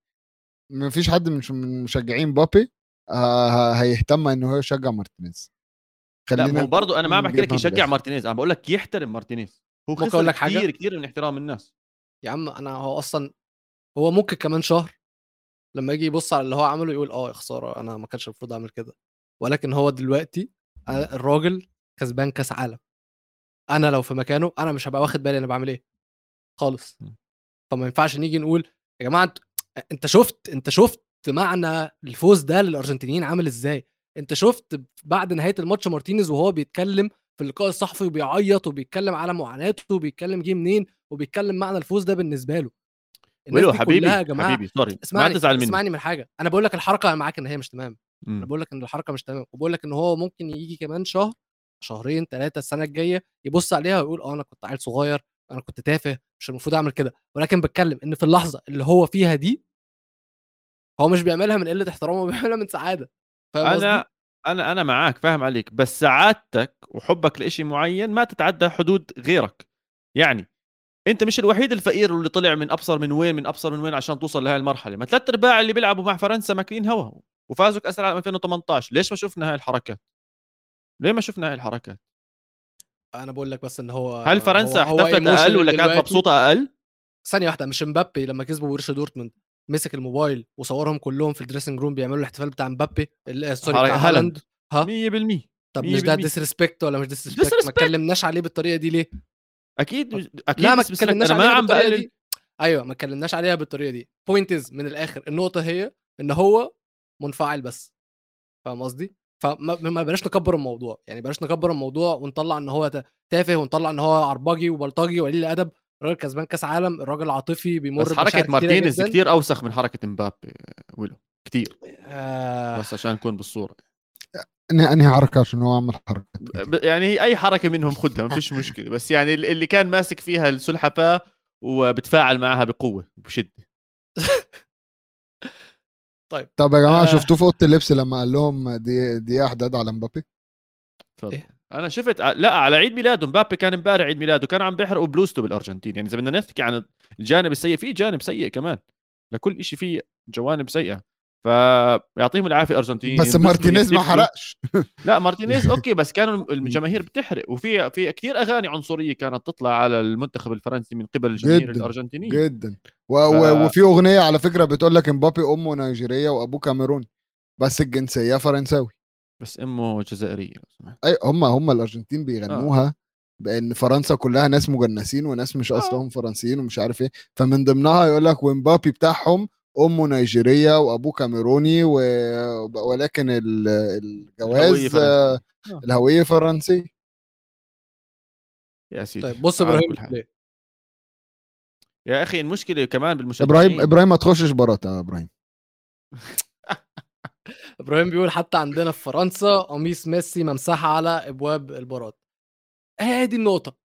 مفيش 0.72 1.11
حد 1.11 1.28
من 1.28 1.82
مشجعين 1.84 2.28
مبابي 2.28 2.72
آه 3.11 3.72
هيهتم 3.72 4.28
إنه 4.28 4.52
هو 4.52 4.56
يشجع 4.56 4.90
مارتينيز 4.90 5.52
لا 6.30 6.37
خلينا 6.37 6.52
ما 6.52 6.62
هو 6.62 6.66
برضه 6.66 7.00
أنا 7.00 7.08
ما 7.08 7.20
بحكي 7.20 7.40
لك 7.40 7.52
يشجع. 7.52 7.87
مارتينيز 7.87 8.26
أنا 8.26 8.34
بقول 8.34 8.50
لك 8.50 8.70
يحترم 8.70 9.12
مارتينيز 9.12 9.62
هو 9.90 9.94
خسر 9.94 10.22
لك 10.22 10.36
حاجة؟ 10.36 10.59
كثير 10.59 10.70
كثير 10.70 10.99
من 10.99 11.05
احترام 11.05 11.36
الناس 11.36 11.74
يا 12.24 12.30
عم 12.30 12.49
أنا 12.49 12.70
هو 12.70 12.99
أصلا 12.99 13.30
هو 13.99 14.11
ممكن 14.11 14.36
كمان 14.36 14.62
شهر 14.62 14.97
لما 15.76 15.92
يجي 15.92 16.06
يبص 16.06 16.32
على 16.32 16.44
اللي 16.44 16.56
هو 16.56 16.62
عمله 16.64 16.92
يقول 16.92 17.10
آه 17.10 17.28
يا 17.28 17.32
خسارة 17.32 17.80
أنا 17.80 17.96
ما 17.96 18.06
كانش 18.06 18.28
المفروض 18.28 18.52
أعمل 18.52 18.68
كده. 18.68 18.92
ولكن 19.42 19.72
هو 19.72 19.90
دلوقتي 19.90 20.50
أنا- 20.90 20.90
الراجل 21.12 21.68
كسبان 22.00 22.30
كأس 22.30 22.52
عالم. 22.52 22.78
أنا 23.70 23.90
لو 23.90 24.02
في 24.02 24.14
مكانه 24.14 24.52
أنا 24.58 24.72
مش 24.72 24.88
هبقى 24.88 25.02
واخد 25.02 25.22
بالي 25.22 25.38
أنا 25.38 25.46
بعمل 25.46 25.68
إيه. 25.68 25.84
خالص. 26.60 26.96
م. 27.00 27.10
فما 27.72 27.86
ينفعش 27.86 28.16
نيجي 28.16 28.38
نقول 28.38 28.68
يا 29.00 29.08
جماعة 29.08 29.24
انت 29.24 29.38
أنت 29.92 30.06
شفت 30.06 30.48
أنت 30.48 30.70
شفت 30.70 31.02
معنى 31.28 31.90
الفوز 32.04 32.42
ده 32.42 32.62
للأرجنتينيين 32.62 33.24
عامل 33.24 33.46
إزاي؟ 33.46 33.88
أنت 34.16 34.34
شفت 34.34 34.80
بعد 35.04 35.32
نهاية 35.32 35.54
الماتش 35.58 35.88
مارتينيز 35.88 36.30
وهو 36.30 36.52
بيتكلم 36.52 37.08
في 37.38 37.44
اللقاء 37.44 37.68
الصحفي 37.68 38.04
وبيعيط 38.04 38.66
وبيتكلم 38.66 39.14
على 39.14 39.34
معاناته 39.34 39.94
وبيتكلم 39.94 40.42
جه 40.42 40.54
منين 40.54 40.86
وبيتكلم 41.12 41.56
معنى 41.56 41.78
الفوز 41.78 42.04
ده 42.04 42.14
بالنسبة 42.14 42.60
له. 42.60 42.70
دي 43.49 43.72
حبيبي 43.72 44.01
كلها 44.01 44.16
يا 44.18 44.22
جماعة 44.22 44.53
حبيبي 44.53 44.70
sorry 44.76 44.92
ما 44.92 44.99
اسمعني 45.05 45.34
تزعل 45.34 45.55
مني. 45.57 45.64
اسمعني 45.64 45.90
من 45.90 45.99
حاجة. 45.99 46.30
أنا 46.40 46.49
بقول 46.49 46.64
لك 46.64 46.74
الحركة 46.74 47.14
معاك 47.14 47.38
إن 47.38 47.46
هي 47.46 47.57
مش 47.57 47.68
تمام. 47.68 47.96
أنا 48.28 48.46
بقول 48.46 48.61
لك 48.61 48.72
إن 48.72 48.82
الحركة 48.82 49.12
مش 49.12 49.22
تمام. 49.22 49.44
وبقول 49.53 49.72
لك 49.72 49.84
إن 49.84 49.92
هو 49.92 50.16
ممكن 50.16 50.51
يجي 50.51 50.76
كمان 50.76 51.05
شهر 51.05 51.32
شهرين 51.84 52.24
ثلاثة 52.30 52.59
السنة 52.59 52.84
الجاية 52.84 53.24
يبص 53.46 53.72
عليها 53.72 54.01
ويقول 54.01 54.22
آه 54.22 54.34
أنا 54.34 54.42
كنت 54.42 54.64
عيل 54.64 54.80
صغير 54.80 55.20
أنا 55.51 55.61
كنت 55.61 55.80
تافه 55.80 56.18
مش 56.40 56.51
المفروض 56.51 56.74
أعمل 56.74 56.90
كده. 56.90 57.12
ولكن 57.36 57.61
بتكلم 57.61 57.99
إن 58.05 58.14
في 58.14 58.22
اللحظة 58.22 58.61
اللي 58.68 58.84
هو 58.84 59.07
فيها 59.07 59.34
دي 59.34 59.64
هو 61.01 61.09
مش 61.09 61.22
بيعملها 61.22 61.57
من 61.57 61.68
قلة 61.68 61.88
احترام 61.88 62.16
هو 62.16 62.26
بيعملها 62.26 62.57
من 62.57 62.66
سعادة؟ 62.68 63.11
أنا 63.57 64.05
أنا 64.46 64.72
أنا 64.72 64.82
معاك 64.82 65.18
فاهم 65.18 65.42
عليك. 65.44 65.72
بس 65.74 66.01
سعادتك 66.01 66.76
وحبك 66.88 67.40
لإشي 67.40 67.64
معين 67.64 68.11
ما 68.11 68.24
تتعدى 68.24 68.68
حدود 68.68 69.12
غيرك. 69.18 69.68
يعني 70.16 70.51
انت 71.09 71.24
مش 71.24 71.38
الوحيد 71.38 71.72
الفقير 71.72 72.16
اللي 72.16 72.28
طلع 72.28 72.54
من 72.54 72.70
ابصر 72.70 72.98
من 72.98 73.12
وين 73.12 73.34
من 73.34 73.46
ابصر 73.46 73.72
من 73.72 73.80
وين 73.80 73.94
عشان 73.94 74.18
توصل 74.18 74.44
لهي 74.44 74.56
المرحلة 74.56 74.96
ما 74.96 75.04
ثلاث 75.04 75.28
ارباع 75.28 75.61
اللي 75.61 75.72
بيلعبوا 75.72 76.04
مع 76.04 76.16
فرنسا 76.16 76.54
ماكلين 76.54 76.86
هوا 76.86 77.20
وفازوا 77.50 77.80
كأس 77.80 77.98
العالم 78.00 78.16
2018 78.18 78.94
ليش 78.94 79.12
ما 79.12 79.16
شفنا 79.16 79.48
هاي 79.48 79.54
الحركات 79.54 80.00
ليه 81.02 81.12
ما 81.12 81.20
شفنا 81.20 81.48
هاي 81.48 81.54
الحركات 81.54 82.00
أنا 83.14 83.32
بقول 83.32 83.50
لك 83.50 83.62
بس 83.62 83.80
إن 83.80 83.90
هو 83.90 84.22
هل 84.22 84.40
فرنسا 84.40 84.82
احتفلت 84.82 85.26
أقل 85.26 85.56
ولا 85.56 85.76
كانت. 85.76 85.98
مبسوطة 85.98 86.46
أقل 86.48 86.68
ثانية 87.28 87.46
واحدة 87.46 87.66
مش 87.66 87.82
مبابي 87.82 88.26
لما 88.26 88.44
كسبوا 88.44 88.68
بوروسيا 88.68 88.92
دورتموند 88.92 89.30
مسك 89.70 89.94
الموبايل 89.94 90.46
وصورهم 90.59 90.98
كلهم 90.98 91.32
في 91.32 91.40
ال 91.40 91.45
dressing 91.45 91.80
room 91.80 91.94
بيعملوا 91.94 92.18
الاحتفال 92.18 92.50
بتاع 92.50 92.68
مبابي 92.68 93.06
ال- 93.28 93.59
sorry 93.59 93.78
بتاع 93.84 93.96
هالاند. 93.96 94.38
ها 94.72 94.84
100% 94.84 95.48
طب 95.76 95.84
مش 95.84 96.02
ده 96.02 96.12
100%. 96.16 96.20
ديسريسبكت 96.20 96.84
ولا 96.84 96.98
مش 96.98 97.06
ديسريسبكت 97.06 97.64
ما. 97.64 97.70
اتكلمناش 97.70 98.24
عليه 98.24 98.40
بالطريقة 98.40 98.76
دي 98.76 98.90
ليه؟ 98.90 99.11
أكيد 99.81 100.31
أكيد 100.49 100.64
لا 100.64 100.74
ما 100.74 100.81
اتكلمناش 100.81 101.31
أنا 101.31 101.39
ما 101.39 101.49
عم 101.49 101.66
بقلل. 101.66 102.11
أيوه 102.61 102.85
ما 102.85 102.93
اتكلمناش 102.93 103.35
عليها 103.35 103.55
بالطريقة 103.55 103.91
دي. 103.91 104.09
points 104.28 104.72
من 104.72 104.87
الآخر 104.87 105.22
النقطة 105.29 105.62
هي 105.62 105.93
إن 106.20 106.31
هو 106.31 106.72
منفعل 107.22 107.62
بس. 107.62 107.93
فاهم 108.64 108.83
قصدي؟ 108.83 109.14
فما 109.43 109.79
ما 109.81 110.03
بلاش 110.03 110.26
نكبر 110.26 110.55
الموضوع. 110.55 111.03
يعني 111.07 111.20
بلاش 111.20 111.43
نكبر 111.43 111.70
الموضوع 111.70 112.14
ونطلع 112.14 112.59
إن 112.59 112.68
هو 112.68 113.05
تافه 113.31 113.57
ونطلع 113.57 113.91
إن 113.91 113.99
هو 113.99 114.12
عربجي 114.12 114.70
وبلطجي 114.70 115.20
وقليل 115.20 115.45
الأدب. 115.45 115.70
الراجل 116.03 116.18
كسبان 116.18 116.45
كأس 116.45 116.64
عالم 116.64 117.01
الراجل 117.01 117.31
عاطفي 117.31 117.79
بيمر 117.79 118.03
بس 118.03 118.12
حركة 118.12 118.51
مارتينيز. 118.51 119.03
كثير 119.03 119.31
أوسخ 119.31 119.64
من 119.64 119.72
حركة 119.72 120.09
مبابي 120.09 120.53
ويلو. 120.97 121.16
كثير 121.45 121.79
آه. 122.07 122.79
بس 122.79 122.95
عشان 122.95 123.12
نكون 123.12 123.37
بالصورة. 123.37 123.76
انهي 124.70 124.92
انهي 124.92 125.08
حركة 125.08 125.40
عشان 125.40 125.62
هو 125.62 125.76
عمل 125.76 125.94
حركة؟ 126.08 126.26
ب- 126.40 126.84
يعني 126.84 127.06
هي 127.06 127.20
أي 127.22 127.36
حركة 127.36 127.68
منهم 127.68 127.90
خدها 127.90 128.26
ما 128.28 128.34
فيش 128.34 128.52
مشكلة. 128.52 128.90
بس 128.90 129.10
يعني 129.10 129.34
ال- 129.34 129.46
اللي 129.46 129.66
كان 129.66 129.86
ماسك 129.90 130.20
فيها 130.20 130.48
السلحفاة 130.48 131.20
وبتفاعل 131.64 132.38
معها 132.38 132.64
بقوة 132.64 133.08
بشدة. 133.16 133.68
طب 136.56 136.74
يا 136.74 136.80
جماعة 136.80 137.02
آه. 137.02 137.06
شفتوه 137.06 137.36
في 137.36 137.42
أوضة 137.42 137.56
اللبس 137.62 137.92
لما 137.92 138.16
قال 138.18 138.32
لهم 138.32 138.76
دي 138.76 139.18
دقيقة 139.20 139.44
حداد 139.44 139.74
على 139.74 139.92
مبابي؟ 139.92 140.22
إيه؟ 141.24 141.48
أنا 141.72 141.88
شفت 141.88 142.20
لا 142.20 142.54
على 142.54 142.76
عيد 142.76 142.92
ميلاده. 142.92 143.26
مبابي 143.26 143.56
كان 143.56 143.74
امبارح 143.74 144.04
عيد 144.06 144.18
ميلاده 144.18 144.46
كان 144.46 144.62
عم 144.62 144.76
بيحرقوا 144.76 145.06
بلوزته 145.06 145.42
بالأرجنتين. 145.42 145.96
يعني 145.96 146.08
إذا 146.08 146.16
بدنا 146.16 146.30
نحكي 146.38 146.62
عن 146.62 146.84
الجانب 147.20 147.52
السيء 147.52 147.76
في 147.76 147.92
جانب 147.92 148.22
سيء 148.22 148.48
كمان. 148.48 148.78
لكل 149.32 149.64
شيء 149.64 149.78
في 149.78 150.02
جوانب 150.28 150.70
سيئة. 150.70 151.00
فيعطيهم 151.49 152.46
العافية 152.46 152.74
الارجنتين 152.74 153.20
بس 153.20 153.36
مارتينيز 153.36 153.92
ما. 153.92 154.01
حرقش. 154.01 154.59
لا 155.05 155.18
مارتينيز 155.18 155.66
okay 155.66 155.94
بس 155.94 156.12
كانوا 156.12 156.53
الجماهير 156.53 157.03
بتحرق. 157.03 157.51
وفي 157.51 157.90
في 157.90 158.12
كثير 158.12 158.36
أغاني 158.36 158.68
عنصرية 158.68 159.12
كانت 159.12 159.46
تطلع 159.46 159.70
على 159.70 160.01
المنتخب 160.01 160.53
الفرنسي 160.53 160.94
من 160.94 161.07
قبل 161.14 161.30
الجماهير 161.30 161.70
الأرجنتينية. 161.70 162.30
جدا. 162.30 162.76
و... 163.09 163.18
و... 163.18 163.64
وفي 163.64 163.80
أغنية 163.80 164.20
على 164.20 164.38
فكرة 164.38 164.64
بتقول 164.64 164.94
لك 164.94 165.09
مبابي 165.09 165.42
أمه 165.42 165.74
نيجيرية 165.74 166.30
وأبوه 166.30 166.61
كاميروني 166.61 167.09
بس 167.59 167.80
الجنسية 167.80 168.36
فرنساوي. 168.36 168.88
بس 169.40 169.61
أمه 169.61 170.03
جزائرية. 170.03 170.55
أي 171.05 171.16
هم 171.24 171.44
هم 171.44 171.70
الأرجنتين 171.70 172.24
بيغنوها 172.24 172.94
بأن 173.40 173.72
فرنسا 173.74 174.14
كلها 174.14 174.49
ناس 174.49 174.68
مجنسين 174.68 175.26
وناس 175.26 175.57
مش 175.57 175.72
آه. 175.72 175.78
أصلهم 175.78 176.09
فرنسيين 176.09 176.59
ومش 176.59 176.78
عارف 176.78 177.03
إيه. 177.03 177.11
فمن 177.34 177.64
ضمنها 177.64 178.07
يقول 178.07 178.24
لك 178.24 178.42
ومبابي 178.42 178.90
بتاعهم 178.90 179.49
أمه 179.79 180.07
نيجيرية 180.07 180.79
وأبوه 180.79 181.12
كاميروني 181.12 181.85
و... 181.85 181.93
ولكن 182.91 183.31
ال- 183.31 183.68
الهوية 184.41 184.68
الجواز 184.68 184.97
آه، 184.97 185.37
فرنسية. 185.37 185.74
آه. 185.76 185.81
الهوية 185.85 186.22
فرنسية. 186.22 186.85
يا 188.93 189.05
سيدي. 189.05 189.33
طيب 189.33 189.43
بص 189.43 189.61
إبراهيم؟ 189.62 189.95
يا 192.07 192.22
أخي 192.22 192.41
المشكلة 192.41 192.85
كمان 192.85 193.16
بالمشجعين. 193.16 193.51
إبراهيم 193.51 193.81
إبراهيم 193.81 194.09
ما 194.09 194.16
تخشش 194.16 194.51
برات 194.51 194.85
يا 194.85 194.99
إبراهيم. 195.01 195.29
إبراهيم 197.81 198.11
بيقول 198.11 198.31
حتى 198.31 198.59
عندنا 198.59 198.93
في 198.93 199.01
فرنسا 199.03 199.57
قميص 199.61 200.07
ميسي 200.07 200.45
ممسحه 200.45 200.89
على 200.89 201.09
إبواب 201.11 201.70
البارات 201.70 202.18
هي 203.01 203.26
دي 203.26 203.37
النقطة. 203.37 203.76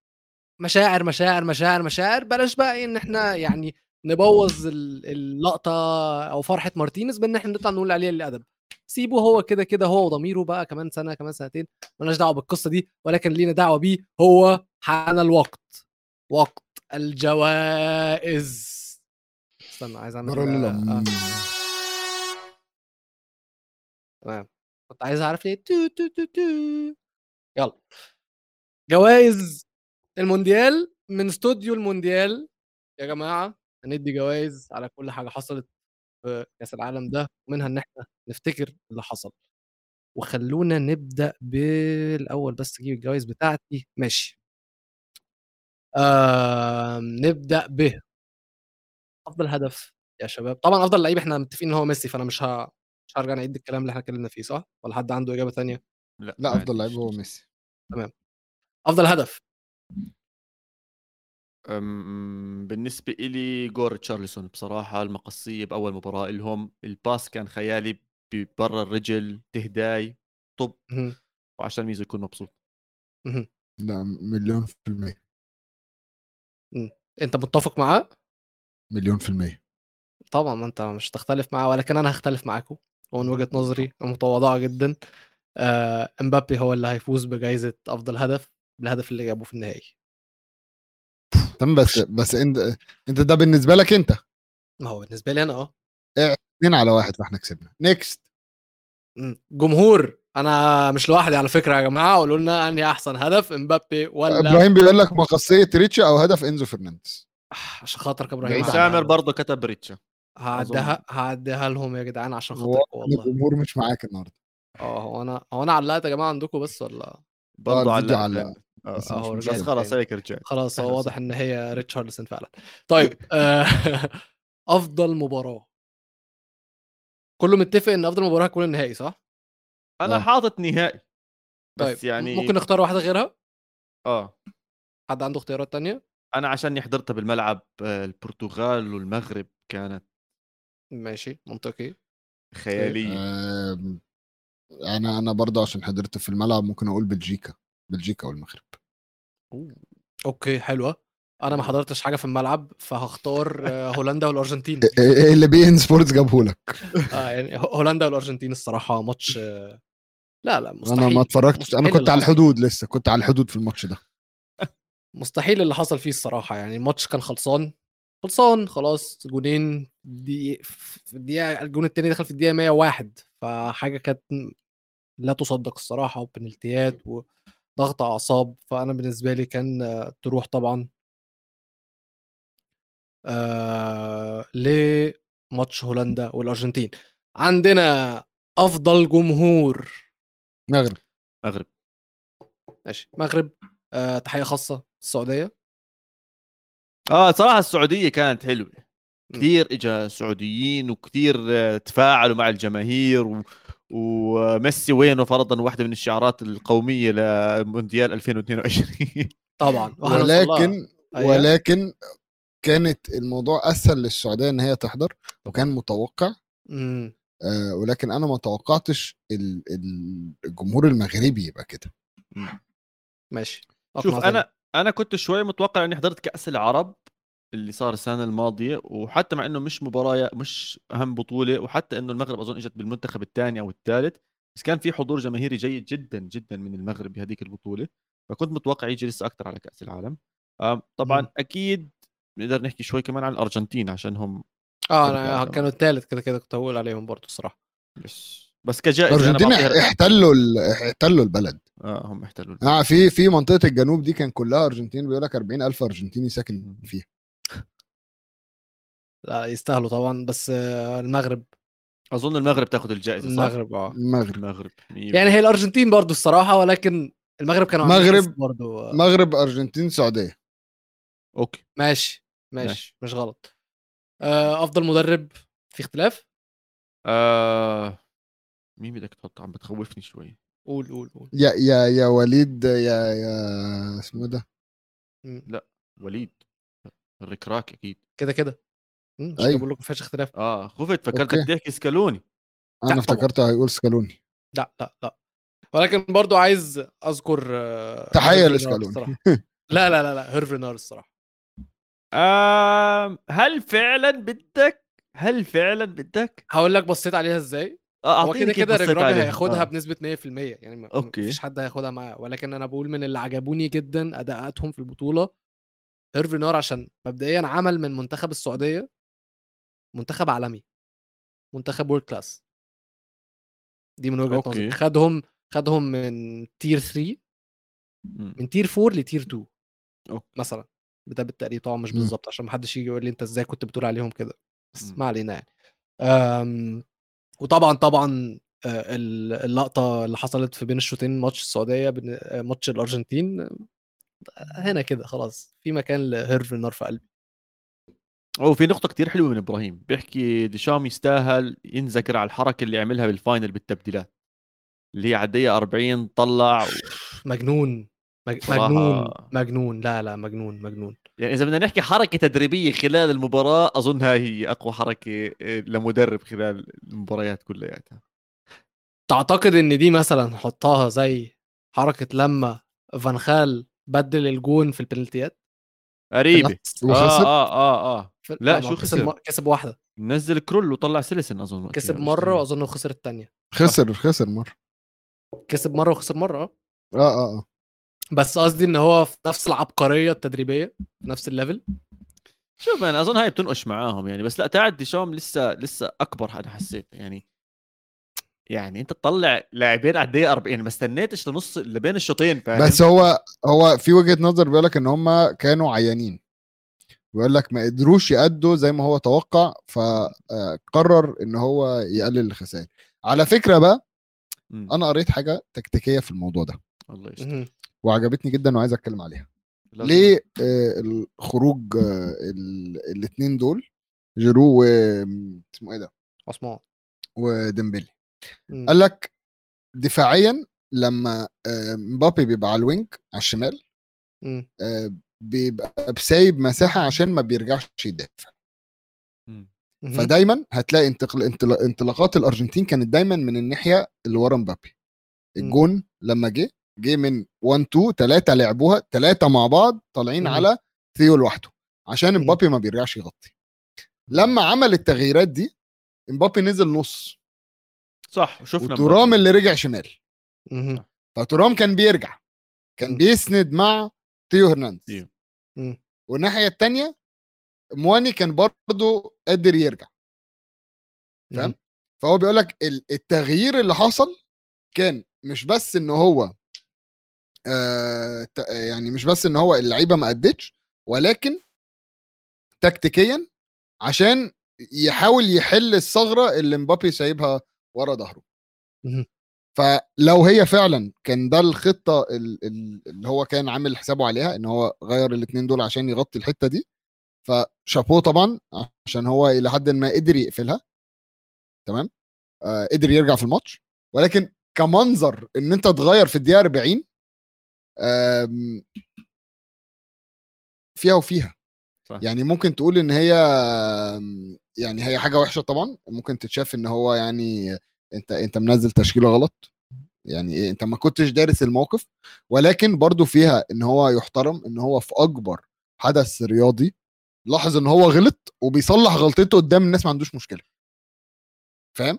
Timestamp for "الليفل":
391.28-391.62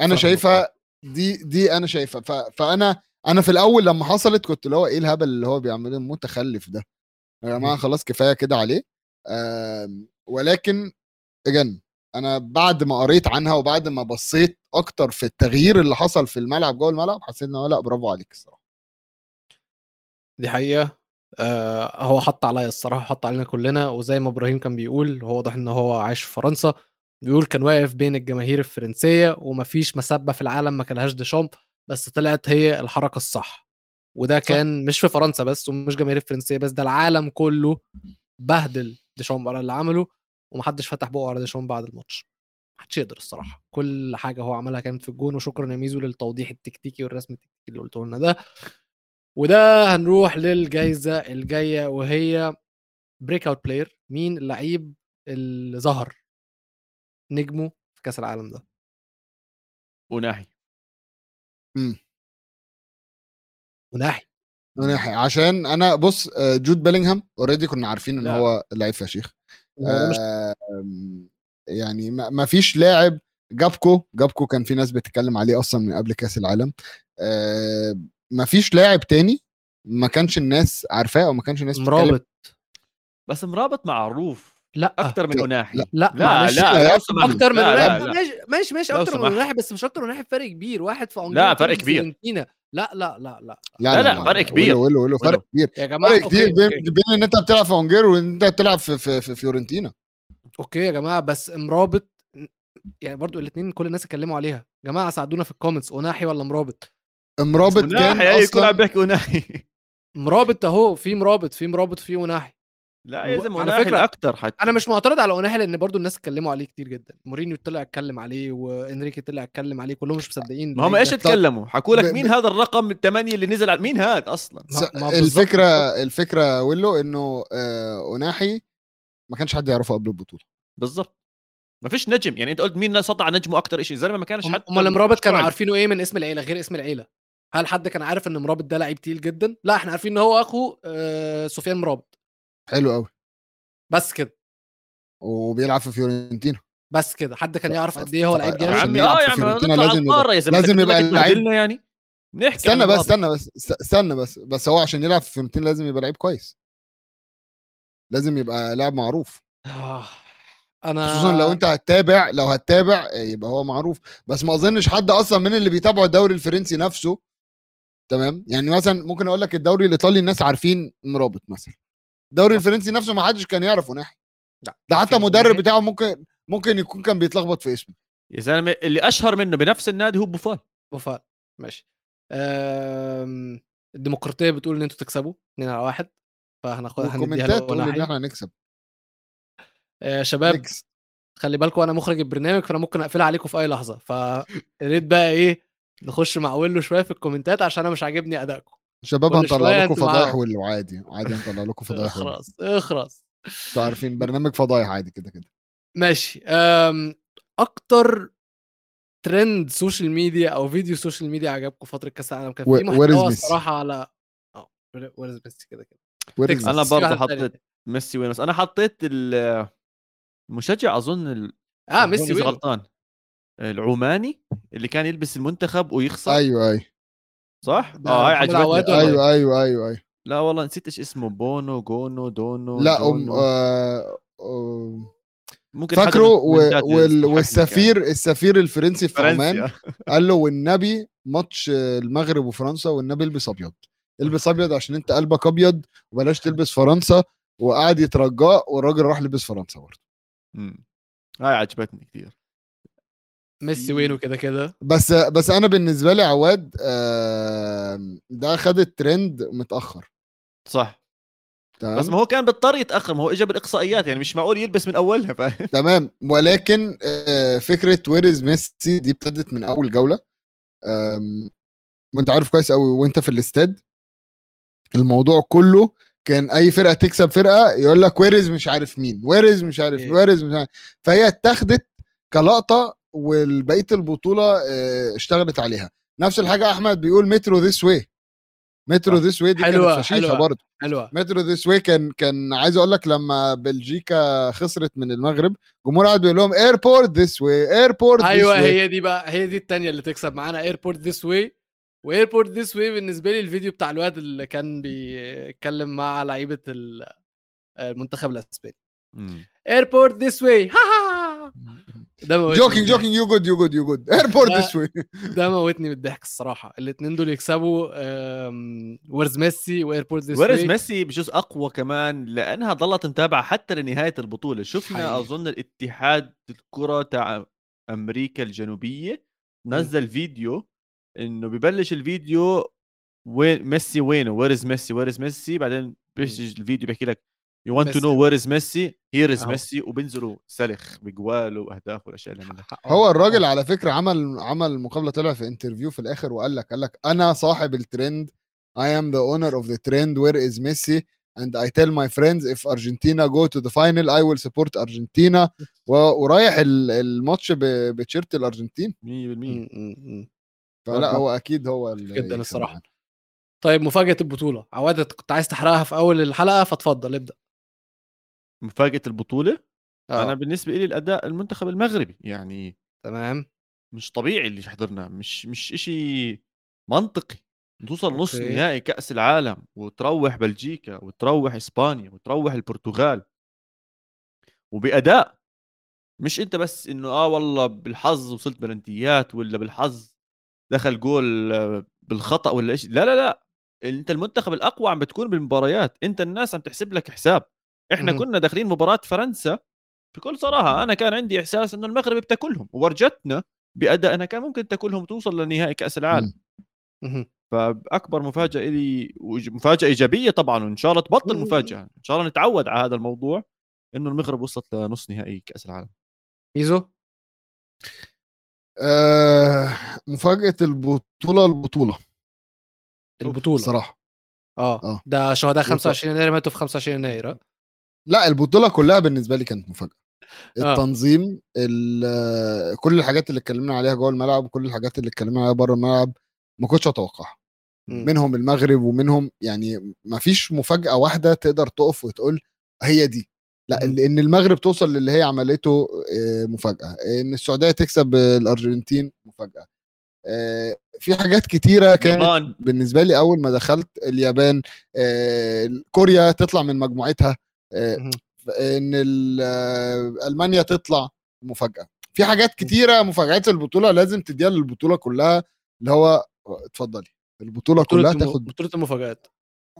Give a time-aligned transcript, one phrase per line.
[0.00, 0.16] أنا.
[0.16, 0.68] شايفها
[1.04, 2.50] دي دي أنا شايفها.
[2.50, 6.70] فأنا أنا في الأول لما حصلت كنت اللي هو إيه الهبل اللي هو بيعمله المتخلف
[6.70, 6.82] ده
[7.44, 7.76] يا جماعة.
[7.76, 8.82] خلاص كفاية كده عليه
[10.26, 10.92] ولكن
[11.46, 11.80] اجن
[12.14, 16.78] أنا بعد ما قريت عنها وبعد ما بصيت أكتر في التغيير اللي حصل في الملعب
[16.78, 18.62] جوه الملعب حسيت إن هو لأ برافو عليك الصراحة.
[20.40, 20.98] دي حقيقة.
[21.38, 25.54] آه هو حط عليا الصراحة حط علينا كلنا وزي ما إبراهيم كان بيقول هو واضح
[25.54, 26.74] إن هو عايش في فرنسا
[27.24, 31.48] بيقول كان واقف بين الجماهير الفرنسية ومفيش مسبة في العالم ما كلهاش ديشامب
[31.90, 33.68] بس طلعت هي الحركة الصح.
[34.16, 37.78] وده كان مش في فرنسا بس ومش جماهير الفرنسية بس ده العالم كله
[38.40, 40.06] بهدل ديشامب على اللي عمله
[40.52, 42.26] ومحدش فتح بقه على ديشامب بعد الماتش.
[42.80, 43.62] محدش يقدر الصراحة.
[43.70, 47.80] كل حاجة هو عملها كانت في الجون وشكرا يا ميزو للتوضيح التكتيكي والرسم التكتيكي اللي
[47.80, 48.36] قلته لنا ده.
[49.36, 52.54] وده هنروح للجائزة الجاية وهي
[53.20, 54.94] breakout player مين اللعيب
[55.28, 56.16] اللي ظهر
[57.30, 58.64] نجمه في كأس العالم ده؟
[60.10, 60.46] أوناحي
[63.92, 64.26] أوناحي
[64.86, 65.16] أوناحي.
[65.16, 68.36] عشان أنا بص آه، جود بيلينغهام already كنا عارفين إن لا.
[68.36, 69.34] هو لعيب فشيخ.
[69.86, 71.28] آم،
[71.68, 73.18] يعني ما ما فيش لاعب
[73.52, 76.72] جاكبو جاكبو كان في ناس بتتكلم عليه أصلا من قبل كأس العالم.
[77.20, 77.94] آه،
[78.32, 79.42] ما فيش لاعب تاني
[79.86, 82.28] ما كانش الناس عارفاه أو ما كانش الناس أمرابط.
[83.30, 84.58] بس أمرابط معروف.
[84.76, 84.94] لا.
[84.98, 85.84] أكثر من لا، أوناحي لا.
[85.92, 87.30] لا لا لا لا، سمحت.
[87.30, 88.12] أكتر من لا لا لا.
[88.12, 89.32] ماشي ماشي ماشي أكتر من.
[89.32, 90.82] أوناحي بس مش أكتر من أوناحي فرق كبير.
[90.82, 92.16] واحد في لا، فرق كبير.
[92.72, 92.90] فيورنتينا.
[92.94, 94.76] لا لا لا لا لا، لا، فرق كبير.
[94.76, 95.44] ولو ولو ولو فرق.
[95.52, 96.82] كبير يا جماعة فرق كتير okay، بين.
[96.94, 99.92] بين إن أنت بتلعب في أونجيه وإن أنت بتلعب في في, في فيورنتينا
[100.60, 102.08] okay يا جماعة بس أمرابط
[103.00, 106.92] يعني برضو الاثنين كل الناس اتكلموا عليها جماعة ساعدونا في ال comments أوناحي ولا أمرابط
[107.40, 109.42] مرابط كان أصلا بيحكي وناحي
[110.16, 112.57] مرابط أهو في مرابط في مرابط في وناحي
[113.04, 114.62] لا يا زلمه على فكرة، أكثر حتى.
[114.62, 117.14] أنا مش معترض على اوناحي لأن برضو الناس اتكلموا عليه كتير جدا.
[117.24, 121.16] مورينيو طلع اتكلم عليه وإنريكي طلع اتكلم عليه كلهم مش مصدقين ما هم إيش ده.
[121.16, 124.64] تكلموا حكوا لك ب- مين ب- هذا الرقم الثمانية اللي نزل على مين هذا أصلا؟
[124.72, 128.60] ما- س- ما بالظبط- الفكرة الفكرة ويلو إنه آه، أوناحي
[129.30, 130.42] ما كانش حد يعرفه قبل البطولة.
[130.80, 131.18] بالضبط
[131.84, 132.36] ما فيش نجم.
[132.36, 135.38] يعني أنت قلت مين سطع نجمه أكثر شيء الزلمه ما كانش حتى أمال مرابط كانوا.
[135.38, 137.06] عارفينه إيه من اسم العيلة غير اسم العيلة؟
[137.54, 140.40] هل حد كان عارف إن أمرابط ده لعيب تقيل جدا؟ لا إحنا عارفين إن هو
[140.40, 142.17] أخو آه، سفيان أمرابط
[142.68, 143.06] حلو قوي
[143.92, 144.36] بس كده.
[145.22, 146.58] وبيلعب في فيورنتينا.
[146.90, 147.36] بس كده.
[147.36, 150.98] حد كان يعرف قد إيه هو لعيب جامد عمي آه نطلع لازم يبقى- لازم يبقى
[151.00, 151.80] اللعيب- تبهدلنا يعني.
[152.34, 152.98] نحكي استنى بس.
[152.98, 156.56] استنى بس است- استنى بس بس هو عشان يلعب في فيورنتينا لازم يبقى لعيب كويس.
[158.12, 159.42] لازم يبقى لاعب معروف.
[159.66, 160.04] آه،
[160.84, 163.98] أنا خصوصا لو أنت هتتابع لو هتتابع يبقى هو معروف.
[164.26, 167.18] بس ما أظنش حد أصلا من اللي بيتابعوا الدوري الفرنسي نفسه.
[168.10, 171.74] تمام؟ يعني مثلا ممكن أقول لك الدوري الإيطالي الناس عارفين مرابط مثلا.
[172.32, 174.16] الدوري الفرنسي نفسه ما حدش كان يعرف وناحي
[174.66, 175.56] لا، ده حتى المدرب.
[175.56, 177.94] بتاعه ممكن ممكن يكون كان بيتلخبط في اسمه.
[178.30, 180.58] يا زلمة اللي أشهر منه بنفس النادي هو بوفال.
[180.92, 181.24] وفاء
[181.60, 181.88] ماشي.
[182.32, 183.60] أم...
[183.94, 186.08] الديمقراطية بتقول إن أنتوا تكسبوا 2 على 1
[186.64, 188.50] فهناخد هنديها تقول إن إحنا هنكسب.
[190.02, 190.84] آه شباب نكس.
[191.38, 193.98] خلي بالكم أنا مخرج البرنامج فأنا ممكن أقفلها عليكم في أي لحظة.
[193.98, 195.62] فريت بقى إيه
[196.02, 198.77] نخش مع ويلو شوية في الكومنتات عشان أنا مش عاجبني أدائكم.
[199.04, 200.34] شباب هنطلع لكم فضايح.
[200.34, 202.16] واللي عادي عادي هنطلع لكم فضايح.
[202.16, 203.24] اخرس اخرس
[203.68, 205.44] أنتوا عارفين برنامج فضايح عادي كده كده
[205.96, 206.40] ماشي.
[207.58, 208.32] أكتر
[209.26, 212.88] ترند سوشيال ميديا أو فيديو سوشيال ميديا عجبكم فترة كأس العالم كان في where is
[212.88, 214.06] محتوى؟ الصراحة على
[214.56, 215.98] آه وير از ميسي كده كده
[216.30, 216.68] Where is تكساس.
[216.68, 217.16] أنا برضه.
[217.16, 219.68] حطيت ميسي وين بس أنا حطيت ال-
[220.50, 221.52] المشجع أظن ال-
[221.90, 222.80] آه ميسي وين غلطان
[223.60, 224.42] العماني
[224.74, 226.84] اللي كان يلبس المنتخب ويخسر أيوه أيوه
[227.64, 228.98] صح؟ آه هاي عجبتني.
[229.00, 233.34] أيوه أيوه أيوه أيوه لا والله نسيت إيش اسمه بونو جونو دونو لا أم جونو.
[233.36, 235.14] آه آه
[235.74, 239.22] ممكن فاكره و- وال- والسفير السفير الفرنسي في.
[239.22, 239.74] عمان فرنسي
[240.08, 243.72] قال له والنبي ماتش المغرب وفرنسا والنبي البس أبيض
[244.20, 247.22] البس أبيض عشان أنت قلبك أبيض وبلاش تلبس فرنسا
[247.60, 250.00] وقعد يترجاه والراجل راح لبس فرنسا برضه.
[251.40, 252.37] هاي عجبتني كثير
[253.62, 256.70] ميسي وين وكده كده بس بس أنا بالنسبة لي عواد
[258.30, 260.10] ده خد الترند متأخر.
[260.68, 261.02] صح.
[261.80, 264.88] تمام؟ بس ما هو كان بالطريق يتأخر ما هو اجى بالاقصائيات يعني مش معقول يلبس
[264.88, 266.10] من أولها فاهم تمام.
[266.22, 270.18] ولكن آه، فكرة ويرز ميسي دي ابتدت من أول جولة.
[272.14, 273.80] وأنت عارف كويس قوي وأنت في الاستاد
[274.94, 275.90] الموضوع كله
[276.24, 280.10] كان أي فرقة تكسب فرقة يقول لك where's مش عارف مين where's مش عارف إيه.
[280.12, 280.68] where's مش عارف.
[281.02, 281.86] فهي اتاخدت
[282.32, 285.90] كلقطة والبقية البطولة آه، اشتغلت عليها.
[286.20, 288.06] نفس الحاجة أحمد بيقول metro this way
[288.88, 289.16] metro.
[289.16, 290.38] this way دي حلوة، كانت فشيخة حلوة.
[290.38, 290.58] برضه.
[290.82, 291.10] حلوة.
[291.12, 295.56] metro this way كان كان عايز أقول لك لما بلجيكا خسرت من المغرب
[295.86, 299.90] جمهور قاعد بيقول لهم airport this way airport أيوه هي دي بقى هي دي التانية
[299.90, 301.56] اللي تكسب معانا ايربورت ذيس واي
[302.06, 307.06] وايربورت ذيس واي بالنسبة لي الفيديو بتاع الواد اللي كان بيتكلم مع لعيبة ال-
[307.78, 308.76] المنتخب الأسباني.
[309.68, 310.70] ايربورت ذيس واي
[312.22, 312.88] ده موتني جوكينج.
[312.88, 314.88] جوكينج يو جود يو جود يو جود ايربورت واي
[315.36, 316.74] ده موتني من الضحك الصراحة.
[316.78, 317.88] الاثنين دول يكسبوا
[319.08, 324.62] ويرز ميسي وايربورت ذيس ويرز ميسي بجزء أقوى كمان لانها ظلت متابعه حتى لنهاية البطولة.
[324.62, 325.20] شفنا حقيقي.
[325.20, 327.46] أظن الاتحاد الكرة تاع
[327.90, 329.24] أمريكا الجنوبية
[329.66, 330.68] نزل فيديو
[331.18, 332.72] إنه ببلش الفيديو
[333.26, 337.22] وين ميسي وينه where's ميسي where's ميسي بعدين بيجي الفيديو بيحكي لك
[337.66, 337.98] you want to.
[338.08, 339.44] know where is ميسي here is.
[339.46, 345.10] ميسي وبينزلوا سلخ بجوال وأهداف والأشياء اللي منها هو الراجل على فكرة عمل عمل مقابلة
[345.10, 348.30] طلع في interview في الآخر وقال لك قال لك أنا صاحب ال trend
[348.78, 351.02] I am the owner of the trend where is Messi
[351.40, 355.42] and I tell my friends if Argentina go to the final I will support Argentina
[355.90, 357.64] و- ورايح ال- الماتش ب-
[357.96, 360.28] بتيشيرت الارجنتين 100% م- م- م.
[360.86, 362.42] فلا هو أكيد هو جداً.
[362.54, 362.80] معانا.
[363.60, 367.34] طيب مفاجأة البطولة عواد كنت عايز تحرقها في أول الحلقة فاتفضل ابدأ
[368.62, 369.58] مفاجأة البطولة
[370.10, 370.22] آه.
[370.22, 373.46] أنا بالنسبة لي الأداء المنتخب المغربي يعني تمام.
[373.94, 376.42] مش طبيعي اللي حضرناه مش مش إشي
[376.90, 377.36] منطقي.
[377.88, 378.34] توصل نص.
[378.34, 383.22] نهائي كأس العالم وتروح بلجيكا وتروح إسبانيا وتروح البرتغال
[384.72, 385.38] وبأداء.
[386.20, 390.14] مش أنت بس إنه آه والله بالحظ وصلت بلنتيات ولا بالحظ
[390.72, 393.46] دخل جول آه، بالخطأ ولا إيش لا لا لا.
[393.84, 397.42] أنت المنتخب الأقوى عم بتكون بالمباريات أنت الناس عم تحسب لك حساب.
[397.92, 398.12] إحنا.
[398.18, 399.58] كنا داخلين مباراة فرنسا
[400.16, 403.42] بكل صراحة أنا كان عندي إحساس إنه المغرب بتاكلهم وورجتنا
[403.78, 406.32] بادائنا كان ممكن تاكلهم وتوصل لنهائي كأس العالم.
[407.52, 409.14] فأكبر مفاجأة لي
[409.50, 411.38] مفاجأة إيجابية طبعا وإن شاء الله تبطل.
[411.38, 413.42] مفاجأة إن شاء الله نتعود على هذا الموضوع
[413.96, 415.88] إنه المغرب وصلت لنص نهائي كأس العالم
[416.56, 416.88] ميزو
[418.80, 419.68] آه
[420.06, 421.98] مفاجأة البطولة البطولة
[423.22, 423.98] البطولة صراحة
[424.58, 425.00] آه آه.
[425.06, 427.38] ده شهداء وص- 25 يناير ماتوا في 25 يناير آه.
[428.06, 429.94] لا البطولة كلها بالنسبة لي كانت مفاجأة
[430.58, 430.72] آه.
[430.72, 435.74] التنظيم ال- كل الحاجات اللي اتكلمنا عليها جوه الملعب وكل الحاجات اللي اتكلمنا عليها بره
[435.74, 436.12] الملعب
[436.58, 437.34] ما كنتش اتوقعها.
[437.90, 442.40] منهم المغرب ومنهم يعني ما فيش مفاجأة واحدة تقدر تقف وتقول
[442.82, 443.28] هي دي
[443.68, 443.84] لا.
[443.84, 445.88] إن المغرب توصل للي هي عملته
[446.18, 449.66] آه، مفاجأة إن السعودية تكسب الأرجنتين مفاجأة
[450.26, 452.22] آه، في حاجات كتيرة كانت
[452.60, 454.62] بالنسبة لي أول ما دخلت اليابان
[455.90, 457.36] كوريا تطلع من مجموعتها.
[458.60, 461.08] إن ال- آه، ألمانيا تطلع
[461.42, 461.86] مفاجأة.
[462.12, 465.42] في حاجات كتيرة مفاجآت البطولة لازم تديها للبطولة كلها
[465.80, 467.06] اللي هو اتفضلي.
[467.40, 469.26] البطولة بطولة كلها الم- تاخد بطولة المفاجآت.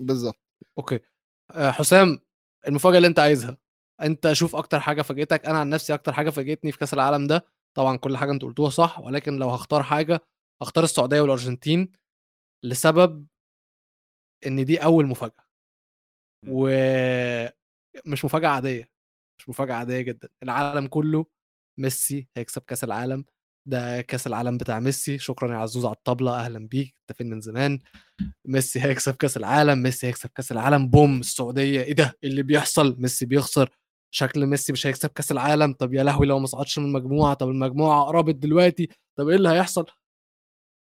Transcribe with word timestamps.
بالظبط. 0.01 0.39
أوكي. 0.78 1.01
آه، 1.51 1.70
حسام 1.70 2.20
المفاجأة 2.68 2.97
اللي 2.97 3.09
أنت 3.09 3.18
عايزها. 3.18 3.57
أنت 4.03 4.32
شوف 4.32 4.57
أكتر 4.57 4.80
حاجة 4.80 5.03
فاجئتك. 5.03 5.47
أنا 5.47 5.59
عن 5.59 5.68
نفسي 5.70 5.95
أكتر 5.95 6.12
حاجة 6.12 6.30
فاجئتني 6.30 6.72
في 6.72 6.78
كأس 6.78 6.95
العالم 6.95 7.26
ده 7.26 7.45
طبعا 7.76 7.97
كل 7.97 8.16
حاجة 8.16 8.30
أنت 8.32 8.43
قلتوها 8.43 8.70
صح 8.70 9.01
ولكن 9.01 9.36
لو 9.36 9.51
هختار 9.51 9.82
حاجة 9.82 10.20
هختار 10.62 10.84
السعودية 10.84 11.20
والأرجنتين 11.20 11.93
لسبب 12.64 13.26
إن 14.47 14.64
دي 14.64 14.84
أول 14.84 15.07
مفاجأة. 15.07 15.45
ومش 18.07 18.24
مفاجأة 18.24 18.49
عادية 18.49 18.88
مش 19.38 19.49
مفاجأة 19.49 19.74
عادية 19.74 20.01
جدا. 20.01 20.28
العالم 20.42 20.86
كله 20.86 21.26
ميسي 21.78 22.28
هيكسب 22.36 22.62
كأس 22.62 22.84
العالم 22.84 23.24
ده 23.68 24.01
كأس 24.03 24.26
العالم 24.26 24.59
بتاع 24.59 24.80
ميسي. 24.80 25.18
شكرا 25.18 25.53
يا 25.53 25.59
عزوز 25.59 25.84
على 25.84 25.94
الطبلة 25.94 26.40
أهلا 26.44 26.68
بيك 26.68 26.94
انت 27.01 27.18
فين 27.18 27.30
من 27.30 27.40
زمان. 27.40 27.78
ميسي 28.44 28.80
هيكسب 28.80 29.14
كأس 29.14 29.36
العالم 29.36 29.82
ميسي 29.82 30.07
هيكسب 30.07 30.30
كأس 30.30 30.53
العالم. 30.53 30.88
بوم 30.88 31.20
السعودية 31.20 31.82
إيه 31.82 31.92
ده؟ 31.94 32.18
إيه 32.24 32.30
اللي 32.30 32.42
بيحصل؟ 32.42 32.96
ميسي 33.01 33.26
بيخسر. 33.26 33.70
شكل 34.14 34.46
ميسي 34.46 34.72
مش 34.72 34.86
هيكسب 34.86 35.09
كأس 35.09 35.32
العالم. 35.32 35.72
طب 35.72 35.94
يا 35.94 36.03
لهوي 36.03 36.26
لو 36.26 36.38
ما 36.38 36.46
صعدش 36.46 36.78
من 36.78 36.84
المجموعة 36.84 37.34
طب 37.34 37.49
المجموعة 37.49 38.05
قربت 38.05 38.34
دلوقتي. 38.34 38.88
طب 39.18 39.28
إيه 39.28 39.36
اللي 39.36 39.49
هيحصل؟ 39.49 39.86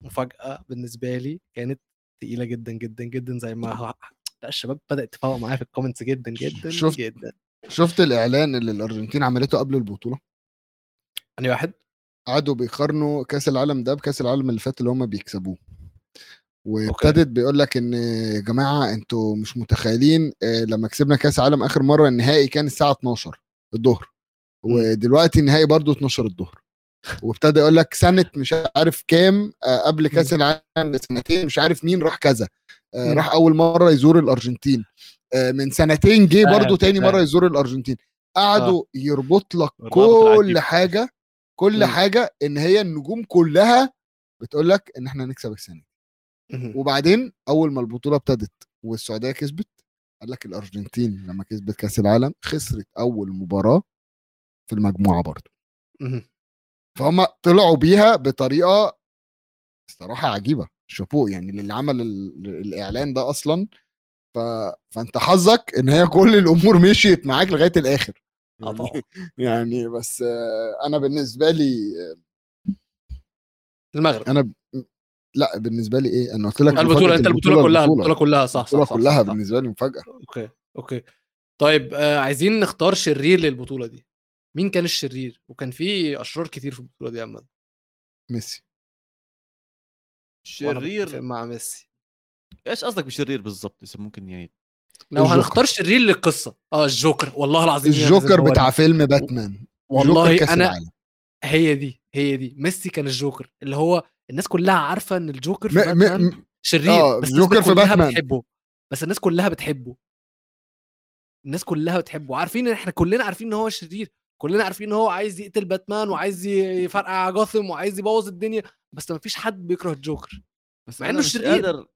مفاجأة 0.05 0.65
بالنسبة 0.69 1.19
لي 1.19 1.41
كانت 1.57 1.81
تقيلة 2.23 2.45
جدا 2.45 2.73
جدا 2.73 3.05
جدا 3.05 3.39
زي 3.39 3.55
ما 3.55 3.95
الشباب 4.49 4.79
بدأت 4.91 5.13
تفوق 5.13 5.37
معايا 5.37 5.57
في 5.57 5.63
ال 5.63 5.67
comments 5.67 6.03
جدا 6.03 6.31
جدا 6.31 6.71
شفت- 6.71 6.99
جدا. 6.99 7.33
شفت 7.69 8.01
الإعلان 8.01 8.55
اللي 8.55 8.71
الأرجنتين 8.71 9.23
عملته 9.23 9.59
قبل 9.59 9.75
البطولة؟ 9.75 10.19
أنهي 11.39 11.51
واحد؟ 11.51 11.73
قعدوا 12.27 12.55
بيقارنوا 12.55 13.25
كأس 13.25 13.49
العالم 13.49 13.83
ده 13.85 13.95
بكأس 13.95 14.21
العالم 14.21 14.49
اللي 14.49 14.61
فات 14.61 14.81
اللي 14.81 14.91
هم 14.91 15.07
بيكسبوه. 15.07 15.57
وابتدت 16.65 17.27
بيقول 17.29 17.59
لك 17.59 17.77
إن 17.77 17.95
يا 17.95 18.41
جماعة 18.41 18.93
أنتوا 18.95 19.37
مش 19.37 19.57
متخيلين 19.57 20.33
آه، 20.43 20.65
لما 20.65 20.89
كسبنا 20.89 21.17
كأس 21.17 21.39
عالم 21.41 21.63
آخر 21.63 21.83
مرة 21.83 22.09
النهائي 22.09 22.47
كان 22.49 22.67
الساعة 22.67 22.93
12 22.93 23.41
الظهر 23.75 24.09
ودلوقتي 24.65 25.41
النهائي 25.41 25.67
برضو 25.67 25.93
12 25.93 26.27
الظهر. 26.27 26.61
وابتدى 27.23 27.61
يقول 27.61 27.77
لك 27.77 27.95
سنة 27.95 28.31
مش 28.37 28.55
عارف 28.77 29.05
كام 29.09 29.53
آه، 29.65 29.79
قبل 29.79 30.09
كأس 30.09 30.33
العالم 30.33 30.61
بسنتين 30.93 31.47
مش 31.47 31.59
عارف 31.59 31.85
مين 31.85 32.03
راح 32.03 32.17
كذا. 32.17 32.49
راح 32.97 33.33
أول 33.33 33.57
مرة 33.57 33.91
يزور 33.91 34.19
الأرجنتين 34.19 34.85
آه، 35.35 35.53
من 35.53 35.71
سنتين 35.71 36.27
جه 36.27 36.45
برضو 36.45 36.77
تاني 36.77 37.01
مرة. 37.01 37.21
يزور 37.21 37.47
الأرجنتين 37.47 37.97
قعدوا 38.37 38.85
يربط 38.95 39.55
لك 39.55 39.71
كل 39.91 40.41
العجيب. 40.41 40.59
حاجة 40.59 41.09
كل. 41.59 41.85
حاجة 41.85 42.35
إن 42.43 42.59
هي 42.59 42.81
النجوم 42.81 43.25
كلها 43.25 43.93
بتقول 44.43 44.69
لك 44.69 44.93
إن 44.99 45.07
إحنا 45.07 45.25
هنكسب 45.25 45.53
السنة. 45.53 45.83
وبعدين 46.77 47.33
أول 47.49 47.73
ما 47.73 47.81
البطولة 47.81 48.17
ابتدت 48.17 48.53
والسعودية 48.83 49.31
كسبت 49.31 49.69
قال 50.21 50.31
لك 50.31 50.47
الأرجنتين 50.47 51.27
لما 51.27 51.45
كسبت 51.45 51.77
كأس 51.77 51.99
العالم 51.99 52.33
خسرت 52.45 52.87
أول 52.99 53.33
مباراة 53.33 53.83
في 54.67 54.73
المجموعة 54.75 55.23
برضه. 55.23 55.51
فهم 56.99 57.25
طلعوا 57.43 57.77
بيها 57.77 58.17
بطريقة 58.17 58.96
الصراحة 59.89 60.29
عجيبة 60.29 60.69
شابوه 60.91 61.31
يعني 61.31 61.51
اللي 61.51 61.75
عمل 61.75 62.01
ال- 62.01 62.47
الإعلان 62.47 63.13
ده 63.15 63.31
أصلا. 63.31 63.67
ف... 64.35 64.39
فأنت 64.95 65.19
حظك 65.19 65.75
إن 65.79 65.89
هي 65.89 66.07
كل 66.07 66.35
الأمور 66.35 66.79
مشيت 66.79 67.27
معاك 67.27 67.49
لغاية 67.49 67.73
الآخر. 67.77 68.23
طبعا 68.61 68.89
يعني, 68.93 69.03
يعني 69.39 69.89
بس 69.89 70.23
آه، 70.23 70.87
أنا 70.87 70.99
بالنسبة 70.99 71.51
لي 71.51 71.77
المغرب. 73.97 74.29
أنا 74.29 74.41
ب... 74.41 74.53
لأ 75.37 75.59
بالنسبة 75.59 75.99
لي 75.99 76.09
إيه 76.09 76.35
أنا 76.35 76.49
قلت 76.49 76.61
لك 76.61 76.79
البطولة 76.79 77.15
أنت 77.15 77.27
البطولة 77.27 77.63
كلها 77.63 77.85
البطولة. 77.85 78.15
كلها 78.15 78.47
صح 78.47 78.61
البطولة 78.61 78.85
صح, 78.85 78.95
كلها 78.97 79.13
صح, 79.13 79.23
صح. 79.23 79.29
بالنسبة 79.33 79.61
لي 79.61 79.69
مفاجأة. 79.69 80.03
أوكي 80.09 80.49
أوكي. 80.79 81.03
طيب 81.61 81.95
آه 81.95 82.19
عايزين 82.19 82.61
نختار 82.61 82.95
شرير 82.95 83.41
للبطولة 83.41 83.87
دي. 83.87 84.07
مين 84.57 84.71
كان 84.71 84.85
الشرير؟ 84.85 85.43
وكان 85.49 85.71
في 85.71 86.21
أشرار 86.21 86.49
كتير 86.49 86.73
في 86.73 86.81
البطولة 86.81 87.11
دي 87.11 87.19
يا 87.19 87.41
ميسي. 88.31 88.66
شرير 90.47 91.21
مع 91.21 91.45
ميسي. 91.45 91.91
إيش 92.67 92.85
قصدك 92.85 93.05
بشرير 93.05 93.41
بالضبط؟ 93.41 93.83
اذا 93.83 93.95
ممكن 93.99 94.29
يعني 94.29 94.53
لو. 95.11 95.25
هنختار 95.25 95.65
شرير 95.65 96.01
للقصة. 96.01 96.57
آه 96.73 96.85
الجوكر. 96.85 97.33
والله 97.37 97.65
العظيم 97.65 97.93
الجوكر 97.93 98.41
بتاع. 98.41 98.71
فيلم 98.71 99.07
باتمان. 99.07 99.67
والله 99.89 100.53
أنا 100.53 100.55
العالم. 100.55 100.91
هي 101.45 101.75
دي 101.75 102.03
هي 102.15 102.37
دي. 102.37 102.55
ميسي 102.59 102.89
كان 102.89 103.07
الجوكر. 103.07 103.51
اللي 103.63 103.77
هو 103.77 104.05
الناس 104.31 104.49
كلها 104.49 104.75
عارفة 104.75 105.17
إن 105.17 105.31
الجوكر 105.31 105.69
في 105.69 105.79
م... 105.79 105.81
باتمان 105.81 106.25
م... 106.25 106.45
شرير 106.63 106.91
آه، 106.91 107.21
بس 107.21 107.29
الجوكر 107.29 107.53
الناس 107.53 107.69
في 107.69 107.75
كلها 107.75 107.85
باتمان. 107.85 108.11
بتحبه. 108.11 108.43
بس 108.93 109.03
الناس 109.03 109.19
كلها 109.19 109.49
بتحبه. 109.49 109.97
الناس 111.47 111.65
كلها 111.65 112.01
بتحبه. 112.01 112.37
عارفين 112.37 112.67
إن 112.67 112.73
إحنا 112.73 112.93
كلنا 112.93 113.25
عارفين 113.25 113.47
إن 113.47 113.53
هو 113.53 113.69
شرير. 113.69 114.13
كلنا 114.39 114.65
عارفين 114.65 114.87
إن 114.87 114.93
هو 114.93 115.09
عايز 115.09 115.41
يقتل 115.41 115.65
باتمان 115.65 116.09
وعايز 116.09 116.47
يفرقع 116.47 117.31
جاثم 117.31 117.71
وعايز 117.71 117.99
يبوظ 117.99 118.29
الدنيا 118.29 118.63
بس 118.93 119.11
ما 119.11 119.19
فيش 119.19 119.35
حد 119.37 119.67
بيكره 119.67 119.93
الجوكر 119.93 120.43
بس 120.89 121.01
مع 121.01 121.07
أنا 121.07 121.19
إنه 121.19 121.27
مش 121.27 121.33
شرير. 121.33 121.47
قادر 121.49 121.87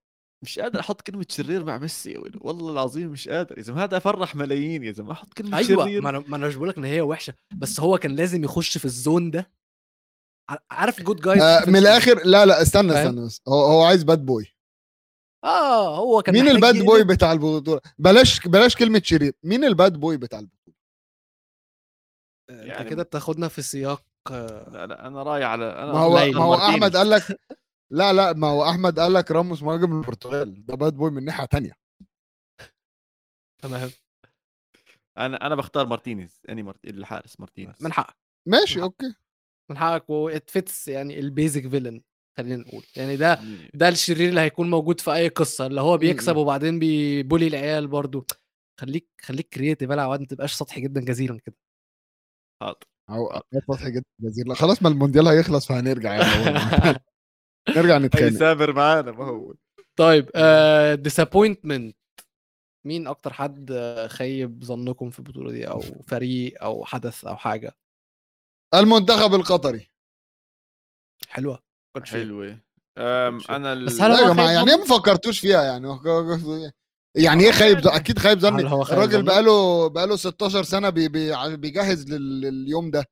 مش 0.45 0.59
قادر 0.59 0.81
أحط 0.81 1.01
كلمة 1.01 1.27
شرير 1.29 1.65
مع 1.65 1.79
ميسي 1.79 2.13
يا. 2.13 2.21
والله 2.41 2.73
العظيم 2.73 3.09
مش 3.09 3.29
قادر 3.29 3.59
اذا 3.59 3.75
هذا 3.75 3.99
فرح 3.99 4.37
ملايين 4.37 4.85
يا 4.85 4.93
زلمه 4.93 5.13
أحط 5.13 5.33
كلمة 5.35 5.59
أيوه 5.59 5.85
شرير 5.85 6.03
ما 6.03 6.11
أنا 6.11 6.19
ما 6.29 6.37
أنا 6.37 6.47
مش 6.49 6.55
بقول 6.57 6.69
لك 6.69 6.79
إن 6.79 6.85
هي 6.85 7.01
وحشة 7.01 7.35
بس 7.57 7.81
هو 7.81 7.99
كان 7.99 8.17
لازم 8.17 8.45
يخش 8.45 8.79
في 8.79 8.85
ال 8.85 8.94
zone 8.94 9.31
ده 9.31 9.51
عارف 10.71 11.03
good 11.03 11.21
guys 11.21 11.43
آه 11.43 11.65
من 11.67 11.77
الآخر 11.77 12.23
لا 12.27 12.47
لا 12.47 12.63
استنى؟ 12.63 12.93
استنى 13.03 13.27
بس. 13.27 13.41
هو 13.49 13.65
هو 13.65 13.83
عايز 13.83 14.03
bad 14.03 14.27
boy 14.27 14.55
آه 15.45 15.97
هو 15.99 16.23
كان 16.23 16.35
مين 16.35 16.49
ال 16.49 16.56
bad 16.56 16.79
boy 16.85 17.05
بتاع 17.05 17.33
البطولة 17.33 17.81
بلاش 17.99 18.47
بلاش 18.47 18.77
كلمة 18.77 19.03
شرير 19.05 19.33
مين 19.45 19.65
ال 19.65 19.72
bad 19.72 19.93
boy 20.01 20.17
بتاع 20.17 20.39
البطولة 20.39 20.60
انت 22.51 22.67
يعني- 22.67 22.91
كده 22.91 23.03
بتاخدنا 23.03 23.49
في 23.49 23.63
سياق 23.63 24.03
آه، 24.31 24.71
لا 24.71 24.87
لا 24.87 25.07
أنا 25.07 25.23
راي 25.23 25.45
على 25.45 25.65
أنا 25.65 25.93
ما 25.93 25.99
هو. 25.99 26.11
ما 26.15 26.37
هو 26.39 26.51
مارتينيز. 26.51 26.71
أحمد 26.75 26.97
قال 26.97 27.11
لك 27.11 27.41
لا 27.91 28.13
لا 28.13 28.33
ما 28.33 28.47
هو 28.47 28.69
أحمد 28.71 28.99
قال 29.01 29.13
لك 29.13 29.31
راموس 29.31 29.63
مهاجم 29.63 29.99
البرتغال 30.01 30.67
ده 30.67 30.75
bad 30.75 30.93
boy 30.95 31.11
من 31.11 31.25
ناحية 31.25 31.45
تانية 31.45 31.73
تمام 33.63 33.91
أنا 35.19 35.47
أنا 35.47 35.55
بختار 35.55 35.87
مارتينيز 35.87 36.41
أني 36.49 36.63
مارت... 36.63 36.85
الحارس 36.85 37.41
مارتينيز 37.41 37.75
من 37.81 37.93
حقك 37.93 38.17
ماشي 38.47 38.75
نعم. 38.75 38.83
أوكي 38.85 39.15
من 39.71 39.79
حقك 39.79 40.11
واتفتس 40.11 40.89
يعني 40.89 41.19
ال 41.19 41.27
basic 41.27 41.69
villain 41.69 42.01
خلينا 42.37 42.57
نقول 42.57 42.85
يعني 42.97 43.17
ده 43.17 43.41
ده 43.75 43.89
الشرير 43.89 44.29
اللي 44.29 44.41
هيكون 44.41 44.71
موجود 44.71 45.01
في 45.01 45.15
أي 45.15 45.29
قصة 45.29 45.67
اللي 45.67 45.81
هو 45.81 45.99
بيكسب. 45.99 46.37
وبعدين 46.37 46.79
بي 46.79 46.98
bully 46.98 47.47
العيال 47.47 47.87
برضو 47.87 48.27
خليك 48.81 49.09
خليك 49.23 49.49
creative 49.49 49.91
يا 49.91 50.01
عواد 50.01 50.21
ما 50.21 50.27
تبقاش 50.27 50.53
سطحي 50.53 50.81
جدا 50.81 51.01
جزيلا 51.01 51.39
كده 51.39 51.57
حاضر. 52.61 52.87
سطحي 53.69 53.91
جدا 53.91 54.05
جزير 54.21 54.47
لا 54.49 54.55
خلاص 54.55 54.83
ما 54.83 54.89
المونديال 54.89 55.29
هيخلص 55.29 55.67
فهنرجع 55.67 56.15
يعني. 56.15 56.59
نرجع 57.77 57.99
نتخانق. 57.99 58.33
هيسافر 58.33 58.73
معانا 58.73 59.13
ما 59.13 59.25
هو. 59.25 59.55
طيب 59.97 60.31
disappointment 61.03 61.97
مين 62.87 63.07
أكتر 63.07 63.33
حد 63.33 63.71
آه، 63.73 64.07
خيب 64.07 64.65
ظنكم 64.65 65.11
في 65.11 65.19
البطولة 65.19 65.53
دي؟ 65.53 65.69
أو 65.69 65.81
فريق 65.81 66.63
أو 66.63 66.85
حدث 66.85 67.25
أو 67.25 67.37
حاجة؟ 67.37 67.77
المنتخب 68.75 69.35
القطري. 69.35 69.91
حلوة. 71.29 71.63
حلوة. 72.05 72.59
أنا 72.99 73.73
ال... 73.73 73.87
بس 73.87 74.01
هل 74.01 74.11
يا 74.11 74.33
جماعة 74.33 74.51
يعني 74.51 74.77
ما 74.77 74.85
فكرتوش 74.85 75.41
فيها 75.41 75.63
يعني. 75.63 75.87
يعني 77.15 77.45
إيه 77.45 77.53
خايب 77.53 77.81
ظن- 77.81 77.91
أكيد 77.95 78.19
خايب 78.19 78.39
ظني. 78.39 78.63
الراجل؟ 78.63 79.23
بقاله 79.23 79.87
بقاله 79.89 80.17
16 80.17 80.63
سنة 80.63 80.91
بي 80.91 81.09
بي 81.09 81.57
بيجهز 81.57 82.13
لل- 82.13 82.41
لليوم 82.41 82.91
ده. 82.91 83.05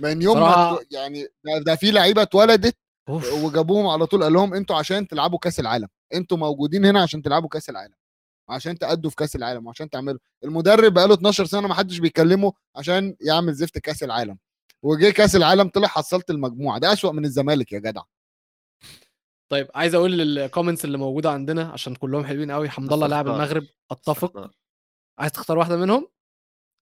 من 0.00 0.22
يوم 0.22 0.40
ما 0.40 0.76
صراحة- 0.76 0.84
يعني 0.90 1.22
ده, 1.22 1.58
ده 1.66 1.76
في 1.76 1.90
لعيبة 1.90 2.22
اتولدت. 2.22 2.76
وجابوهم 3.42 3.86
على 3.86 4.06
طول 4.06 4.22
قال 4.22 4.32
لهم 4.32 4.54
أنتوا 4.54 4.76
عشان 4.76 5.08
تلعبوا 5.08 5.38
كاس 5.38 5.60
العالم. 5.60 5.88
أنتوا 6.14 6.36
موجودين 6.36 6.84
هنا 6.84 7.02
عشان 7.02 7.22
تلعبوا 7.22 7.48
كاس 7.48 7.70
العالم. 7.70 7.94
عشان 8.48 8.78
تأدوا 8.78 9.10
في 9.10 9.16
كاس 9.16 9.36
العالم 9.36 9.66
وعشان 9.66 9.90
تعملوا. 9.90 10.18
المدرب 10.44 10.94
بقاله 10.94 11.14
12 11.14 11.44
سنة 11.46 11.68
ما 11.68 11.74
حدش 11.74 11.98
بيكلمه 11.98 12.52
عشان 12.76 13.16
يعمل 13.20 13.54
زفت 13.54 13.78
كاس 13.78 14.02
العالم. 14.02 14.38
وجه 14.82 15.10
كاس 15.10 15.36
العالم 15.36 15.68
طلع 15.68 15.88
حصلت 15.88 16.30
المجموعة. 16.30 16.78
ده 16.78 16.92
أسوأ 16.92 17.12
من 17.12 17.24
الزمالك 17.24 17.72
يا 17.72 17.78
جدع. 17.78 18.02
طيب 19.48 19.68
عايز 19.74 19.94
أقول 19.94 20.20
ال 20.20 20.27
comments 20.27 20.84
اللي 20.84 20.98
موجودة 20.98 21.30
عندنا 21.30 21.62
عشان 21.62 21.94
كلهم 21.94 22.24
حلوين 22.24 22.50
قوي 22.50 22.68
حمد 22.68 22.92
الله 22.92 23.06
لاعب. 23.06 23.28
المغرب 23.28 23.64
أتفق. 23.90 24.50
عايز 25.18 25.32
تختار 25.32 25.58
واحدة 25.58 25.76
منهم؟ 25.76 26.08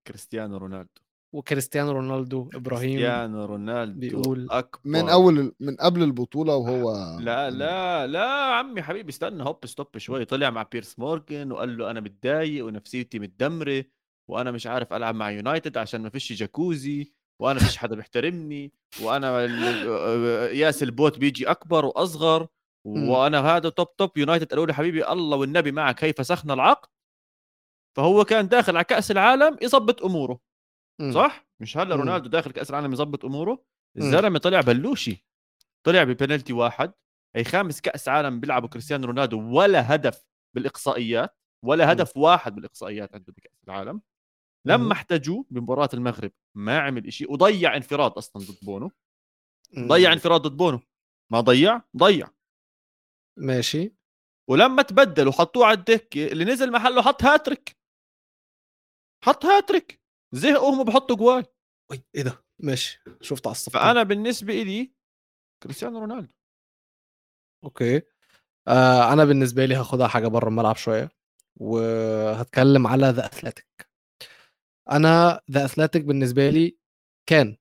كريستيانو 0.07 0.57
رونالدو. 0.57 1.03
وكريستيانو 1.35 1.93
رونالدو 1.93 2.51
إبراهيم. 2.55 2.91
كريستيانو 2.91 3.45
رونالدو 3.45 4.01
بيقول 4.01 4.49
أكبر. 4.51 4.81
من 4.85 5.09
أول 5.09 5.55
من 5.61 5.77
قبل 5.77 6.03
البطولة 6.03 6.57
وهو 6.57 7.19
لا 7.21 7.51
لا 7.51 8.07
لا 8.07 8.29
عمي 8.31 8.83
حبيبي 8.83 9.11
استنى 9.11 9.43
هوب 9.43 9.67
ستوب 9.67 9.99
شوي 9.99 10.25
طلع 10.25 10.51
مع 10.51 10.62
بيرس 10.62 10.99
مورجان 10.99 11.53
وقال 11.53 11.79
له 11.79 11.91
أنا 11.91 12.01
متضايق 12.01 12.67
ونفسيتي 12.67 13.19
متدمرة 13.19 13.85
وأنا 14.31 14.51
مش 14.51 14.67
عارف 14.67 14.93
ألعب 14.93 15.14
مع 15.14 15.31
يونايتد 15.31 15.79
عشان 15.79 16.03
ما 16.03 16.09
فيش 16.09 16.33
جاكوزي 16.33 17.12
وأنا 17.41 17.59
فيش 17.59 17.77
حدا 17.77 17.97
بيحترمني 17.97 18.73
وأنا 19.03 19.45
ياس 20.51 20.83
البوت 20.83 21.19
بيجي 21.19 21.51
أكبر 21.51 21.85
وأصغر. 21.85 22.47
وأنا 22.87 23.41
هذا 23.41 23.68
توب 23.68 23.97
توب 23.97 24.18
يونايتد 24.18 24.51
قالوا 24.51 24.66
لي 24.66 24.74
حبيبي 24.74 25.09
الله 25.09 25.37
والنبي 25.37 25.72
معك 25.72 26.05
هي 26.05 26.12
فسخنا 26.12 26.55
العقد؟ 26.55 26.89
فهو 27.97 28.24
كان 28.24 28.49
داخل 28.49 28.76
على 28.76 28.84
كأس 28.84 29.11
العالم 29.11 29.57
يظبط 29.62 30.03
أموره. 30.03 30.41
مم. 31.01 31.12
صح؟ 31.12 31.47
مش 31.61 31.76
هلا. 31.78 31.97
رونالدو 31.97 32.28
داخل 32.28 32.51
كأس 32.51 32.70
العالم 32.70 32.93
يظبط 32.93 33.24
أموره. 33.24 33.64
الزلمة 33.97 34.39
طلع 34.39 34.61
بلوشي. 34.61 35.26
طلع 35.87 36.05
ببنالتي 36.05 36.53
واحد. 36.53 36.93
هي 37.37 37.45
خامس 37.45 37.80
كأس 37.80 38.09
عالم 38.09 38.41
بيلعبوا 38.41 38.68
كريستيانو 38.68 39.07
رونالدو 39.07 39.59
ولا 39.59 39.95
هدف 39.95 40.26
بالإقصائيات 40.55 41.39
ولا 41.64 41.93
هدف 41.93 42.16
واحد 42.16 42.55
بالإقصائيات 42.55 43.14
عنده 43.14 43.32
بكأس 43.32 43.64
العالم. 43.64 44.01
لما 44.66 44.93
احتاجوه 44.93 45.45
بمباراة 45.51 45.89
المغرب 45.95 46.32
ما 46.55 46.78
عمل 46.78 47.12
شيء 47.12 47.32
وضيع 47.32 47.76
انفراد 47.76 48.12
أصلا 48.12 48.43
ضد 48.43 48.59
بونو. 48.62 48.91
ضيع 49.78 50.12
انفراد 50.12 50.41
ضد 50.41 50.57
بونو. 50.57 50.80
ما 51.32 51.41
ضيع؟ 51.41 51.82
ضيع. 51.97 52.28
ماشي. 53.39 53.97
ولما 54.51 54.82
تبدل 54.82 55.28
وحطوه 55.28 55.66
على 55.66 55.78
الدكه 55.78 56.26
اللي 56.26 56.45
نزل 56.45 56.72
محله 56.72 57.03
حط 57.03 57.22
هاتريك. 57.24 57.76
حط 59.24 59.45
هاتريك. 59.45 60.01
زهقوا 60.34 60.74
هم 60.74 60.84
بحطوا 60.84 61.16
جوال 61.16 61.47
أي، 61.93 62.05
إيه 62.14 62.22
ده؟ 62.22 62.45
ماشي. 62.59 63.03
شفت 63.20 63.47
على 63.47 63.53
الصفحه 63.55 63.80
فأنا 63.80 64.03
بالنسبة 64.03 64.62
لي 64.62 64.93
كريستيانو 65.62 65.99
رونالدو. 65.99 66.34
أوكي. 67.64 68.03
آه 68.68 69.12
أنا 69.12 69.24
بالنسبة 69.24 69.64
لي 69.64 69.74
هاخدها 69.74 70.09
حاجة 70.09 70.28
بره 70.28 70.49
الملعب 70.49 70.76
شوية. 70.76 71.11
وهتكلم 71.61 72.87
على 72.87 73.07
The 73.07 73.27
Athletic 73.27 73.89
أنا 74.91 75.41
The 75.51 75.64
Athletic 75.64 76.05
بالنسبة 76.05 76.51
لي 76.51 76.78
كان 77.28 77.57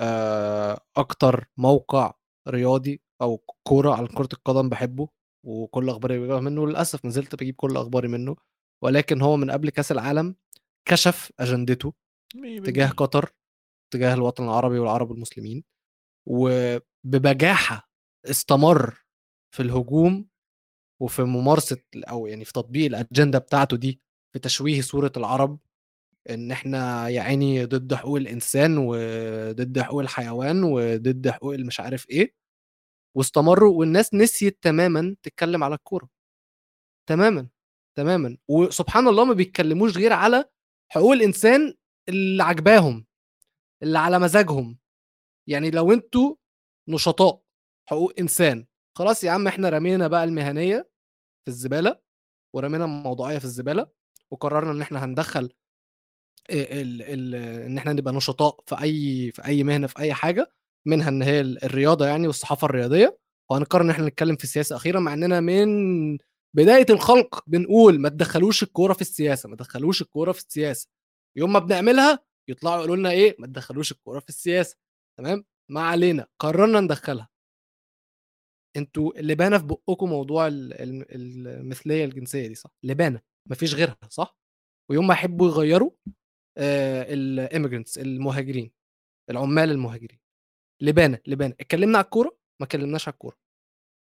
آه، 0.00 0.80
أكتر 0.96 1.46
موقع 1.56 2.14
رياضي 2.48 3.02
أو 3.22 3.36
كورة 3.66 3.94
على 3.94 4.08
كرة 4.08 4.28
القدم 4.32 4.68
بحبه 4.68 5.08
وكل 5.46 5.88
أخباري 5.90 6.18
بجيبها 6.18 6.40
منه 6.40 6.66
للأسف 6.66 7.04
نزلت 7.04 7.34
بجيب 7.34 7.54
كل 7.54 7.76
أخباري 7.76 8.08
منه 8.08 8.36
ولكن 8.84 9.22
هو 9.22 9.36
من 9.36 9.50
قبل 9.50 9.70
كأس 9.70 9.92
العالم 9.92 10.34
كشف 10.88 11.32
أجندته 11.40 11.92
تجاه 12.64 12.88
قطر 12.88 13.30
تجاه 13.92 14.14
الوطن 14.14 14.44
العربي 14.44 14.78
والعرب 14.78 15.12
المسلمين 15.12 15.64
وببجاحة 16.28 17.90
استمر 18.30 19.04
في 19.54 19.62
الهجوم 19.62 20.26
وفي 21.02 21.22
ممارسة 21.22 21.76
أو 21.96 22.26
يعني 22.26 22.44
في 22.44 22.52
تطبيق 22.52 22.86
الأجندة 22.86 23.38
بتاعته 23.38 23.76
دي 23.76 24.00
في 24.32 24.38
تشويه 24.38 24.80
صورة 24.80 25.12
العرب 25.16 25.58
إن 26.30 26.50
إحنا 26.52 27.08
يا 27.08 27.20
عيني 27.22 27.64
ضد 27.64 27.94
حقوق 27.94 28.16
الإنسان 28.16 28.78
وضد 28.78 29.80
حقوق 29.80 30.00
الحيوان 30.00 30.64
وضد 30.64 31.28
حقوق 31.30 31.56
مش 31.56 31.80
عارف 31.80 32.10
إيه. 32.10 32.34
واستمروا 33.16 33.78
والناس 33.78 34.14
نسيت 34.14 34.58
تماما 34.62 35.16
تتكلم 35.22 35.64
على 35.64 35.74
الكورة. 35.74 36.08
تماما 37.08 37.48
تماما. 37.96 38.36
وسبحان 38.48 39.08
الله 39.08 39.24
ما 39.24 39.34
بيتكلموش 39.34 39.96
غير 39.96 40.12
على 40.12 40.44
حقوق 40.92 41.12
الإنسان 41.12 41.74
اللي 42.08 42.42
عجباهم 42.42 43.06
اللي 43.82 43.98
على 43.98 44.18
مزاجهم. 44.18 44.78
يعني 45.48 45.70
لو 45.70 45.92
أنتوا 45.92 46.36
نشطاء 46.88 47.42
حقوق 47.88 48.12
إنسان. 48.18 48.66
خلاص 48.98 49.24
يا 49.24 49.30
عم 49.30 49.46
إحنا 49.46 49.68
رمينا 49.68 50.08
بقى 50.08 50.24
المهنية 50.24 50.90
في 51.44 51.48
الزبالة 51.48 52.00
ورمينا 52.54 52.84
الموضوعية 52.84 53.38
في 53.38 53.44
الزبالة 53.44 53.86
وقررنا 54.30 54.70
إن 54.72 54.82
إحنا 54.82 55.04
هندخل 55.04 55.52
ال 56.50 57.02
ال 57.02 57.34
إن 57.66 57.78
إحنا 57.78 57.92
نبقى 57.92 58.14
نشطاء 58.14 58.60
في 58.66 58.82
أي 58.82 59.30
في 59.32 59.44
أي 59.44 59.64
مهنة 59.64 59.86
في 59.86 59.98
أي 59.98 60.14
حاجة. 60.14 60.52
منها 60.86 61.08
إن 61.08 61.22
هي 61.22 61.40
الرياضة 61.40 62.06
يعني 62.06 62.26
والصحافة 62.26 62.64
الرياضية 62.64 63.18
وهنقرر 63.50 63.82
إن 63.82 63.90
إحنا 63.90 64.06
نتكلم 64.06 64.36
في 64.36 64.44
السياسة 64.44 64.76
أخيرا 64.76 65.00
مع 65.00 65.14
إننا 65.14 65.40
من 65.40 66.18
بداية 66.56 66.86
الخلق 66.90 67.44
بنقول 67.46 68.00
ما 68.00 68.08
تدخلوش 68.08 68.62
الكورة 68.62 68.92
في 68.92 69.00
السياسة 69.00 69.48
ما 69.48 69.56
تدخلوش 69.56 70.02
الكورة 70.02 70.32
في 70.32 70.38
السياسة. 70.38 70.88
يوم 71.36 71.52
ما 71.52 71.58
بنعملها 71.58 72.18
يطلعوا 72.48 72.76
يقولوا 72.76 72.96
لنا 72.96 73.10
إيه 73.10 73.36
ما 73.38 73.46
تدخلوش 73.46 73.92
الكورة 73.92 74.20
في 74.20 74.28
السياسة. 74.28 74.76
تمام؟ 75.18 75.44
ما 75.70 75.80
علينا 75.80 76.26
قررنا 76.38 76.80
ندخلها. 76.80 77.28
أنتوا 78.76 79.12
لبانه 79.16 79.58
في 79.58 79.64
بقكم 79.64 80.08
موضوع 80.08 80.48
المثلية 80.50 82.04
الجنسية 82.04 82.48
دي 82.48 82.54
صح؟ 82.54 82.70
لبانه 82.82 83.20
مفيش 83.50 83.74
غيرها 83.74 83.96
صح؟ 84.08 84.38
ويوم 84.90 85.06
ما 85.06 85.14
يحبوا 85.14 85.48
يغيروا 85.48 85.90
الايميجرنتس 86.58 87.98
المهاجرين 87.98 88.72
العمال 89.30 89.70
المهاجرين. 89.70 90.20
لبانه 90.82 91.18
لبانه 91.26 91.54
اتكلمنا 91.60 91.98
على 91.98 92.04
الكورة 92.04 92.38
ما 92.60 92.66
اتكلمناش 92.66 93.08
على 93.08 93.12
الكورة. 93.12 93.36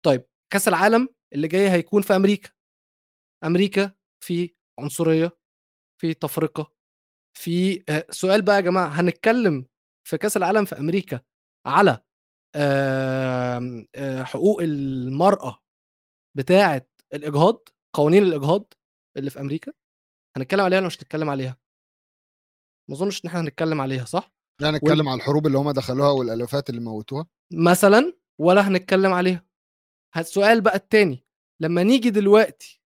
طيب 0.05 0.25
كأس 0.53 0.67
العالم 0.67 1.09
اللي 1.33 1.47
جاي 1.47 1.69
هيكون 1.69 2.01
في 2.01 2.15
أمريكا. 2.15 2.49
أمريكا 3.43 3.91
في 4.23 4.55
عنصرية 4.79 5.37
في 6.01 6.13
تفرقة 6.13 6.73
في 7.37 7.83
آه، 7.89 8.07
سؤال 8.09 8.41
بقى 8.41 8.55
يا 8.55 8.61
جماعة 8.61 8.87
هنتكلم 8.87 9.65
في 10.07 10.17
كأس 10.17 10.37
العالم 10.37 10.65
في 10.65 10.79
أمريكا 10.79 11.21
على 11.67 12.01
حقوق 14.23 14.61
المرأة 14.61 15.59
بتاعة 16.37 16.87
الإجهاض 17.13 17.69
قوانين 17.95 18.23
الإجهاض 18.23 18.73
اللي 19.17 19.29
في 19.29 19.39
أمريكا؟ 19.39 19.73
هنتكلم 20.37 20.61
عليها 20.61 20.77
ولا 20.79 20.87
مش 20.87 20.95
هنتكلم 20.97 21.29
عليها؟ 21.29 21.57
ما 22.89 22.95
أظنش 22.95 23.25
إن 23.25 23.29
إحنا 23.29 23.41
هنتكلم 23.41 23.81
عليها 23.81 24.05
صح؟ 24.05 24.34
لا 24.61 24.71
نتكلم 24.71 24.99
وال... 24.99 25.07
على 25.07 25.17
الحروب 25.17 25.47
اللي 25.47 25.57
هم 25.57 25.71
دخلوها 25.71 26.09
والالافات 26.11 26.69
اللي 26.69 26.81
موتوها. 26.81 27.25
مثلا 27.53 28.13
ولا 28.39 28.67
هنتكلم 28.67 29.13
عليها. 29.13 29.45
السؤال 30.17 30.61
بقى 30.61 30.75
التاني 30.75 31.25
لما 31.61 31.83
نيجي 31.83 32.09
دلوقتي 32.09 32.81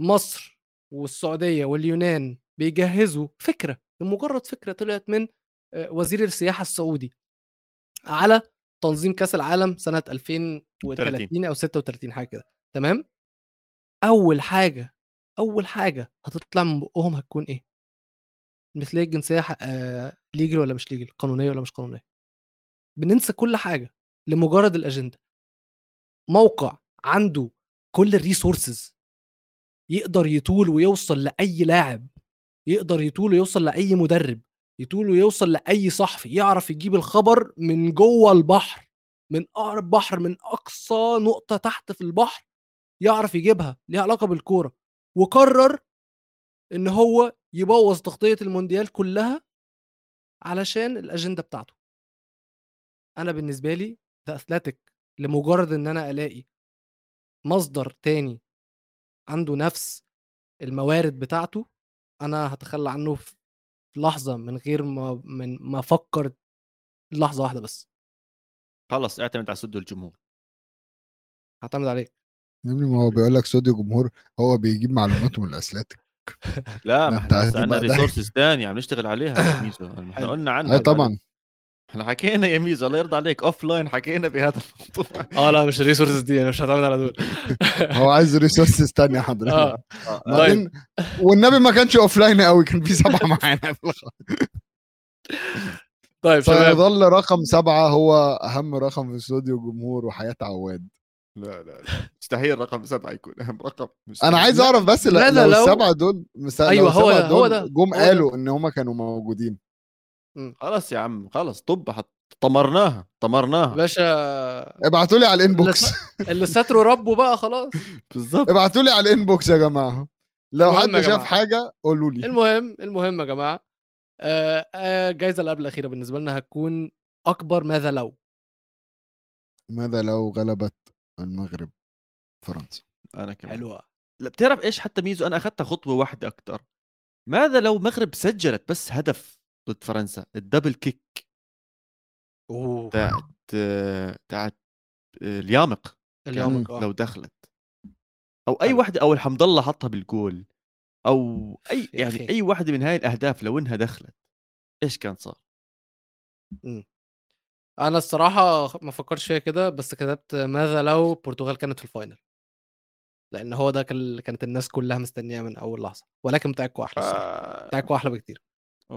مصر 0.00 0.58
والسعودية 0.92 1.64
واليونان 1.64 2.38
بيجهزوا 2.58 3.28
فكرة 3.38 3.78
لمجرد 4.02 4.46
فكرة 4.46 4.72
طلعت 4.72 5.08
من 5.08 5.28
آه، 5.74 5.90
وزير 5.92 6.24
السياحة 6.24 6.62
السعودي 6.62 7.12
على 8.04 8.40
تنظيم 8.82 9.12
كأس 9.12 9.34
العالم 9.34 9.76
سنة 9.76 10.02
2030 10.08 11.44
أو 11.44 11.54
36 11.54 12.12
حاجة 12.12 12.26
كده 12.26 12.44
تمام؟ 12.74 13.04
أول 14.04 14.40
حاجة 14.40 14.94
أول 15.38 15.66
حاجة 15.66 16.12
هتطلع 16.26 16.64
من 16.64 16.80
بقهم 16.80 17.14
هتكون 17.14 17.44
إيه؟ 17.44 17.64
المثليه 18.76 19.02
الجنسية 19.02 19.40
آه 19.60 20.16
legal 20.36 20.58
ولا 20.58 20.74
مش 20.74 20.92
legal 20.92 21.06
قانونية 21.18 21.50
ولا 21.50 21.60
مش 21.60 21.70
قانونية. 21.70 22.04
بننسى 22.98 23.32
كل 23.32 23.56
حاجة 23.56 23.94
لمجرد 24.28 24.74
الاجنده 24.74 25.18
موقع 26.30 26.78
عنده 27.04 27.50
كل 27.96 28.14
ال 28.14 28.22
resources 28.22 28.96
يقدر 29.90 30.26
يطول 30.26 30.68
ويوصل 30.68 31.22
لأي 31.24 31.64
لاعب 31.64 32.06
يقدر 32.68 33.00
يطول 33.00 33.32
ويوصل 33.32 33.64
لأي 33.64 33.94
مدرب 33.94 34.40
يطول 34.80 35.10
ويوصل 35.10 35.52
لأي 35.52 35.90
صحفي 35.90 36.34
يعرف 36.34 36.70
يجيب 36.70 36.94
الخبر 36.94 37.52
من 37.56 37.92
جوه 37.92 38.32
البحر 38.32 38.88
من 39.32 39.46
أقرب 39.56 39.90
بحر 39.90 40.20
من 40.20 40.36
أقصى 40.42 41.18
نقطة 41.20 41.56
تحت 41.56 41.92
في 41.92 42.00
البحر 42.00 42.46
يعرف 43.02 43.34
يجيبها 43.34 43.76
ليها 43.88 44.02
علاقة 44.02 44.26
بالكورة 44.26 44.72
وقرر 45.18 45.78
إن 46.72 46.88
هو 46.88 47.32
يبوظ 47.56 48.00
تغطية 48.00 48.36
المونديال 48.42 48.92
كلها 48.92 49.42
علشان 50.42 50.96
الأجندة 50.96 51.42
بتاعته. 51.42 51.74
أنا 53.18 53.32
بالنسبة 53.32 53.74
لي 53.74 53.98
ذا 54.28 54.34
اثليتيك 54.34 54.92
لمجرد 55.18 55.72
إن 55.72 55.86
أنا 55.86 56.10
ألاقي 56.10 56.44
مصدر 57.46 57.90
تاني 57.90 58.40
عنده 59.28 59.54
نفس 59.56 60.02
الموارد 60.62 61.18
بتاعته 61.18 61.66
أنا 62.22 62.54
هتخلى 62.54 62.90
عنه 62.90 63.14
في 63.14 63.36
لحظة 63.96 64.36
من 64.36 64.56
غير 64.56 64.82
ما 64.82 65.22
من 65.24 65.56
ما 65.60 65.78
أفكر 65.78 66.32
لحظة 67.12 67.42
واحدة 67.42 67.60
بس. 67.60 67.88
خلص 68.90 69.20
اعتمد 69.20 69.48
على 69.50 69.56
ستوديو 69.56 69.76
الجمهور. 69.76 70.18
هعتمد 71.62 71.86
عليك 71.86 72.12
يا 72.64 72.72
ابني 72.72 72.86
ما 72.86 73.02
هو 73.02 73.10
بيقول 73.10 73.34
لك 73.34 73.46
ستوديو 73.46 73.74
جمهور 73.74 74.10
هو 74.40 74.56
بيجيب 74.58 74.90
معلوماته 74.90 75.42
من 75.42 75.48
ال 75.48 75.54
Athletic 75.54 76.05
لا 76.84 77.10
ما 77.10 77.18
إحنا 77.18 77.38
عندنا 77.38 77.78
resources 77.78 78.30
ثانية 78.34 78.68
عم 78.68 78.78
نشتغل 78.78 79.06
عليها 79.06 79.56
يا 79.56 79.62
ميزو. 79.62 79.88
إحنا 80.12 80.26
قلنا 80.26 80.50
عنها 80.52 80.78
طبعا. 80.78 81.18
إحنا 81.90 82.04
حكينا 82.04 82.46
يا 82.46 82.58
ميزو 82.58 82.86
الله 82.86 82.98
يرضى 82.98 83.16
عليك 83.16 83.42
offline 83.42 83.88
حكينا 83.88 84.28
بهذا 84.28 84.60
الموضوع. 84.90 85.26
آه 85.46 85.50
لا 85.50 85.64
مش 85.64 85.80
ال 85.80 85.84
resources 85.84 86.20
دي 86.20 86.40
أنا 86.40 86.48
مش 86.48 86.62
هتعمل 86.62 86.84
على 86.84 86.96
دول. 86.96 87.14
هو 87.98 88.10
عايز 88.10 88.36
resources 88.36 88.92
ثانية 88.96 89.20
حضرتك. 89.20 89.52
آه, 89.52 89.82
آه. 90.08 90.36
طيب. 90.36 90.70
والنبي 91.20 91.58
ما 91.58 91.70
كانش 91.70 91.96
offline 91.96 92.40
قوي 92.40 92.64
كان 92.64 92.82
في 92.82 92.94
سبعة 92.94 93.20
معانا 93.42 93.74
طيب 96.22 96.40
سيظل 96.40 97.02
رقم 97.02 97.44
سبعة 97.44 97.88
هو 97.88 98.38
أهم 98.42 98.74
رقم 98.74 99.10
في 99.10 99.16
استوديو 99.16 99.58
جمهور 99.58 100.06
وحياة 100.06 100.36
عواد. 100.42 100.88
لا 101.36 101.62
لا 101.62 101.70
لا. 101.70 101.82
مستحيل 102.20 102.58
رقم 102.58 102.84
سبعة 102.84 103.12
يكون. 103.12 103.34
اهم 103.40 103.58
رقم 103.66 103.88
مستحيل. 104.06 104.28
أنا 104.32 104.42
عايز 104.42 104.60
أعرف 104.60 104.84
بس 104.84 105.06
لا 105.06 105.30
لا 105.30 105.46
لو, 105.46 105.50
لو 105.52 105.64
السبعه 105.64 105.92
دول 105.92 106.24
أيوه 106.60 106.90
هو 106.90 107.10
ده 107.12 107.26
هو 107.28 107.46
ده 107.46 107.66
جم 107.66 107.94
قالوا 107.94 108.34
إن 108.34 108.48
هم 108.48 108.68
كانوا 108.68 108.94
موجودين. 108.94 109.58
خلاص 110.56 110.92
يا 110.92 110.98
عم 110.98 111.28
خلاص 111.28 111.62
طب 111.62 111.90
حط 111.90 112.10
طمرناها 112.40 113.06
طمرناها. 113.20 113.74
باشا. 113.74 114.86
ابعتوا 114.86 115.18
لي 115.18 115.26
على 115.26 115.44
ال 115.44 115.50
inbox. 115.50 115.84
اللي 116.28 116.46
ستره 116.46 116.82
ربه 116.82 117.14
بقى 117.14 117.36
خلاص. 117.36 117.70
بالظبط. 118.14 118.50
ابعتوا 118.50 118.82
لي 118.82 118.90
على 118.90 119.12
ال 119.12 119.18
inbox 119.18 119.48
يا 119.48 119.56
جماعة. 119.56 120.08
لو 120.54 120.72
حد 120.72 121.00
شاف 121.00 121.24
حاجة 121.24 121.72
قولوا 121.84 122.10
لي. 122.10 122.26
المهم 122.26 122.76
المهم 122.80 123.20
يا 123.20 123.24
جماعة 123.24 123.60
الجائزه 124.74 125.40
اللي 125.40 125.50
قبل 125.50 125.60
الأخيرة 125.60 125.88
بالنسبة 125.88 126.18
لنا 126.18 126.38
هتكون 126.38 126.90
أكبر 127.26 127.64
ماذا 127.64 127.90
لو. 127.90 128.16
ماذا 129.70 130.02
لو 130.02 130.28
غلبت؟ 130.36 130.74
المغرب 131.20 131.70
فرنسا. 132.46 132.82
أنا 133.14 133.34
كمان. 133.34 133.56
حلوة. 133.56 133.82
لا 134.22 134.28
بتعرف 134.28 134.64
إيش؟ 134.64 134.80
حتى 134.80 135.02
ميزو 135.02 135.26
أنا 135.26 135.36
اخذتها 135.36 135.64
خطوة 135.64 135.94
واحدة 135.94 136.28
أكثر 136.28 136.62
ماذا 137.28 137.60
لو 137.60 137.76
المغرب 137.76 138.14
سجلت 138.14 138.68
بس 138.68 138.92
هدف 138.92 139.38
ضد 139.68 139.84
فرنسا؟ 139.84 140.26
الدبل 140.36 140.74
كيك. 140.74 141.26
أوه. 142.50 142.90
تاعت 142.90 143.24
تاعت 144.28 144.58
اليامق. 145.22 145.98
اليامق 146.28 146.72
لو 146.72 146.92
دخلت. 146.92 147.32
أو 148.48 148.54
أي 148.54 148.72
وحده 148.74 149.00
أو 149.00 149.12
الحمد 149.12 149.42
الله 149.42 149.62
حطها 149.62 149.88
بالجول. 149.88 150.46
أو 151.06 151.60
أي 151.70 151.88
يعني 151.94 152.28
أي 152.28 152.42
وحده 152.42 152.72
من 152.72 152.82
هاي 152.82 152.96
الأهداف 152.96 153.42
لو 153.42 153.58
إنها 153.58 153.76
دخلت 153.76 154.14
إيش 154.82 154.98
كان 154.98 155.16
صار؟ 155.16 155.38
أنا 157.80 157.98
الصراحة 157.98 158.70
ما 158.82 158.90
فكرتش 158.90 159.26
فيها 159.26 159.38
كده 159.38 159.68
بس 159.68 159.94
كتبت 159.94 160.34
ماذا 160.34 160.82
لو 160.82 161.12
البرتغال 161.12 161.56
كانت 161.56 161.78
في 161.78 161.84
ال 161.84 161.89
final 161.89 162.16
لأن 163.34 163.52
هو 163.52 163.70
ده 163.70 163.82
كان- 163.82 163.96
اللي 163.96 164.22
كانت 164.22 164.44
الناس 164.44 164.68
كلها 164.68 164.98
مستنياه 164.98 165.42
من 165.42 165.56
أول 165.56 165.82
لحظة 165.82 166.06
ولكن 166.24 166.52
بتاعكوا 166.52 166.84
أحلى 166.84 167.04
الصراحة 167.04 167.24
آه، 167.24 167.66
بتاعكوا 167.66 167.96
أحلى 167.96 168.10
بكتير. 168.10 168.42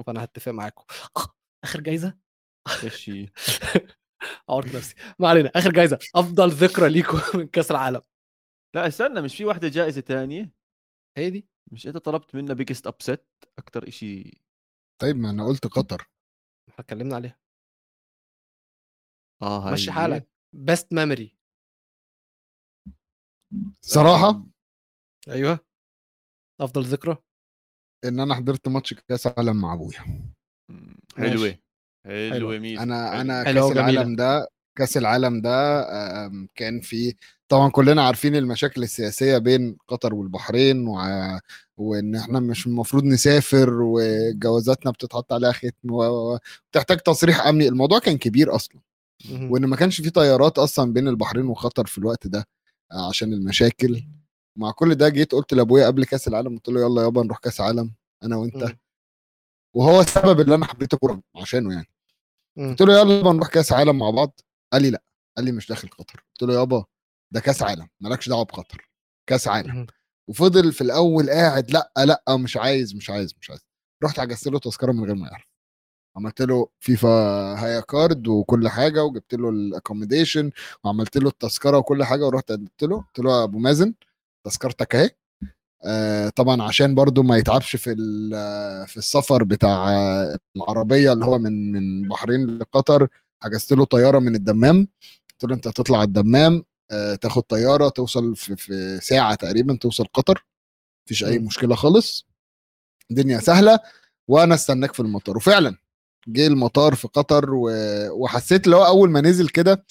فأنا 0.05 0.23
هتفق 0.23 0.51
معاكم. 0.51 0.84
آخر 1.63 1.82
جايزة؟ 1.82 2.17
هي؟ 2.67 3.30
عورت 4.49 4.75
نفسي. 4.75 4.95
ما 5.19 5.27
علينا 5.30 5.51
آخر 5.55 5.71
جايزة 5.71 5.99
أفضل 6.15 6.49
ذكرى 6.49 6.89
ليكم 6.89 7.17
من 7.39 7.47
كأس 7.47 7.71
العالم. 7.71 8.01
لا 8.75 8.88
استنى 8.88 9.21
مش 9.21 9.38
في 9.38 9.45
واحدة 9.45 9.67
جائزة 9.67 10.01
تانية؟ 10.01 10.51
هي 11.17 11.30
دي. 11.30 11.47
مش 11.71 11.88
أنت 11.88 11.97
طلبت 11.97 12.36
منا 12.36 12.53
biggest 12.53 12.88
upset 12.88 13.28
أكثر 13.59 13.88
إشي 13.88 14.41
طيب 15.01 15.15
ما 15.15 15.30
أنا 15.30 15.45
قلت 15.47 15.67
قطر. 15.67 16.09
إحنا 16.69 16.80
اتكلمنا 16.84 17.15
عليها. 17.15 17.39
آه 19.42 19.72
مشي. 19.72 19.92
حالك 19.92 20.28
best 20.55 20.93
memory 20.93 21.36
صراحة 23.82 24.44
أيوه 25.30 25.60
أفضل 26.62 26.84
ذكرى 26.84 27.18
إن 28.06 28.20
أنا 28.20 28.36
حضرت 28.36 28.68
ماتش 28.68 28.94
كأس 28.94 29.28
عالم 29.28 29.62
مع 29.62 29.74
أبويا 29.74 30.00
حلوة 32.32 32.58
ميزة 32.60 32.84
أنا. 32.84 33.22
أنا 33.22 33.44
حلوة 33.44 33.54
كأس 33.70 33.72
وجميلة. 33.78 33.90
العالم 33.92 34.16
ده 34.16 34.48
كأس 34.78 34.98
العالم 34.98 35.42
ده 35.42 35.82
كان 36.56 36.82
فيه 36.82 37.14
طبعا 37.50 37.70
كلنا 37.70 38.04
عارفين 38.08 38.36
المشاكل 38.36 38.84
السياسية 38.84 39.38
بين 39.38 39.78
قطر 39.88 40.14
والبحرين 40.14 40.88
وع- 40.88 41.40
وإن 41.78 42.16
إحنا 42.16 42.40
مش 42.40 42.68
المفروض 42.68 43.04
نسافر 43.04 43.70
وجوازاتنا 43.82 44.92
بتتحط 44.92 45.34
عليها 45.34 45.52
ختم 45.52 45.92
و- 45.92 46.04
و- 46.04 46.40
وتحتاج 46.74 46.98
تصريح 47.00 47.48
أمني 47.48 47.68
الموضوع 47.68 48.00
كان 48.00 48.18
كبير 48.18 48.56
أصلا. 48.56 48.82
وإن 49.32 49.65
ما 49.65 49.76
كانش 49.76 50.01
في 50.01 50.09
طيارات 50.09 50.59
أصلا 50.59 50.93
بين 50.93 51.07
البحرين 51.07 51.45
وقطر 51.45 51.86
في 51.86 51.97
الوقت 51.97 52.28
ده 52.28 52.47
آه، 52.91 53.07
عشان 53.09 53.34
المشاكل. 53.34 54.03
مع 54.55 54.72
كل 54.72 54.95
ده 54.95 55.09
جيت 55.09 55.32
قلت 55.32 55.53
لأبويا 55.53 55.88
قبل 55.88 56.05
كأس 56.05 56.28
العالم 56.28 56.55
قلت 56.57 56.70
له 56.70 56.82
يلا 56.82 57.03
يابا 57.03 57.24
نروح 57.24 57.38
كأس 57.39 57.61
عالم 57.61 57.93
أنا 58.24 58.36
وأنت. 58.36 58.76
وهو 59.76 60.01
السبب 60.01 60.39
اللي 60.39 60.55
أنا 60.55 60.65
حبيت 60.65 60.93
الكوره 60.93 61.22
عشانه 61.36 61.74
يعني. 61.74 61.88
قلت 62.57 62.82
له 62.82 62.99
يلا 62.99 63.17
يابا 63.17 63.32
نروح 63.34 63.47
كأس 63.49 63.72
عالم 63.74 63.97
مع 63.97 64.09
بعض. 64.09 64.39
قال 64.74 64.82
لي 64.82 64.89
لأ 64.89 65.03
قال 65.38 65.45
لي 65.45 65.51
مش 65.51 65.67
داخل 65.67 65.88
قطر. 65.88 66.24
قلت 66.32 66.49
له 66.49 66.59
يابا 66.59 66.86
ده 67.34 67.39
كأس 67.39 67.63
عالم 67.63 67.88
مالكش 67.99 68.30
دعوة 68.30 68.43
بقطر 68.43 68.89
كأس 69.30 69.47
عالم. 69.47 69.88
وفضل 70.30 70.72
في 70.72 70.82
الأول 70.82 71.30
قاعد 71.30 71.72
لأ 71.72 71.91
لأ 71.97 72.24
مش 72.38 72.57
عايز 72.57 72.95
مش 72.95 73.09
عايز 73.09 73.36
مش 73.41 73.49
عايز. 73.49 73.61
رحت 74.03 74.20
حجزت 74.20 74.47
له 74.47 74.59
تذكرة 74.59 74.91
من 74.91 75.03
غير 75.05 75.15
ما 75.15 75.28
يعرف. 75.28 75.49
عملت 76.20 76.41
له 76.41 76.67
فيفا 76.80 77.09
هيا 77.65 77.80
card 77.80 78.28
وكل 78.28 78.70
حاجة 78.70 79.03
وجبت 79.03 79.34
له 79.34 79.49
ال 79.49 79.57
accommodation 79.57 80.51
وعملت 80.84 81.17
له 81.17 81.30
التذكرة 81.30 81.78
وكل 81.78 82.03
حاجة 82.03 82.26
ورحت 82.26 82.51
قدمت 82.51 82.84
له. 82.84 82.97
قلت 83.01 83.20
له 83.20 83.43
أبو 83.43 83.59
مازن 83.59 83.93
تذكرتك 84.45 84.95
أهي. 84.95 85.09
آه 85.86 86.30
طبعا 86.30 86.61
عشان 86.63 86.95
برضو 86.95 87.24
ما 87.24 87.38
يتعبش 87.38 87.76
في 87.76 87.95
في 88.88 88.97
السفر 88.97 89.43
بتاع 89.43 89.89
العربية 90.55 91.13
اللي 91.13 91.26
هو 91.26 91.38
من 91.39 91.72
من 91.72 92.07
بحرين 92.07 92.57
لقطر 92.57 93.07
حجزت 93.43 93.74
له 93.74 93.86
طيارة 93.86 94.20
من 94.20 94.36
الدمام. 94.36 94.88
قلت 95.32 95.43
له 95.49 95.55
أنت 95.55 95.67
هتطلع 95.67 96.03
الدمام 96.03 96.63
آه 96.91 97.15
تاخد 97.15 97.41
طيارة 97.43 97.89
توصل 97.89 98.36
في, 98.36 98.55
في 98.55 98.99
ساعة 99.01 99.36
تقريبا 99.36 99.78
توصل 99.78 100.05
قطر. 100.13 100.45
مفيش 101.05 101.24
أي. 101.24 101.39
مشكلة 101.39 101.76
خالص. 101.76 102.28
الدنيا 103.11 103.39
سهلة 103.39 103.80
وأنا 104.28 104.55
استناك 104.55 104.93
في 104.93 104.99
المطار. 104.99 105.38
وفعلا 105.38 105.76
جه 106.28 106.47
المطار 106.47 106.95
في 106.95 107.07
قطر 107.07 107.53
و... 107.53 107.70
وحسيت 108.11 108.65
اللي 108.65 108.76
هو 108.76 108.86
أول 108.86 109.09
ما 109.11 109.22
نزل 109.22 109.49
كده 109.49 109.86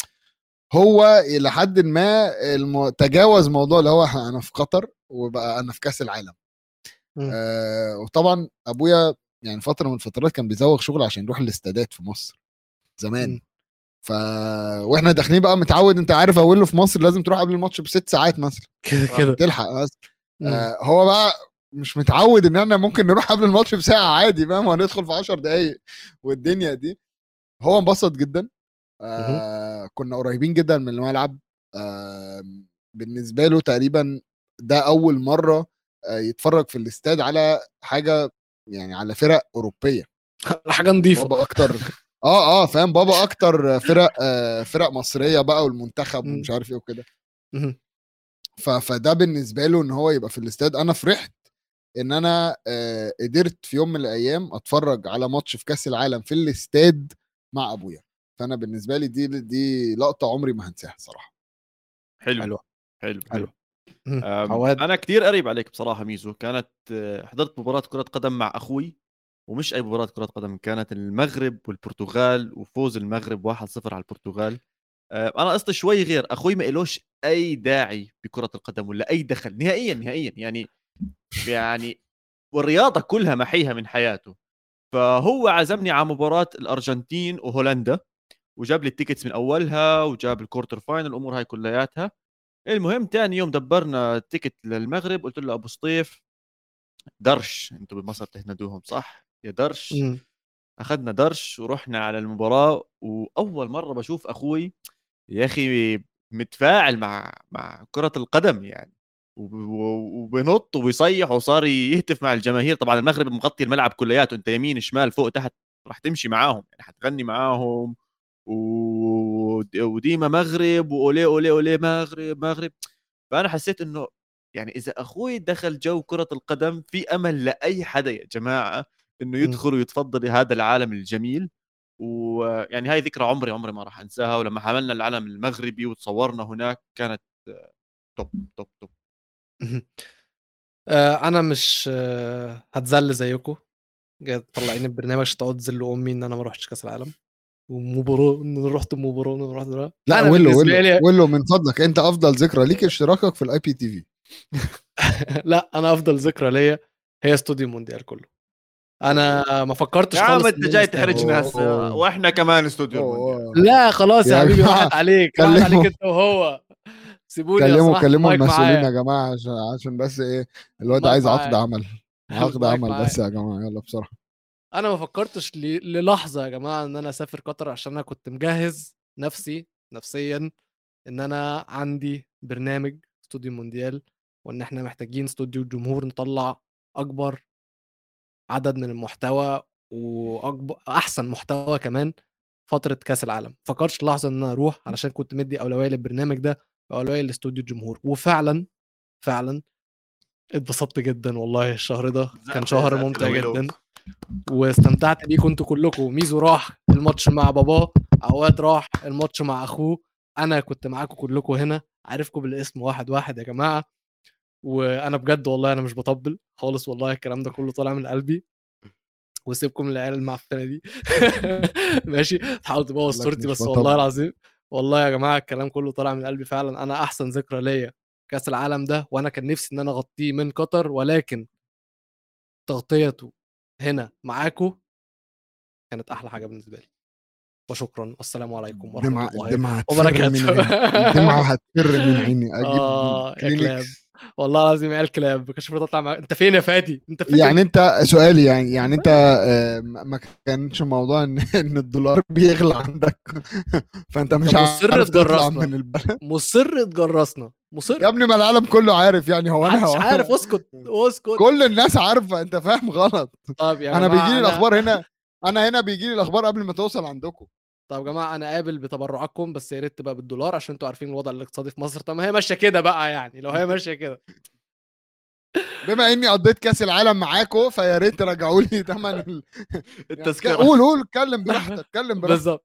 هو 0.72 1.22
إلى 1.26 1.50
حد 1.50 1.80
ما 1.80 2.32
الم... 2.54 2.88
تجاوز 2.88 3.48
موضوع 3.48 3.78
اللي 3.78 3.90
هو 3.90 4.04
أنا 4.04 4.40
في 4.40 4.50
قطر 4.54 4.86
وبقى 5.08 5.60
أنا 5.60 5.72
في 5.72 5.80
كأس 5.80 6.02
العالم. 6.02 6.32
آه 7.32 7.98
وطبعا 7.98 8.48
أبويا 8.66 9.14
يعني 9.42 9.60
فترة 9.60 9.88
من 9.88 9.94
الفترات 9.94 10.32
كان 10.32 10.48
بيزوغ 10.48 10.80
شغل 10.80 11.02
عشان 11.02 11.24
يروح 11.24 11.38
الاستادات 11.38 11.92
في 11.92 12.02
مصر 12.02 12.40
زمان. 12.98 13.40
ف 14.00 14.10
وإحنا 14.80 15.12
داخلين 15.12 15.40
بقى 15.40 15.56
متعود 15.58 15.98
أنت 15.98 16.10
عارف 16.10 16.38
أوله 16.38 16.64
في 16.66 16.76
مصر 16.76 17.00
لازم 17.00 17.22
تروح 17.22 17.40
قبل 17.40 17.52
الماتش 17.54 17.80
بست 17.80 18.08
ساعات 18.08 18.38
مثلا 18.38 18.66
كده 18.82 19.06
كده 19.18 19.34
تلحق 19.34 19.66
مم. 20.40 20.48
آه 20.48 20.78
هو 20.80 21.04
بقى 21.06 21.32
مش 21.72 21.96
متعود 21.96 22.46
إن 22.46 22.56
إحنا 22.56 22.76
ممكن 22.76 23.06
نروح 23.06 23.32
قبل 23.32 23.44
الماتش 23.44 23.74
بساعة 23.74 24.06
عادي 24.16 24.46
فاهم؟ 24.46 24.66
وهندخل 24.66 25.06
في 25.06 25.12
10 25.12 25.34
دقايق 25.34 25.80
والدنيا 26.22 26.74
دي. 26.74 26.98
هو 27.62 27.78
انبسط 27.78 28.12
جدا. 28.12 28.48
آه 29.00 29.88
كنا 29.94 30.16
قريبين 30.16 30.54
جدا 30.54 30.78
من 30.78 30.88
الملعب. 30.88 31.38
آه 31.74 32.42
بالنسبة 32.96 33.46
له 33.46 33.60
تقريبا 33.60 34.20
ده 34.60 34.78
أول 34.78 35.18
مرة 35.18 35.66
آه 36.08 36.18
يتفرج 36.18 36.70
في 36.70 36.78
الاستاد 36.78 37.20
على 37.20 37.60
حاجة 37.84 38.30
يعني 38.68 38.94
على 38.94 39.14
فرق 39.14 39.42
أوروبية. 39.56 40.04
حاجة 40.68 40.90
نظيفة. 40.90 41.22
بابا 41.22 41.42
أكتر. 41.42 41.76
آه 42.24 42.62
آه 42.62 42.66
فاهم؟ 42.66 42.92
بابا 42.92 43.22
أكتر 43.22 43.80
فرق 43.80 44.10
آه 44.20 44.62
فرق 44.62 44.90
مصرية 44.90 45.40
بقى 45.40 45.64
والمنتخب. 45.64 46.26
ومش 46.26 46.50
عارف 46.50 46.70
إيه 46.70 46.76
وكده. 46.76 47.04
فده 48.80 49.12
بالنسبة 49.12 49.66
له 49.66 49.82
إن 49.82 49.90
هو 49.90 50.10
يبقى 50.10 50.30
في 50.30 50.38
الاستاد. 50.38 50.76
أنا 50.76 50.92
فرحت 50.92 51.32
إن 52.00 52.12
أنا 52.12 52.56
آه، 52.66 53.12
قدرت 53.20 53.66
في 53.66 53.76
يوم 53.76 53.88
من 53.88 54.00
الأيام 54.00 54.54
أتفرج 54.54 55.06
على 55.08 55.28
ماتش 55.28 55.56
في 55.56 55.64
كأس 55.64 55.88
العالم 55.88 56.22
في 56.22 56.34
الاستاد 56.34 57.12
مع 57.54 57.72
أبويا. 57.72 58.02
فأنا 58.38 58.56
بالنسبة 58.56 58.96
لي 58.96 59.08
دي 59.08 59.26
دي 59.26 59.94
لقطة 59.94 60.32
عمري 60.32 60.52
ما 60.52 60.68
هنساها 60.68 60.94
صراحة 60.98 61.34
حلو 62.22 62.42
حلو. 62.42 62.58
حلو 63.02 63.20
حلو. 63.30 63.48
أنا 64.84 64.96
كثير 64.96 65.24
قريب 65.24 65.48
عليك 65.48 65.70
بصراحة 65.70 66.04
ميزو. 66.04 66.34
كانت 66.34 66.68
حضرت 67.24 67.58
مباراة 67.58 67.80
كرة 67.80 68.02
قدم 68.02 68.38
مع 68.38 68.52
أخوي 68.54 68.96
ومش 69.50 69.74
أي 69.74 69.82
مباراة 69.82 70.06
كرة 70.06 70.24
قدم 70.24 70.56
كانت 70.56 70.92
المغرب 70.92 71.58
والبرتغال 71.68 72.58
وفوز 72.58 72.96
المغرب 72.96 73.44
1-0 73.46 73.94
على 73.94 74.02
البرتغال. 74.02 74.60
أنا 75.12 75.52
قصتي 75.52 75.72
شوي 75.72 76.02
غير 76.02 76.26
أخوي 76.30 76.54
ما 76.54 76.68
إلوش 76.68 77.00
أي 77.24 77.54
داعي 77.54 78.10
بكرة 78.24 78.50
القدم 78.54 78.88
ولا 78.88 79.10
أي 79.10 79.22
دخل 79.22 79.58
نهائيا 79.58 79.94
نهائيا. 79.94 80.32
يعني 80.36 80.66
يعني 81.48 82.00
والرياضة 82.54 83.00
كلها 83.00 83.34
محيها 83.34 83.72
من 83.72 83.86
حياته. 83.86 84.36
فهو 84.94 85.48
عزمني 85.48 85.90
على 85.90 86.04
مباراة 86.04 86.46
الأرجنتين 86.54 87.40
وهولندا 87.40 87.98
وجاب 88.58 88.82
لي 88.84 88.88
ال 88.88 88.93
tickets 88.93 89.26
من 89.26 89.32
أولها 89.32 90.02
وجاب 90.02 90.40
ال 90.40 90.45
quarter 90.45 90.80
final 90.80 91.06
الأمور 91.06 91.38
هاي 91.38 91.44
كلياتها. 91.44 92.10
المهم 92.68 93.06
تاني 93.06 93.36
يوم 93.36 93.50
دبرنا 93.50 94.18
ticket 94.18 94.54
للمغرب 94.64 95.22
قلت 95.24 95.38
له 95.38 95.54
أبو 95.54 95.68
سطيف 95.68 96.22
درش 97.20 97.72
أنتم 97.72 98.00
بمصر 98.00 98.26
تهندوهم 98.26 98.80
صح؟ 98.84 99.26
يا 99.44 99.50
درش. 99.50 99.92
مم. 99.92 100.20
أخذنا 100.80 101.12
درش 101.12 101.58
ورحنا 101.58 101.98
على 102.04 102.18
المباراة 102.18 102.84
وأول 103.00 103.68
مرة 103.68 103.92
بشوف 103.94 104.26
أخوي 104.26 104.72
يا 105.30 105.44
أخي 105.44 105.98
متفاعل 106.32 106.96
مع 106.98 107.32
مع 107.50 107.84
كرة 107.90 108.12
القدم 108.16 108.64
يعني. 108.64 108.92
وبنط 109.38 110.76
وبيصيح 110.76 111.30
وصار 111.30 111.64
يهتف 111.66 112.22
مع 112.22 112.32
الجماهير. 112.34 112.76
طبعا 112.76 112.98
المغرب 112.98 113.32
مغطي 113.32 113.64
الملعب 113.64 113.90
كلياته. 113.92 114.34
انت 114.34 114.48
يمين 114.48 114.80
شمال 114.80 115.12
فوق 115.12 115.28
تحت 115.30 115.52
راح 115.86 115.98
تمشي 115.98 116.28
معاهم. 116.28 116.64
يعني 116.72 116.82
حتغني 116.82 117.24
معاهم. 117.24 117.96
و... 118.46 118.54
وديما 119.76 120.28
مغرب 120.28 120.92
وأولي 120.92 121.24
أولي 121.24 121.50
أولي 121.50 121.78
مغرب 121.78 122.44
مغرب. 122.44 122.72
فأنا 123.30 123.48
حسيت 123.48 123.80
إنه 123.80 124.06
يعني 124.54 124.72
إذا 124.76 124.92
أخوي 124.96 125.38
دخل 125.38 125.78
جو 125.78 126.02
كرة 126.02 126.28
القدم 126.32 126.82
في 126.92 127.08
أمل 127.08 127.44
لأي 127.44 127.84
حدا 127.84 128.10
يا 128.10 128.26
جماعة 128.32 128.84
إنه 129.22 129.38
يدخل 129.38 129.74
ويتفضل 129.74 130.28
هذا 130.28 130.54
العالم 130.54 130.92
الجميل. 130.92 131.50
ويعني 132.00 132.88
هاي 132.88 133.00
ذكرى 133.00 133.24
عمري 133.24 133.50
عمري 133.52 133.72
ما 133.72 133.82
راح 133.82 134.00
أنساها. 134.00 134.36
ولما 134.36 134.60
حملنا 134.60 134.92
العلم 134.92 135.26
المغربي 135.26 135.86
وتصورنا 135.86 136.42
هناك 136.44 136.82
كانت 136.94 137.22
توب 138.16 138.30
توب 138.56 138.68
توب 138.80 138.90
آه 140.88 141.28
أنا 141.28 141.42
مش 141.42 141.90
آه 141.92 142.62
هتذل 142.74 143.14
زيكم. 143.14 143.54
جاي 144.22 144.38
طلعين 144.38 144.84
البرنامج 144.84 145.20
عشان 145.20 145.36
تقعد 145.36 145.56
تذل 145.56 145.84
أمي 145.84 146.12
إن 146.12 146.22
أنا 146.22 146.36
ما 146.36 146.42
رحتش 146.42 146.66
كأس 146.68 146.84
العالم. 146.84 147.12
ومباراه 147.70 148.42
إن 148.42 148.56
أنا 148.56 148.74
رحت 148.74 148.94
مباراه 148.94 149.34
إن 149.36 149.42
أنا 149.42 149.52
رحت. 149.58 149.66
لا 150.06 150.20
أنا 150.20 150.30
ولو 150.30 150.44
بالنسبة 150.50 150.58
ولو 150.60 150.80
لي- 150.80 151.00
ولو 151.02 151.26
من 151.26 151.44
فضلك. 151.44 151.80
أنت 151.80 151.98
أفضل 151.98 152.32
ذكرى 152.34 152.66
ليك 152.66 152.84
اشتراكك 152.84 153.34
في 153.34 153.42
ال 153.42 153.58
IPTV 153.58 154.04
لا 155.44 155.70
أنا 155.74 155.92
أفضل 155.92 156.16
ذكرى 156.16 156.50
ليا 156.50 156.78
هي 157.22 157.34
استوديو 157.34 157.68
مونديال 157.68 158.04
كله. 158.04 158.24
أنا 159.02 159.44
ما 159.64 159.74
فكرتش 159.74 160.16
يا 160.16 160.22
عم 160.22 160.28
خالص 160.42 160.46
أنت 160.54 160.64
جاي. 160.66 160.86
تحرجنا. 160.86 161.40
هسه 161.40 161.94
وإحنا 161.94 162.30
كمان 162.30 162.66
استوديو. 162.66 163.52
لا 163.54 163.90
خلاص 163.90 164.26
يا, 164.26 164.38
حبيبي 164.38 164.62
راحت 164.62 164.92
عليك 164.94 165.40
راحت 165.40 165.62
عليك 165.62 165.86
أنت 165.86 166.02
وهو. 166.04 166.60
سيبوني 167.28 167.66
كلموا 167.66 168.00
كلموا 168.00 168.32
المسؤولين. 168.34 168.84
يا 168.84 168.90
جماعة 168.90 169.32
عشان 169.32 169.52
عشان 169.74 169.96
بس 169.96 170.20
إيه 170.20 170.48
الواد 170.82 171.06
عايز 171.06 171.26
عقد. 171.26 171.54
عمل 171.54 171.84
عقد 172.30 172.64
عمل 172.64 172.88
معايا. 172.90 173.04
بس 173.04 173.18
يا 173.18 173.28
جماعة 173.28 173.60
يلا 173.60 173.80
بسرعة 173.80 174.08
أنا 174.74 174.88
ما 174.88 174.96
فكرتش 174.96 175.56
ل- 175.56 175.92
للحظة 175.92 176.44
يا 176.44 176.48
جماعة 176.48 176.84
إن 176.84 176.96
أنا 176.96 177.08
أسافر 177.08 177.40
قطر 177.40 177.68
عشان 177.68 177.92
أنا 177.92 178.02
كنت 178.02 178.28
مجهز 178.28 178.96
نفسي 179.18 179.66
نفسيا 179.94 180.50
إن 181.08 181.20
أنا 181.20 181.64
عندي 181.68 182.26
برنامج 182.42 182.98
استوديو 183.24 183.52
مونديال 183.52 184.02
وإن 184.46 184.62
إحنا 184.62 184.82
محتاجين 184.82 185.24
استوديو 185.24 185.62
الجمهور 185.62 186.04
نطلع 186.06 186.60
أكبر 186.96 187.44
عدد 188.50 188.76
من 188.76 188.84
المحتوى 188.84 189.62
واكبر 189.92 190.82
أحسن 190.88 191.28
محتوى 191.28 191.78
كمان 191.78 192.12
فترة 192.70 192.94
كأس 192.94 193.24
العالم 193.24 193.54
فكرتش 193.68 194.02
لحظة 194.02 194.28
إن 194.28 194.42
أنا 194.42 194.52
أروح 194.52 194.80
علشان 194.86 195.10
كنت 195.10 195.34
مدي 195.34 195.60
أولوية 195.60 195.88
للبرنامج 195.88 196.36
ده 196.38 196.58
واولويه 196.90 197.20
لاستوديو 197.22 197.60
الجمهور. 197.60 198.00
وفعلا 198.04 198.66
فعلا 199.24 199.62
اتبسطت 200.54 200.98
جدا 201.00 201.38
والله 201.38 201.72
الشهر 201.72 202.08
ده. 202.08 202.30
كان 202.54 202.66
شهر 202.66 202.96
ممتع. 202.96 203.28
جدا. 203.30 203.66
واستمتعت 204.50 205.26
بيكم 205.28 205.48
أنتوا 205.48 205.66
كلكم. 205.66 206.14
ميزو 206.14 206.38
راح 206.38 206.70
الماتش 206.90 207.28
مع 207.28 207.50
باباه 207.50 207.92
عواد 208.22 208.60
راح 208.60 208.88
الماتش 209.04 209.42
مع 209.42 209.64
أخوه. 209.64 209.98
أنا 210.38 210.60
كنت 210.60 210.86
معاكم 210.86 211.14
كلكم 211.14 211.52
هنا. 211.52 211.80
عارفكم 212.06 212.40
بالاسم 212.40 212.82
واحد 212.82 213.10
واحد 213.10 213.38
يا 213.38 213.42
جماعة. 213.42 213.84
وأنا 214.64 215.16
بجد 215.16 215.48
والله 215.48 215.72
أنا 215.72 215.80
مش 215.80 215.94
بطبل 215.94 216.38
خالص 216.60 216.88
والله 216.88 217.12
الكلام 217.12 217.42
ده 217.42 217.50
كله 217.50 217.72
طالع 217.72 217.94
من 217.94 218.06
قلبي. 218.06 218.44
وسيبكم 219.46 219.88
العيال 219.88 220.14
المعفنة 220.14 220.64
دي. 220.64 220.82
ماشي. 222.12 222.38
تحاول 222.38 222.86
تبوظ 222.86 223.22
صورتي 223.22 223.48
بس. 223.48 223.60
والله 223.60 223.94
العظيم. 223.94 224.32
والله 224.72 225.04
يا 225.04 225.10
جماعة 225.10 225.36
الكلام 225.38 225.68
كله 225.68 225.92
طالع 225.92 226.14
من 226.14 226.26
قلبي 226.26 226.44
فعلا 226.44 226.82
أنا 226.82 227.02
أحسن 227.02 227.28
ذكرى 227.28 227.60
ليا 227.60 227.92
كأس 228.30 228.48
العالم 228.48 228.84
ده 228.84 229.06
وأنا 229.10 229.28
كان 229.28 229.46
نفسي 229.46 229.74
إن 229.74 229.80
أنا 229.80 229.90
أغطيه 229.90 230.32
من 230.32 230.50
قطر 230.50 230.92
ولكن 230.92 231.46
تغطيته 232.68 233.32
هنا 233.82 234.10
معاكم 234.24 234.78
كانت 235.92 236.10
أحلى 236.10 236.30
حاجة 236.30 236.46
بالنسبة 236.46 236.78
لي 236.78 236.88
وشكرا 237.70 238.14
والسلام 238.18 238.54
عليكم 238.54 238.94
ورحمة 238.94 239.28
الله 239.28 239.84
وبركاته. 239.90 240.24
عيني 240.24 241.08
الدمعة 241.08 241.42
هتفر 241.42 241.88
من 242.06 242.16
عيني 242.16 242.46
أجيب 242.54 242.80
آه، 242.82 243.34
كلينكس. 243.34 244.07
والله 244.36 244.62
العظيم 244.62 244.92
عيال 244.92 245.08
كلاب 245.08 245.40
ما 245.48 245.52
كانش 245.54 245.72
أطلع 245.72 246.00
معاك 246.00 246.18
أنت 246.18 246.34
فين 246.34 246.54
يا 246.54 246.60
فادي؟ 246.60 247.02
أنت 247.10 247.22
فين؟ 247.22 247.38
يعني 247.38 247.62
أنت 247.62 247.98
سؤالي 248.02 248.44
يعني 248.44 248.72
يعني 248.72 248.94
أنت 248.94 249.08
آه، 249.08 249.80
ما 249.80 250.04
ما 250.04 250.20
كانش 250.46 250.82
موضوع 250.82 251.24
ان 251.24 251.38
إن 251.54 251.76
الدولار 251.76 252.22
بيغلى 252.30 252.74
عندك. 252.74 253.18
فأنت 254.12 254.34
مش 254.34 254.54
مصر 254.54 254.92
عارف 254.92 255.08
تطلع 255.08 255.22
تجرسنا. 255.24 255.66
من 255.66 255.74
البلد. 255.74 256.18
مصر 256.22 256.84
تجرسنا. 256.84 257.50
مصر. 257.72 258.02
يا 258.02 258.08
ابني 258.08 258.26
ما 258.26 258.34
العالم 258.34 258.64
كله 258.64 258.96
عارف 258.96 259.28
يعني 259.28 259.50
هو 259.50 259.66
أنا 259.66 259.84
هو. 259.86 259.94
عارف. 259.94 260.30
اسكت 260.30 260.66
اسكت. 261.08 261.30
كل 261.38 261.62
الناس 261.62 261.96
عارفة 261.96 262.40
أنت 262.40 262.56
فاهم 262.56 262.90
غلط. 262.90 263.30
طب 263.58 263.80
يا 263.82 263.96
أنا 263.96 264.08
بيجي 264.08 264.32
لي 264.34 264.38
الأخبار 264.38 264.80
هنا 264.80 265.04
أنا 265.46 265.68
هنا 265.68 265.80
بيجي 265.80 266.06
لي 266.08 266.14
الأخبار 266.14 266.46
قبل 266.46 266.64
ما 266.64 266.72
توصل 266.72 267.04
عندكم. 267.04 267.46
طب 267.88 267.98
يا 268.06 268.12
جماعة 268.12 268.34
أنا 268.34 268.46
قابل 268.50 268.78
بتبرعاتكم 268.78 269.52
بس 269.52 269.72
يا 269.72 269.80
ريت 269.80 269.98
تبقى 269.98 270.14
بالدولار 270.14 270.54
عشان 270.54 270.72
أنتوا 270.74 270.88
عارفين 270.88 271.08
الوضع 271.08 271.30
الاقتصادي 271.30 271.70
في 271.70 271.80
مصر. 271.80 272.00
طب 272.00 272.14
ما 272.16 272.26
هي 272.26 272.32
ماشية 272.32 272.54
كده 272.54 272.80
بقى 272.80 273.12
يعني 273.12 273.40
لو 273.40 273.50
هي 273.50 273.66
ماشية 273.66 273.94
كده. 273.94 274.22
بما 275.88 276.12
إني 276.12 276.28
قضيت 276.28 276.58
كأس 276.58 276.82
العالم 276.82 277.20
معاكم 277.20 277.70
فيا 277.70 277.98
ريت 277.98 278.14
ترجعوا 278.18 278.62
لي 278.62 278.82
ثمن 278.82 279.14
ال... 279.28 279.42
التذكرة. 280.10 280.56
قول 280.56 280.78
قول 280.80 281.00
اتكلم 281.00 281.44
براحتك 281.44 281.78
اتكلم 281.86 282.20
براحتك. 282.20 282.28
بالظبط. 282.28 282.64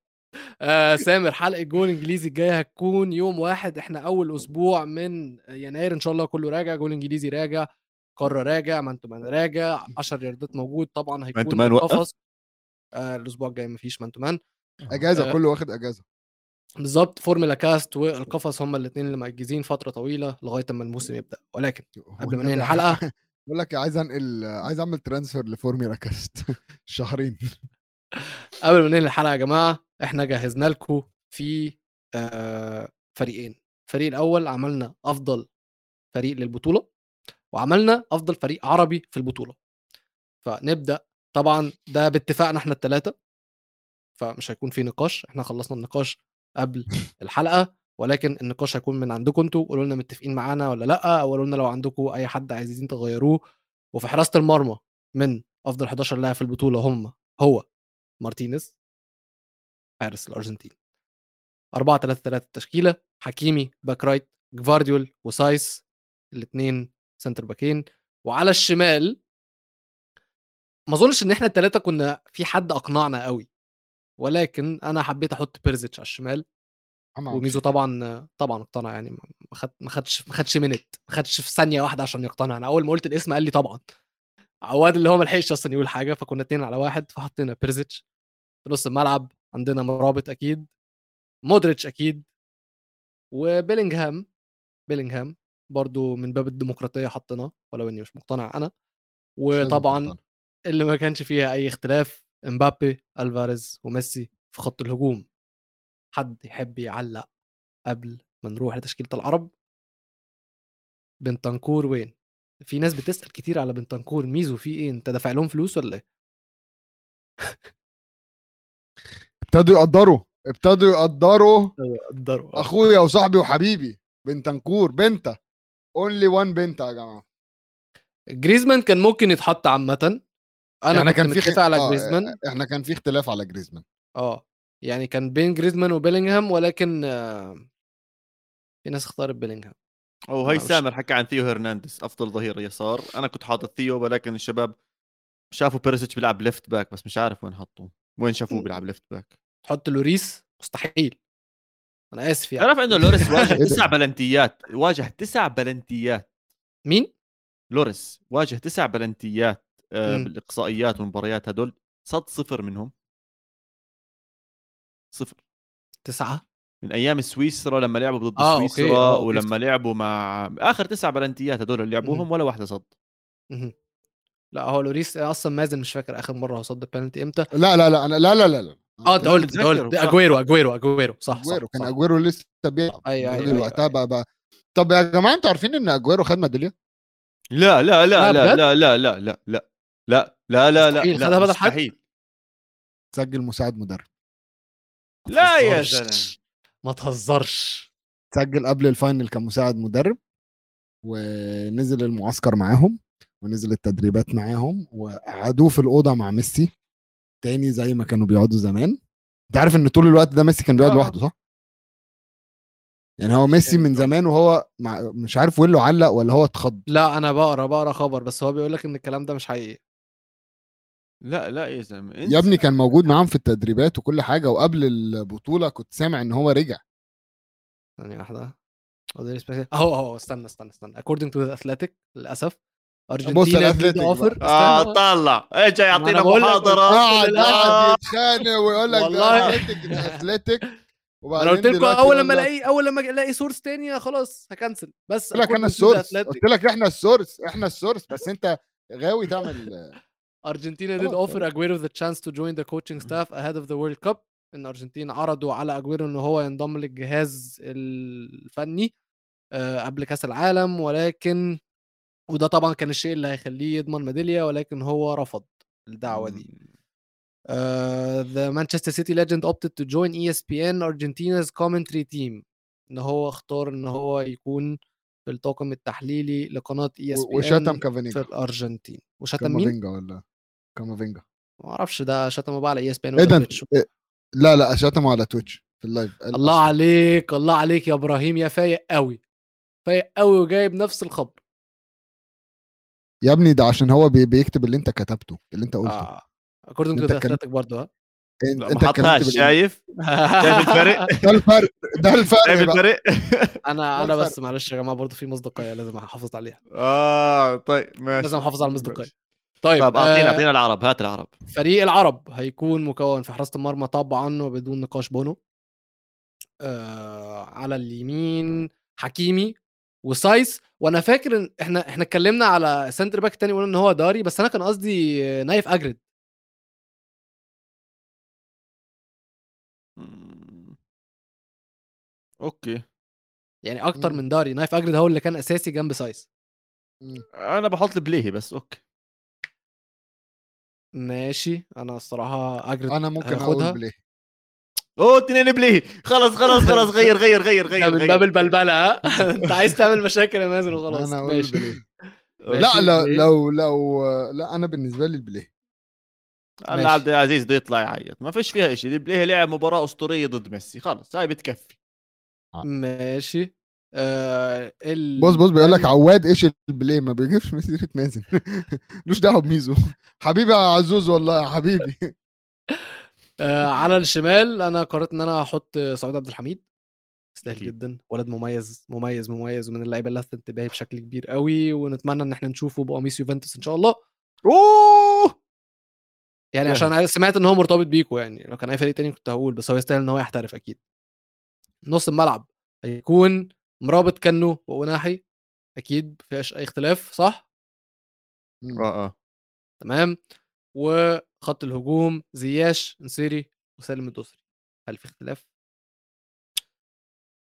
آه 0.61 0.95
سامر 0.95 1.31
حلقة 1.31 1.63
جول 1.63 1.89
إنجليزي 1.89 2.27
الجاية 2.27 2.59
هتكون 2.59 3.13
يوم 3.13 3.39
واحد. 3.39 3.77
إحنا 3.77 3.99
أول 3.99 4.35
أسبوع 4.35 4.85
من 4.85 5.37
يناير 5.49 5.93
إن 5.93 5.99
شاء 5.99 6.13
الله 6.13 6.25
كله 6.25 6.49
راجع 6.49 6.75
جول 6.75 6.91
إنجليزي 6.91 7.29
راجع 7.29 7.65
قارة 8.17 8.43
راجع 8.43 8.81
مان 8.81 8.99
تو 8.99 9.07
مان 9.07 9.25
راجع 9.25 9.85
10 9.97 10.25
ياردات 10.25 10.55
موجود 10.55 10.87
طبعا 10.93 11.27
هيكون 11.27 11.47
تو 11.49 11.55
مان 11.55 11.71
وقف؟ 11.71 11.93
القفص. 11.93 12.15
آه 12.93 13.15
الأسبوع 13.15 13.49
الجاي 13.49 13.67
مفيش 13.67 14.01
مان 14.01 14.11
تو 14.11 14.19
مان. 14.19 14.39
أجازة 14.81 15.29
آه. 15.29 15.33
كله 15.33 15.49
واخد 15.49 15.69
أجازة. 15.71 16.03
بالظبط 16.75 17.19
فورمولا 17.19 17.53
كاست 17.53 17.97
والقفص 17.97 18.61
هم 18.61 18.75
الاثنين 18.75 19.05
اللي 19.05 19.17
مأجزين 19.17 19.61
فترة 19.61 19.91
طويلة 19.91 20.37
لغاية 20.43 20.65
أما 20.69 20.83
الموسم 20.83 21.15
يبدأ. 21.15 21.37
ولكن 21.53 21.83
قبل 22.21 22.37
ما 22.37 22.43
ننهي 22.43 22.53
الحلقة 22.53 22.99
بقول 23.47 23.59
لك 23.59 23.73
عايز 23.75 23.97
أنقل 23.97 24.45
عايز 24.45 24.79
أعمل 24.79 24.99
ترانسفير 24.99 25.45
لفورميلا 25.45 25.95
كاست 25.95 26.37
شهرين. 26.85 27.37
قبل 28.63 28.81
ما 28.81 28.87
ننهي 28.87 28.99
الحلقة 28.99 29.31
يا 29.31 29.35
جماعة 29.37 29.79
إحنا 30.03 30.25
جهزنا 30.25 30.65
لكم 30.69 31.03
في 31.33 31.77
آه، 32.15 32.89
فريقين. 33.17 33.55
الفريق 33.87 34.07
الأول 34.07 34.47
عملنا 34.47 34.93
أفضل 35.05 35.47
فريق 36.15 36.37
للبطولة 36.37 36.87
وعملنا 37.53 38.03
أفضل 38.11 38.35
فريق 38.35 38.65
عربي 38.65 39.01
في 39.11 39.17
البطولة. 39.17 39.53
فنبدأ. 40.45 40.99
طبعا 41.35 41.71
ده 41.87 42.09
باتفاقنا 42.09 42.57
إحنا 42.59 42.73
الثلاثه 42.73 43.13
فمش 44.13 44.51
هيكون 44.51 44.69
في 44.69 44.83
نقاش 44.83 45.25
إحنا 45.25 45.43
خلصنا 45.43 45.77
النقاش 45.77 46.17
قبل 46.57 46.85
الحلقة 47.21 47.75
ولكن 47.99 48.37
النقاش 48.41 48.75
هيكون 48.77 48.99
من 48.99 49.11
عندكم 49.11 49.41
أنتوا 49.41 49.65
قولوا 49.65 49.85
لنا 49.85 49.95
متفقين 49.95 50.35
معانا 50.35 50.69
ولا 50.69 50.85
لأ 50.85 51.21
أو 51.21 51.29
قولوا 51.29 51.45
لنا 51.45 51.55
لو 51.55 51.65
عندكم 51.65 52.07
أي 52.07 52.27
حد 52.27 52.51
عايزين 52.51 52.87
تغيروه. 52.87 53.39
وفي 53.95 54.07
حراسة 54.07 54.31
المرمى 54.35 54.77
من 55.15 55.43
أفضل 55.65 55.85
11 55.85 56.17
لاعب 56.17 56.35
في 56.35 56.41
البطولة 56.41 56.79
هم 56.79 57.13
هو 57.41 57.63
مارتينيز 58.21 58.75
حارس 60.01 60.27
الأرجنتين. 60.27 60.71
4 61.75 61.97
3 61.97 62.21
3 62.21 62.45
التشكيلة 62.45 62.95
حكيمي 63.23 63.71
back 63.83 64.03
right 64.03 64.29
جفارديول 64.53 65.13
وسايس 65.25 65.85
الاثنين 66.33 66.91
سنتر 67.21 67.45
باكين. 67.45 67.85
وعلى 68.25 68.49
الشمال 68.49 69.19
ما 70.89 70.95
أظنش 70.95 71.23
إن 71.23 71.31
إحنا 71.31 71.47
الثلاثه 71.47 71.79
كنا 71.79 72.21
في 72.33 72.45
حد 72.45 72.71
أقنعنا 72.71 73.25
قوي. 73.25 73.52
ولكن 74.19 74.79
أنا 74.83 75.01
حبيت 75.03 75.33
أحط 75.33 75.59
بيرزيتش 75.65 75.99
على 75.99 76.03
الشمال 76.05 76.45
وميزو 77.35 77.59
طبعا 77.59 78.27
طبعا 78.37 78.61
اقتنع 78.61 78.93
يعني 78.93 79.09
ما 79.81 79.89
خدش 79.89 80.27
ما 80.27 80.33
خدش 80.33 80.57
منت 80.57 80.95
ما 81.09 81.15
خدش 81.15 81.41
في 81.41 81.51
ثانية 81.51 81.81
واحدة 81.81 82.03
عشان 82.03 82.23
يقتنع. 82.23 82.57
أنا 82.57 82.67
أول 82.67 82.85
ما 82.85 82.91
قلت 82.91 83.05
الاسم 83.05 83.33
قال 83.33 83.43
لي 83.43 83.51
طبعا. 83.51 83.79
عواد 84.63 84.95
اللي 84.95 85.09
هو 85.09 85.17
ما 85.17 85.23
لحقش 85.23 85.51
أصلا 85.51 85.73
يقول 85.73 85.87
حاجة 85.87 86.13
فكنا 86.13 86.41
اتنين 86.41 86.63
على 86.63 86.75
واحد 86.77 87.11
فحطينا 87.11 87.55
بيرزيتش 87.61 88.05
في 88.67 88.73
نص 88.73 88.87
الملعب 88.87 89.31
عندنا 89.55 89.83
مرابط 89.83 90.29
أكيد 90.29 90.65
مودريتش 91.45 91.85
أكيد 91.85 92.23
وبيلينغهام 93.33 94.25
بيلينغهام 94.89 95.35
برضو 95.71 96.15
من 96.15 96.33
باب 96.33 96.47
الديمقراطية 96.47 97.07
حطيناه 97.07 97.51
ولو 97.73 97.89
إني 97.89 98.01
مش 98.01 98.15
مقتنع 98.15 98.51
أنا. 98.55 98.71
وطبعا 99.39 100.17
اللي 100.65 100.83
ما 100.83 100.95
كانش 100.95 101.23
فيها 101.23 101.51
أي 101.53 101.67
اختلاف 101.67 102.22
إمبابي 102.47 103.03
ألفاريز 103.19 103.79
وميسي 103.83 104.29
في 104.55 104.61
خط 104.61 104.81
الهجوم. 104.81 105.25
حد 106.15 106.45
يحب 106.45 106.79
يعلق 106.79 107.29
قبل 107.87 108.21
ما 108.43 108.49
نروح 108.49 108.77
لتشكيلة 108.77 109.09
العرب؟ 109.13 109.49
بنتنكور 111.23 111.85
وين؟ 111.85 112.13
في 112.65 112.79
ناس 112.79 112.93
بتسأل 112.93 113.31
كتير 113.31 113.59
على 113.59 113.73
بنتنكور 113.73 114.25
ميزو 114.25 114.57
في 114.57 114.69
إيه؟ 114.75 114.89
أنت 114.89 115.09
دافع 115.09 115.31
لهم 115.31 115.47
فلوس 115.47 115.77
ولا 115.77 115.95
إيه؟ 115.95 116.05
ابتدوا 119.43 119.79
يقدروا 119.79 120.19
ابتدوا 120.47 120.89
يقدروا. 120.91 121.69
قدروا 122.11 122.59
أخويا 122.61 122.99
وصاحبي 122.99 123.37
وحبيبي 123.37 123.99
بنتنكور 124.27 124.91
بنتا. 124.91 125.37
only 125.97 126.27
one 126.27 126.53
بنتا 126.53 126.87
يا 126.87 126.91
جماعة. 126.93 127.25
جريزمان 128.29 128.81
كان 128.81 129.01
ممكن 129.01 129.31
يتحط 129.31 129.67
عامة. 129.67 130.21
أنا 130.85 131.11
كنت 131.11 131.15
كان 131.17 131.33
في 131.33 131.41
خ- 131.41 131.59
على 131.59 131.75
آه، 131.77 131.89
جريزمان؟ 131.89 132.35
إحنا 132.47 132.65
كان 132.65 132.83
في 132.83 132.93
اختلاف 132.93 133.29
على 133.29 133.45
جريزمان. 133.45 133.83
آه 134.15 134.47
يعني 134.83 135.07
كان 135.07 135.29
بين 135.33 135.53
جريزمان 135.53 135.91
وبيلينغهام 135.91 136.51
ولكن 136.51 137.03
آه، 137.05 137.53
في 138.83 138.89
ناس 138.89 139.05
اختارت 139.05 139.35
بيلينغهام. 139.35 139.73
أو 140.29 140.49
هي 140.49 140.59
سامر 140.59 140.93
حكى 140.93 141.13
عن 141.13 141.23
ثيو 141.23 141.45
هرنانديز 141.47 141.99
أفضل 142.03 142.29
ظهير 142.29 142.59
يسار. 142.59 143.01
أنا 143.15 143.27
كنت 143.27 143.43
حاطط 143.43 143.77
ثيو 143.77 144.03
ولكن 144.03 144.35
الشباب 144.35 144.75
شافوا 145.53 145.79
بيريسيتش 145.79 146.15
بيلعب 146.15 146.41
left 146.41 146.69
back 146.69 146.91
بس 146.93 147.05
مش 147.05 147.17
عارف 147.17 147.43
وين 147.43 147.55
حطوه. 147.55 147.91
وين 148.19 148.33
شافوه 148.33 148.61
بيلعب 148.61 148.85
left 148.85 149.03
back 149.11 149.39
تحط 149.65 149.89
لوريس؟ 149.89 150.43
مستحيل. 150.61 151.19
أنا 152.13 152.31
آسف 152.31 152.53
يعني. 152.53 152.67
تعرف 152.67 152.79
إنه 152.79 152.97
لوريس 152.97 153.21
واجه 153.31 153.53
إيه؟ 153.53 153.59
تسع 153.59 153.85
بلنتيات 153.85 154.61
واجه 154.73 155.01
تسع 155.17 155.47
بلنتيات. 155.47 156.31
مين؟ 156.87 157.13
لوريس 157.71 158.21
واجه 158.29 158.55
تسع 158.55 158.85
بلنتيات. 158.85 159.57
آه،. 159.57 159.62
بالاقصائيات 159.93 160.99
والمباريات 160.99 161.49
هدول 161.49 161.73
صد 162.03 162.29
صفر 162.29 162.61
منهم 162.61 162.91
صفر 165.11 165.37
تسعة 166.03 166.45
من 166.83 166.91
أيام 166.91 167.21
سويسرا 167.21 167.79
لما 167.79 167.99
لعبوا 167.99 168.29
ضد 168.29 168.39
آه، 168.39 168.53
okay، 168.53 168.67
سويسرا 168.67 168.97
آه، 168.97 169.15
okay. 169.15 169.25
ولما 169.25 169.55
لعبوا 169.55 169.93
مع 169.93 170.49
اخر 170.59 170.85
تسع 170.85 171.09
بلنتيات 171.09 171.61
هدول 171.61 171.81
اللي 171.81 171.93
لعبوهم 171.93 172.31
ولا 172.31 172.43
واحدة 172.43 172.65
صد. 172.65 172.83
لا 174.51 174.63
هو 174.63 174.81
لوريس 174.81 175.17
أصلا 175.17 175.51
مازن 175.55 175.79
مش 175.79 175.91
فاكر 175.91 176.19
اخر 176.19 176.33
مره 176.33 176.57
هو 176.57 176.61
صد 176.61 176.89
بينالتي 176.93 177.23
إمتى 177.23 177.45
لا 177.53 177.77
لا 177.77 177.89
لا 177.89 178.05
أنا 178.05 178.15
لا 178.19 178.35
لا 178.35 178.47
لا 178.47 178.61
لا 178.61 178.75
آه 179.07 179.15
انت 179.15 179.23
أنا 179.23 179.33
قلت 179.33 179.59
قلت 179.59 179.95
صح. 179.95 180.03
اجويرو 180.03 180.39
اجويرو 180.39 180.75
اجويرو 180.75 181.15
صح 181.19 181.37
اجويرو 181.41 181.67
كان. 181.67 181.81
اجويرو 181.81 182.17
لسه 182.17 182.45
بيلعب 182.65 183.01
الراجل 183.07 183.47
أيوة، 183.47 183.61
وقتها 183.61 183.87
بقى, 183.87 184.07
بقى 184.07 184.25
طب 184.73 184.91
يا 184.91 185.01
جماعة 185.01 185.33
أنتوا 185.33 185.49
عارفين 185.49 185.75
ان 185.75 185.89
اجويرو 185.89 186.23
خد 186.23 186.37
ميداليه 186.37 186.73
لا 187.51 187.83
لا 187.83 188.05
لا، 188.05 188.31
لا 188.31 188.55
لا؟ 188.55 188.75
لا 188.75 188.97
لا 188.97 189.19
لا 189.19 189.39
لا 189.47 189.65
لا 190.09 190.37
لا 190.49 190.71
لا 190.71 190.91
لا 190.91 191.03
لا 191.03 191.17
خدها 191.17 191.39
بدل 191.39 191.55
حد؟ 191.55 191.91
سجل 193.15 193.41
مساعد 193.41 193.77
مدرب. 193.77 194.05
لا 195.27 195.59
يا. 195.59 195.81
زلمة. 195.81 196.37
ما 196.85 196.93
تهزرش. 196.93 197.93
سجل 198.35 198.67
قبل 198.67 198.87
ال 198.87 198.94
final 198.94 199.27
كمساعد 199.29 199.75
مدرب 199.75 200.17
ونزل 201.05 202.03
المعسكر 202.03 202.55
معاهم 202.55 202.99
ونزل 203.43 203.71
التدريبات 203.71 204.35
معاهم 204.35 204.87
وقعدوه 204.91 205.69
في 205.69 205.79
الأوضة 205.79 206.13
مع 206.13 206.31
ميسي. 206.31 206.71
تاني 207.43 207.71
زي 207.71 207.93
ما 207.93 208.03
كانوا 208.03 208.27
بيقعدوا 208.27 208.57
زمان. 208.57 208.97
أنت 209.49 209.57
عارف 209.57 209.75
إن 209.75 209.87
طول 209.87 210.07
الوقت 210.07 210.33
ده 210.33 210.43
ميسي 210.43 210.63
كان 210.63 210.77
بيقعد 210.77 210.91
آه. 210.91 210.95
لوحده 210.95 211.19
صح؟ 211.19 211.31
يعني 213.19 213.35
هو 213.35 213.47
ميسي 213.47 213.77
من 213.77 213.95
زمان 213.95 214.25
وهو 214.25 214.69
مع 214.79 215.11
مش 215.15 215.37
عارف 215.37 215.59
ويلو 215.59 215.79
علق 215.79 216.07
ولا 216.07 216.33
هو 216.33 216.45
اتخض. 216.45 216.81
لا 216.87 217.17
أنا 217.17 217.31
بقرا 217.31 217.65
بقرا 217.65 217.93
خبر 217.93 218.23
بس 218.23 218.43
هو 218.43 218.53
بيقول 218.53 218.73
لك 218.73 218.85
إن 218.85 218.95
الكلام 218.95 219.25
ده 219.25 219.33
مش 219.33 219.45
حقيقي. 219.45 219.83
لا 221.23 221.49
لا 221.49 221.67
يا 221.67 221.81
زلمة 221.81 222.13
يا 222.15 222.39
ابني 222.39 222.57
كان 222.57 222.73
موجود 222.73 223.05
معاهم 223.05 223.25
في 223.25 223.35
التدريبات 223.35 223.97
وكل 223.99 224.21
حاجة 224.21 224.49
وقبل 224.49 224.83
البطولة 224.83 225.69
كنت 225.69 225.93
سامع 225.93 226.21
إن 226.21 226.31
هو 226.31 226.51
رجع. 226.51 226.77
ثانية 227.97 228.17
واحدة. 228.17 228.55
أهو 229.73 229.95
أهو 229.95 230.15
استنى 230.15 230.45
استنى 230.45 230.69
استنى. 230.69 230.93
According 230.97 231.29
to 231.29 231.37
the 231.39 231.57
athletic 231.59 231.89
للأسف 232.15 232.57
Argentina 233.11 233.71
بقى. 233.71 234.15
offer. 234.15 234.43
آه. 234.43 234.93
طلع. 234.93 235.47
إيش 235.55 235.79
يعطينا 235.79 236.23
محاضرة؟ 236.23 236.89
قاعد. 236.89 237.29
قاعد 237.29 237.97
يتخانق 237.97 238.57
ويقول 238.59 238.91
لك 238.91 239.01
والله. 239.01 239.49
ده 239.49 239.55
Athletic 239.55 239.85
The 239.91 239.99
Athletic 240.15 240.63
أنا 241.23 241.51
قلت 241.51 241.67
لكم 241.67 241.85
أول 241.85 242.17
لما 242.17 242.33
ألاقي 242.33 242.59
أول 242.59 242.85
لما 242.85 243.01
ألاقي 243.01 243.33
source 243.33 243.61
تاني 243.61 243.99
خلاص 243.99 244.47
هكنسل. 244.51 244.91
بس 245.09 245.33
قلت 245.33 245.41
لك 245.43 245.51
أنا 245.51 245.67
ال 245.67 245.73
source. 245.73 246.15
قلت 246.17 246.43
لك 246.45 246.65
إحنا 246.65 246.87
ال 246.87 246.95
source 246.95 247.41
إحنا 247.41 247.67
ال 247.67 247.73
source 247.73 248.05
بس 248.11 248.27
أنت 248.27 248.59
غاوي 248.93 249.27
تعمل 249.27 249.91
Argentina 250.45 250.97
did 250.97 251.01
خلاص، 251.01 251.29
offer 251.29 251.41
Aguero 251.51 251.77
the 251.77 251.89
chance 251.89 252.19
to 252.19 252.31
join 252.31 252.55
the 252.55 252.65
coaching 252.65 252.99
staff 252.99 253.31
ahead 253.31 253.55
of 253.55 253.67
the 253.67 253.77
World 253.77 253.99
Cup. 254.09 254.17
إن 254.55 254.65
أرجنتين 254.65 255.11
عرضوا 255.11 255.53
على 255.53 255.77
أجويرو 255.77 256.05
إن 256.05 256.15
هو 256.15 256.41
ينضم 256.41 256.77
للجهاز 256.77 257.61
الفني 257.63 258.93
آه، 259.53 259.79
قبل 259.85 260.03
كأس 260.03 260.25
العالم 260.25 260.79
ولكن 260.79 261.59
وده 262.31 262.47
طبعا 262.47 262.73
كان 262.73 262.89
الشيء 262.89 263.13
اللي 263.13 263.27
هيخليه 263.27 263.77
يضمن 263.77 264.05
ميدالية 264.05 264.43
ولكن 264.43 264.81
هو 264.81 265.13
رفض 265.13 265.43
الدعوة 265.87 266.29
دي. 266.29 266.47
the 268.33 268.51
Manchester 268.51 268.91
City 268.91 269.13
legend 269.13 269.43
opted 269.45 269.75
to 269.75 269.85
join 269.85 270.13
ESPN 270.13 270.81
Argentina's 270.81 271.51
commentary 271.51 272.03
team. 272.15 272.43
إن 272.91 272.97
هو 272.97 273.29
اختار 273.29 273.69
إن 273.69 273.87
هو 273.87 274.19
يكون 274.19 274.77
في 275.25 275.31
الطاقم 275.31 275.71
التحليلي 275.71 276.47
لقناة 276.49 276.91
ESPN 276.99 277.35
وشتم 277.35 277.73
في 277.73 277.79
كامافينجا 277.79 278.21
الأرجنتين. 278.21 278.99
وشتم 279.19 279.51
مين؟ 279.51 279.85
ولا؟ 279.85 280.21
كامافينجا. 280.77 281.21
ما 281.63 281.69
أعرفش 281.69 282.01
ده 282.01 282.29
شتمه 282.29 282.59
بقى 282.59 282.69
على 282.71 282.79
ESPN 282.81 283.13
إيه 283.13 283.21
ولا 283.21 283.29
ده؟ 283.31 283.37
Twitch 283.37 283.65
إيه؟ 283.73 283.85
لا 284.35 284.55
لا 284.55 284.75
شتمه 284.75 285.11
على 285.11 285.25
Twitch 285.25 285.65
في 285.81 285.87
ال 285.87 285.94
live 285.94 286.21
الله 286.23 286.53
أصلاً. 286.53 286.67
عليك 286.67 287.33
الله 287.33 287.55
عليك 287.57 287.87
يا 287.87 287.93
إبراهيم 287.93 288.37
يا 288.37 288.47
فايق 288.47 288.85
قوي 288.91 289.21
فايق 289.85 290.11
قوي 290.17 290.39
وجايب 290.39 290.73
نفس 290.73 291.03
الخبر. 291.03 291.39
يا 293.23 293.33
ابني 293.33 293.53
ده 293.53 293.63
عشان 293.65 293.89
هو 293.89 294.09
بي- 294.09 294.25
بيكتب 294.25 294.65
اللي 294.65 294.77
أنت 294.77 294.89
كتبته 294.89 295.39
اللي 295.53 295.65
أنت 295.65 295.75
قلته. 295.75 295.91
آه 295.99 296.21
according 296.67 296.85
to 296.85 296.89
أنت 297.01 297.11
the 297.13 297.17
كان- 297.19 297.31
athletic 297.35 297.47
برضه 297.47 297.81
ها 297.81 297.89
أنت 298.43 298.99
بال- 298.99 299.33
شايف؟ 299.33 299.81
شايف 300.41 300.59
الفرق؟ 300.69 301.07
ده 301.23 301.31
الفرق 301.31 301.69
ده 301.99 302.13
الفرق 302.13 302.45
شايف. 302.47 302.61
الفرق؟ 302.61 303.01
أنا 303.67 304.03
أنا. 304.03 304.15
بس 304.15 304.39
معلش 304.39 304.71
يا 304.71 304.77
جماعة 304.77 304.95
برضه 304.95 305.15
في 305.15 305.25
مصداقية 305.27 305.73
لازم 305.73 305.97
أحافظ 305.97 306.35
عليها. 306.35 306.59
آه 306.75 307.55
طيب 307.55 307.89
ماشي. 308.01 308.21
لازم 308.21 308.37
أحافظ 308.37 308.63
على 308.63 308.69
المصداقية. 308.69 309.22
طيب 309.63 309.83
طيب 309.83 309.97
اعطينا 309.97 310.29
آه، 310.29 310.31
أعطينا 310.31 310.51
العرب 310.51 310.85
هات 310.85 311.01
العرب. 311.01 311.27
فريق 311.55 311.83
العرب 311.83 312.29
هيكون 312.31 312.85
مكون 312.85 313.21
في 313.23 313.33
حراسة 313.33 313.51
المرمى 313.55 313.87
طبعا 313.87 314.41
وبدون 314.41 314.81
نقاش 314.81 315.09
بونو 315.09 315.37
آه 316.61 317.43
على 317.43 317.75
اليمين 317.75 318.69
حكيمي 318.99 319.55
وسايس. 320.05 320.61
وأنا 320.79 321.01
فاكر 321.01 321.37
إن 321.37 321.49
إحنا 321.61 321.89
إحنا 321.89 322.03
اتكلمنا 322.03 322.45
على 322.45 322.91
centre 322.91 323.19
back 323.19 323.35
تاني 323.35 323.53
قلنا 323.53 323.65
إن 323.65 323.75
هو 323.75 323.91
داري 323.91 324.23
بس 324.23 324.39
أنا 324.39 324.49
كان 324.49 324.63
قصدي 324.63 325.23
نايف 325.43 325.67
أكرد. 325.67 325.97
okay. 332.41 332.83
يعني 333.63 333.81
أكتر. 333.87 334.13
من 334.13 334.29
داري 334.29 334.53
نايف 334.53 334.75
أكرد 334.75 334.95
هو 334.95 335.07
اللي 335.07 335.19
كان 335.19 335.35
أساسي 335.35 335.71
جنب 335.71 335.93
سايس. 335.93 336.29
أنا 337.33 337.67
بحط 337.67 337.95
البليهي 337.95 338.31
بس 338.31 338.53
أوكي. 338.53 338.92
ماشي. 340.93 341.65
أنا 341.77 341.97
الصراحة 341.97 342.73
اجرد 342.73 342.91
أنا 342.91 343.09
ممكن. 343.09 343.33
أقول 343.33 343.73
بليه. 343.73 343.91
أوه 344.99 345.17
اتنين 345.17 345.51
بليهي 345.51 345.81
خلاص 346.03 346.35
خلاص 346.35 346.63
خلاص 346.71 346.89
غير 346.89 347.17
غير 347.17 347.41
غير 347.41 347.67
ده 347.67 347.77
غير 347.77 347.91
من. 347.91 348.07
باب 348.07 348.23
البلبلة 348.23 348.73
ها؟ 348.73 349.01
أنت 349.31 349.51
عايز 349.51 349.75
تعمل 349.75 350.03
مشاكل 350.03 350.41
يا 350.41 350.47
مازن 350.47 350.73
وخلاص. 350.73 351.11
أنا 351.11 351.19
أقول 351.19 351.35
ماشي. 351.35 351.51
بليه. 351.51 351.85
ماشي، 352.39 352.81
لا 352.81 352.81
لو 352.81 353.03
بليه. 353.03 353.17
لو 353.17 353.49
لو 353.51 354.03
لا 354.31 354.55
أنا 354.55 354.67
بالنسبة 354.67 355.07
لي 355.07 355.15
البليه 355.17 355.53
ماشي. 356.69 356.87
عبد 356.87 357.09
العزيز 357.09 357.43
بده 357.45 357.55
يطلع 357.55 357.81
يعيط. 357.81 358.21
ما 358.21 358.31
فيش 358.31 358.51
فيها 358.51 358.75
شيء 358.75 358.91
البليهي 358.91 359.25
لعب 359.25 359.49
مباراة 359.49 359.83
أسطورية 359.83 360.27
ضد 360.27 360.51
ميسي. 360.51 360.79
خلاص 360.79 361.15
هاي 361.15 361.27
بتكفي. 361.27 361.77
ماشي. 362.65 363.55
آه 363.95 364.73
ال... 364.85 365.19
بص 365.19 365.35
بص 365.35 365.49
بيقول 365.49 365.71
لك 365.71 365.85
عواد 365.85 366.25
إيش 366.25 366.45
البليه 366.69 366.99
ما 366.99 367.13
بيجيبش 367.13 367.53
مسيرة 367.53 367.89
مازن. 367.95 368.21
ملوش 369.05 369.19
دعوة 369.19 369.41
بميزو. 369.41 369.75
حبيبي 370.21 370.51
يا 370.51 370.57
عزوز 370.57 371.09
والله 371.09 371.41
يا 371.41 371.47
حبيبي. 371.47 371.97
آه 373.39 373.67
على 373.67 373.97
الشمال 373.97 374.61
أنا 374.61 374.83
قررت 374.83 375.13
إن 375.13 375.21
أنا 375.21 375.41
أحط 375.41 375.77
سعود 375.77 376.15
عبد 376.15 376.27
الحميد. 376.27 376.63
يستاهل. 377.37 377.65
جدا. 377.65 377.97
ولد 378.09 378.27
مميز 378.27 378.85
مميز 378.89 379.29
مميز 379.29 379.69
ومن 379.69 379.81
اللعيبة 379.81 380.07
اللي 380.07 380.19
لفت 380.19 380.33
انتباهي 380.33 380.67
بشكل 380.67 380.99
كبير 380.99 381.25
قوي 381.27 381.73
ونتمنى 381.73 382.23
إن 382.23 382.31
إحنا 382.31 382.49
نشوفه 382.49 382.83
بقميص 382.83 383.19
يوفنتوس 383.19 383.55
إن 383.55 383.61
شاء 383.61 383.75
الله. 383.75 383.95
أوه! 384.45 385.41
يعني. 386.53 386.69
عشان 386.69 387.07
سمعت 387.07 387.37
إن 387.37 387.45
هو 387.45 387.55
مرتبط 387.55 387.87
بيكو 387.87 388.17
يعني. 388.17 388.43
لو 388.43 388.57
كان 388.57 388.69
أي 388.69 388.77
فريق 388.77 388.93
تاني 388.93 389.11
كنت 389.11 389.29
هقول 389.29 389.53
بس 389.53 389.71
هو 389.71 389.77
يستاهل 389.77 390.01
إن 390.01 390.09
هو 390.09 390.19
يحترف 390.19 390.55
أكيد. 390.55 390.77
نص 391.87 392.07
الملعب 392.07 392.47
هيكون 392.83 393.49
مرابط 393.83 394.19
كنو 394.19 394.63
وأوناحي 394.67 395.23
أكيد 395.77 396.21
مفيهاش 396.25 396.55
أي 396.55 396.63
اختلاف 396.63 397.11
صح؟ 397.11 397.49
آه 398.63 399.05
آه. 399.05 399.15
تمام. 399.83 400.17
وخط 400.77 401.63
الهجوم 401.63 402.23
زياش 402.33 402.97
نصيري 403.01 403.51
وسالم 403.79 404.07
الدوسري. 404.07 404.43
هل 404.89 404.97
في 404.97 405.05
اختلاف؟ 405.05 405.47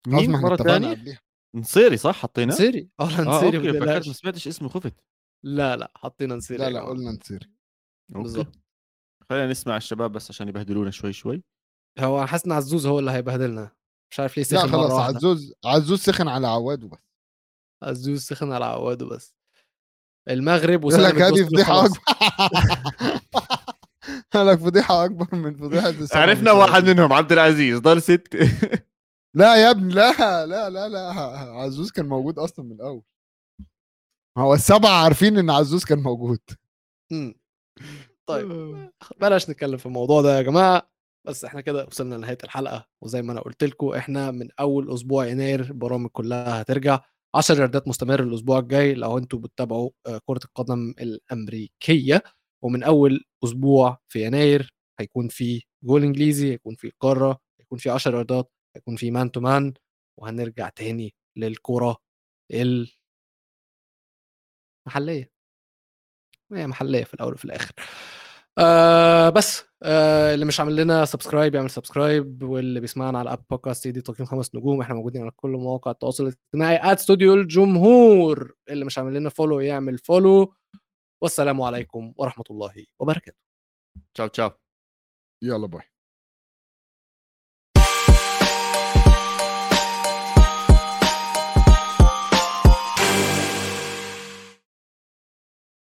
مين 0.06 0.30
ما 0.30 0.56
ثانية 0.56 0.90
قبليها. 0.90 1.20
نصيري 1.54 1.96
صح؟ 1.96 2.14
حطينا 2.14 2.52
نصيري 2.52 2.90
آه 3.00 3.10
لا 3.10 3.18
آه 3.18 3.22
نصيري 3.22 3.56
okay 3.58 3.78
ما. 3.78 3.94
ما 3.94 4.00
سمعتش 4.00 4.48
اسمه 4.48 4.68
خفت. 4.68 5.04
لا 5.44 5.76
لا 5.76 5.92
حطينا 5.96 6.34
نصيري 6.34 6.64
لا 6.64 6.70
لا. 6.70 6.82
قلنا 6.82 7.10
نصير 7.10 7.50
okay. 8.10 8.22
بالظبط. 8.22 8.58
خلينا 9.30 9.46
نسمع 9.46 9.76
الشباب 9.76 10.12
بس 10.12 10.30
عشان 10.30 10.48
يبهدلونا 10.48 10.90
شوي 10.90 11.12
شوي. 11.12 11.42
هو 11.98 12.18
أنا 12.18 12.26
حاسس 12.26 12.46
إن 12.46 12.52
عزوز 12.52 12.86
هو 12.86 12.98
اللي 12.98 13.10
هيبهدلنا. 13.10 13.76
مش 14.10 14.20
عارف 14.20 14.36
ليه 14.36 14.44
لا 14.44 14.48
سخن 14.58 14.68
خلاص 14.68 14.90
مره 14.90 14.94
واحدة. 14.94 15.16
عزوز 15.16 15.52
عزوز 15.64 16.00
سخن 16.00 16.28
على 16.28 16.46
عواد 16.46 16.84
وبس. 16.84 16.98
عزوز 17.82 18.20
سخن 18.22 18.52
على 18.52 18.64
عواده 18.64 19.06
بس 19.06 19.34
المغرب 20.28 20.84
وسالم 20.84 21.06
لك 21.06 21.22
هذه 21.22 21.44
فضيحة 21.44 21.72
خلاص. 21.74 21.90
أكبر. 21.92 23.20
قال 24.32 24.46
لك 24.46 24.58
فضيحة 24.58 25.04
أكبر 25.04 25.34
من 25.34 25.56
فضيحة 25.56 25.88
السبعة 26.00 26.20
عرفنا 26.22 26.52
واحد. 26.52 26.84
منهم 26.84 27.12
عبد 27.12 27.32
العزيز 27.32 27.78
ضل 27.78 28.02
ست 28.02 28.28
لا 29.36 29.56
يا 29.56 29.70
ابني 29.70 29.94
لا 29.94 30.46
لا 30.46 30.70
لا 30.70 30.88
لا 30.88 31.10
عزوز 31.52 31.90
كان 31.90 32.06
موجود 32.06 32.38
أصلا 32.38 32.64
من 32.64 32.72
الأول. 32.72 33.02
هو 34.38 34.54
السبعة 34.54 35.02
عارفين 35.04 35.38
إن 35.38 35.50
عزوز 35.50 35.84
كان 35.84 35.98
موجود. 35.98 36.40
طيب 38.26 38.48
بلاش 39.20 39.50
نتكلم 39.50 39.76
في 39.76 39.86
الموضوع 39.86 40.22
ده 40.22 40.36
يا 40.36 40.42
جماعة. 40.42 40.89
بس 41.26 41.44
إحنا 41.44 41.60
كده 41.60 41.84
وصلنا 41.86 42.14
لنهاية 42.14 42.38
الحلقة 42.44 42.86
وزي 43.02 43.22
ما 43.22 43.32
أنا 43.32 43.40
قلت 43.40 43.64
لكم 43.64 43.88
إحنا 43.88 44.30
من 44.30 44.48
أول 44.60 44.94
أسبوع 44.94 45.26
يناير 45.26 45.60
البرامج 45.60 46.10
كلها 46.10 46.60
هترجع. 46.62 47.00
10 47.34 47.54
ياردات 47.54 47.88
مستمر 47.88 48.22
الأسبوع 48.22 48.58
الجاي 48.58 48.94
لو 48.94 49.18
أنتوا 49.18 49.38
بتتابعوا 49.38 49.90
آه، 50.06 50.20
كرة 50.26 50.40
القدم 50.44 50.94
الأمريكية. 51.00 52.22
ومن 52.64 52.82
أول 52.82 53.24
أسبوع 53.44 53.98
في 54.08 54.24
يناير 54.26 54.74
هيكون 55.00 55.28
في 55.28 55.62
جول 55.84 56.02
إنجليزي 56.02 56.52
هيكون 56.52 56.74
في 56.76 56.92
قارة 57.00 57.38
هيكون 57.60 57.78
في 57.78 57.90
10 57.90 58.10
ياردات 58.12 58.50
هيكون 58.76 58.96
في 58.96 59.10
man 59.10 59.30
to 59.32 59.40
man 59.40 59.74
وهنرجع 60.20 60.68
تاني 60.68 61.14
للكرة 61.36 61.96
المحلية. 64.86 65.30
هي 66.52 66.66
محلية 66.66 67.04
في 67.04 67.14
الأول 67.14 67.32
وفي 67.34 67.44
الآخر. 67.44 67.72
آه 68.58 69.28
بس 69.30 69.62
آه 69.82 70.34
اللي 70.34 70.44
مش 70.44 70.60
عامل 70.60 70.76
لنا 70.76 71.04
subscribe 71.04 71.54
يعمل 71.54 71.70
subscribe 71.70 72.42
واللي 72.42 72.80
بيسمعنا 72.80 73.18
على 73.18 73.32
Apple 73.32 73.44
Podcast 73.50 73.88
يدي 73.88 74.00
تقييم 74.00 74.26
خمس 74.26 74.54
نجوم 74.54 74.80
إحنا 74.80 74.94
موجودين 74.94 75.22
على 75.22 75.30
كل 75.36 75.50
مواقع 75.50 75.90
التواصل 75.90 76.22
الاجتماعي 76.24 76.92
@استوديو 76.92 77.34
الجمهور 77.34 78.54
اللي 78.70 78.84
مش 78.84 78.98
عامل 78.98 79.14
لنا 79.14 79.28
follow 79.28 79.60
يعمل 79.60 79.98
follow 79.98 80.54
والسلام 81.22 81.62
عليكم 81.62 82.12
ورحمة 82.16 82.44
الله 82.50 82.72
وبركاته. 83.00 83.38
تشاو 84.14 84.26
تشاو. 84.28 84.50
يلا 85.42 85.66
bye. 85.66 85.89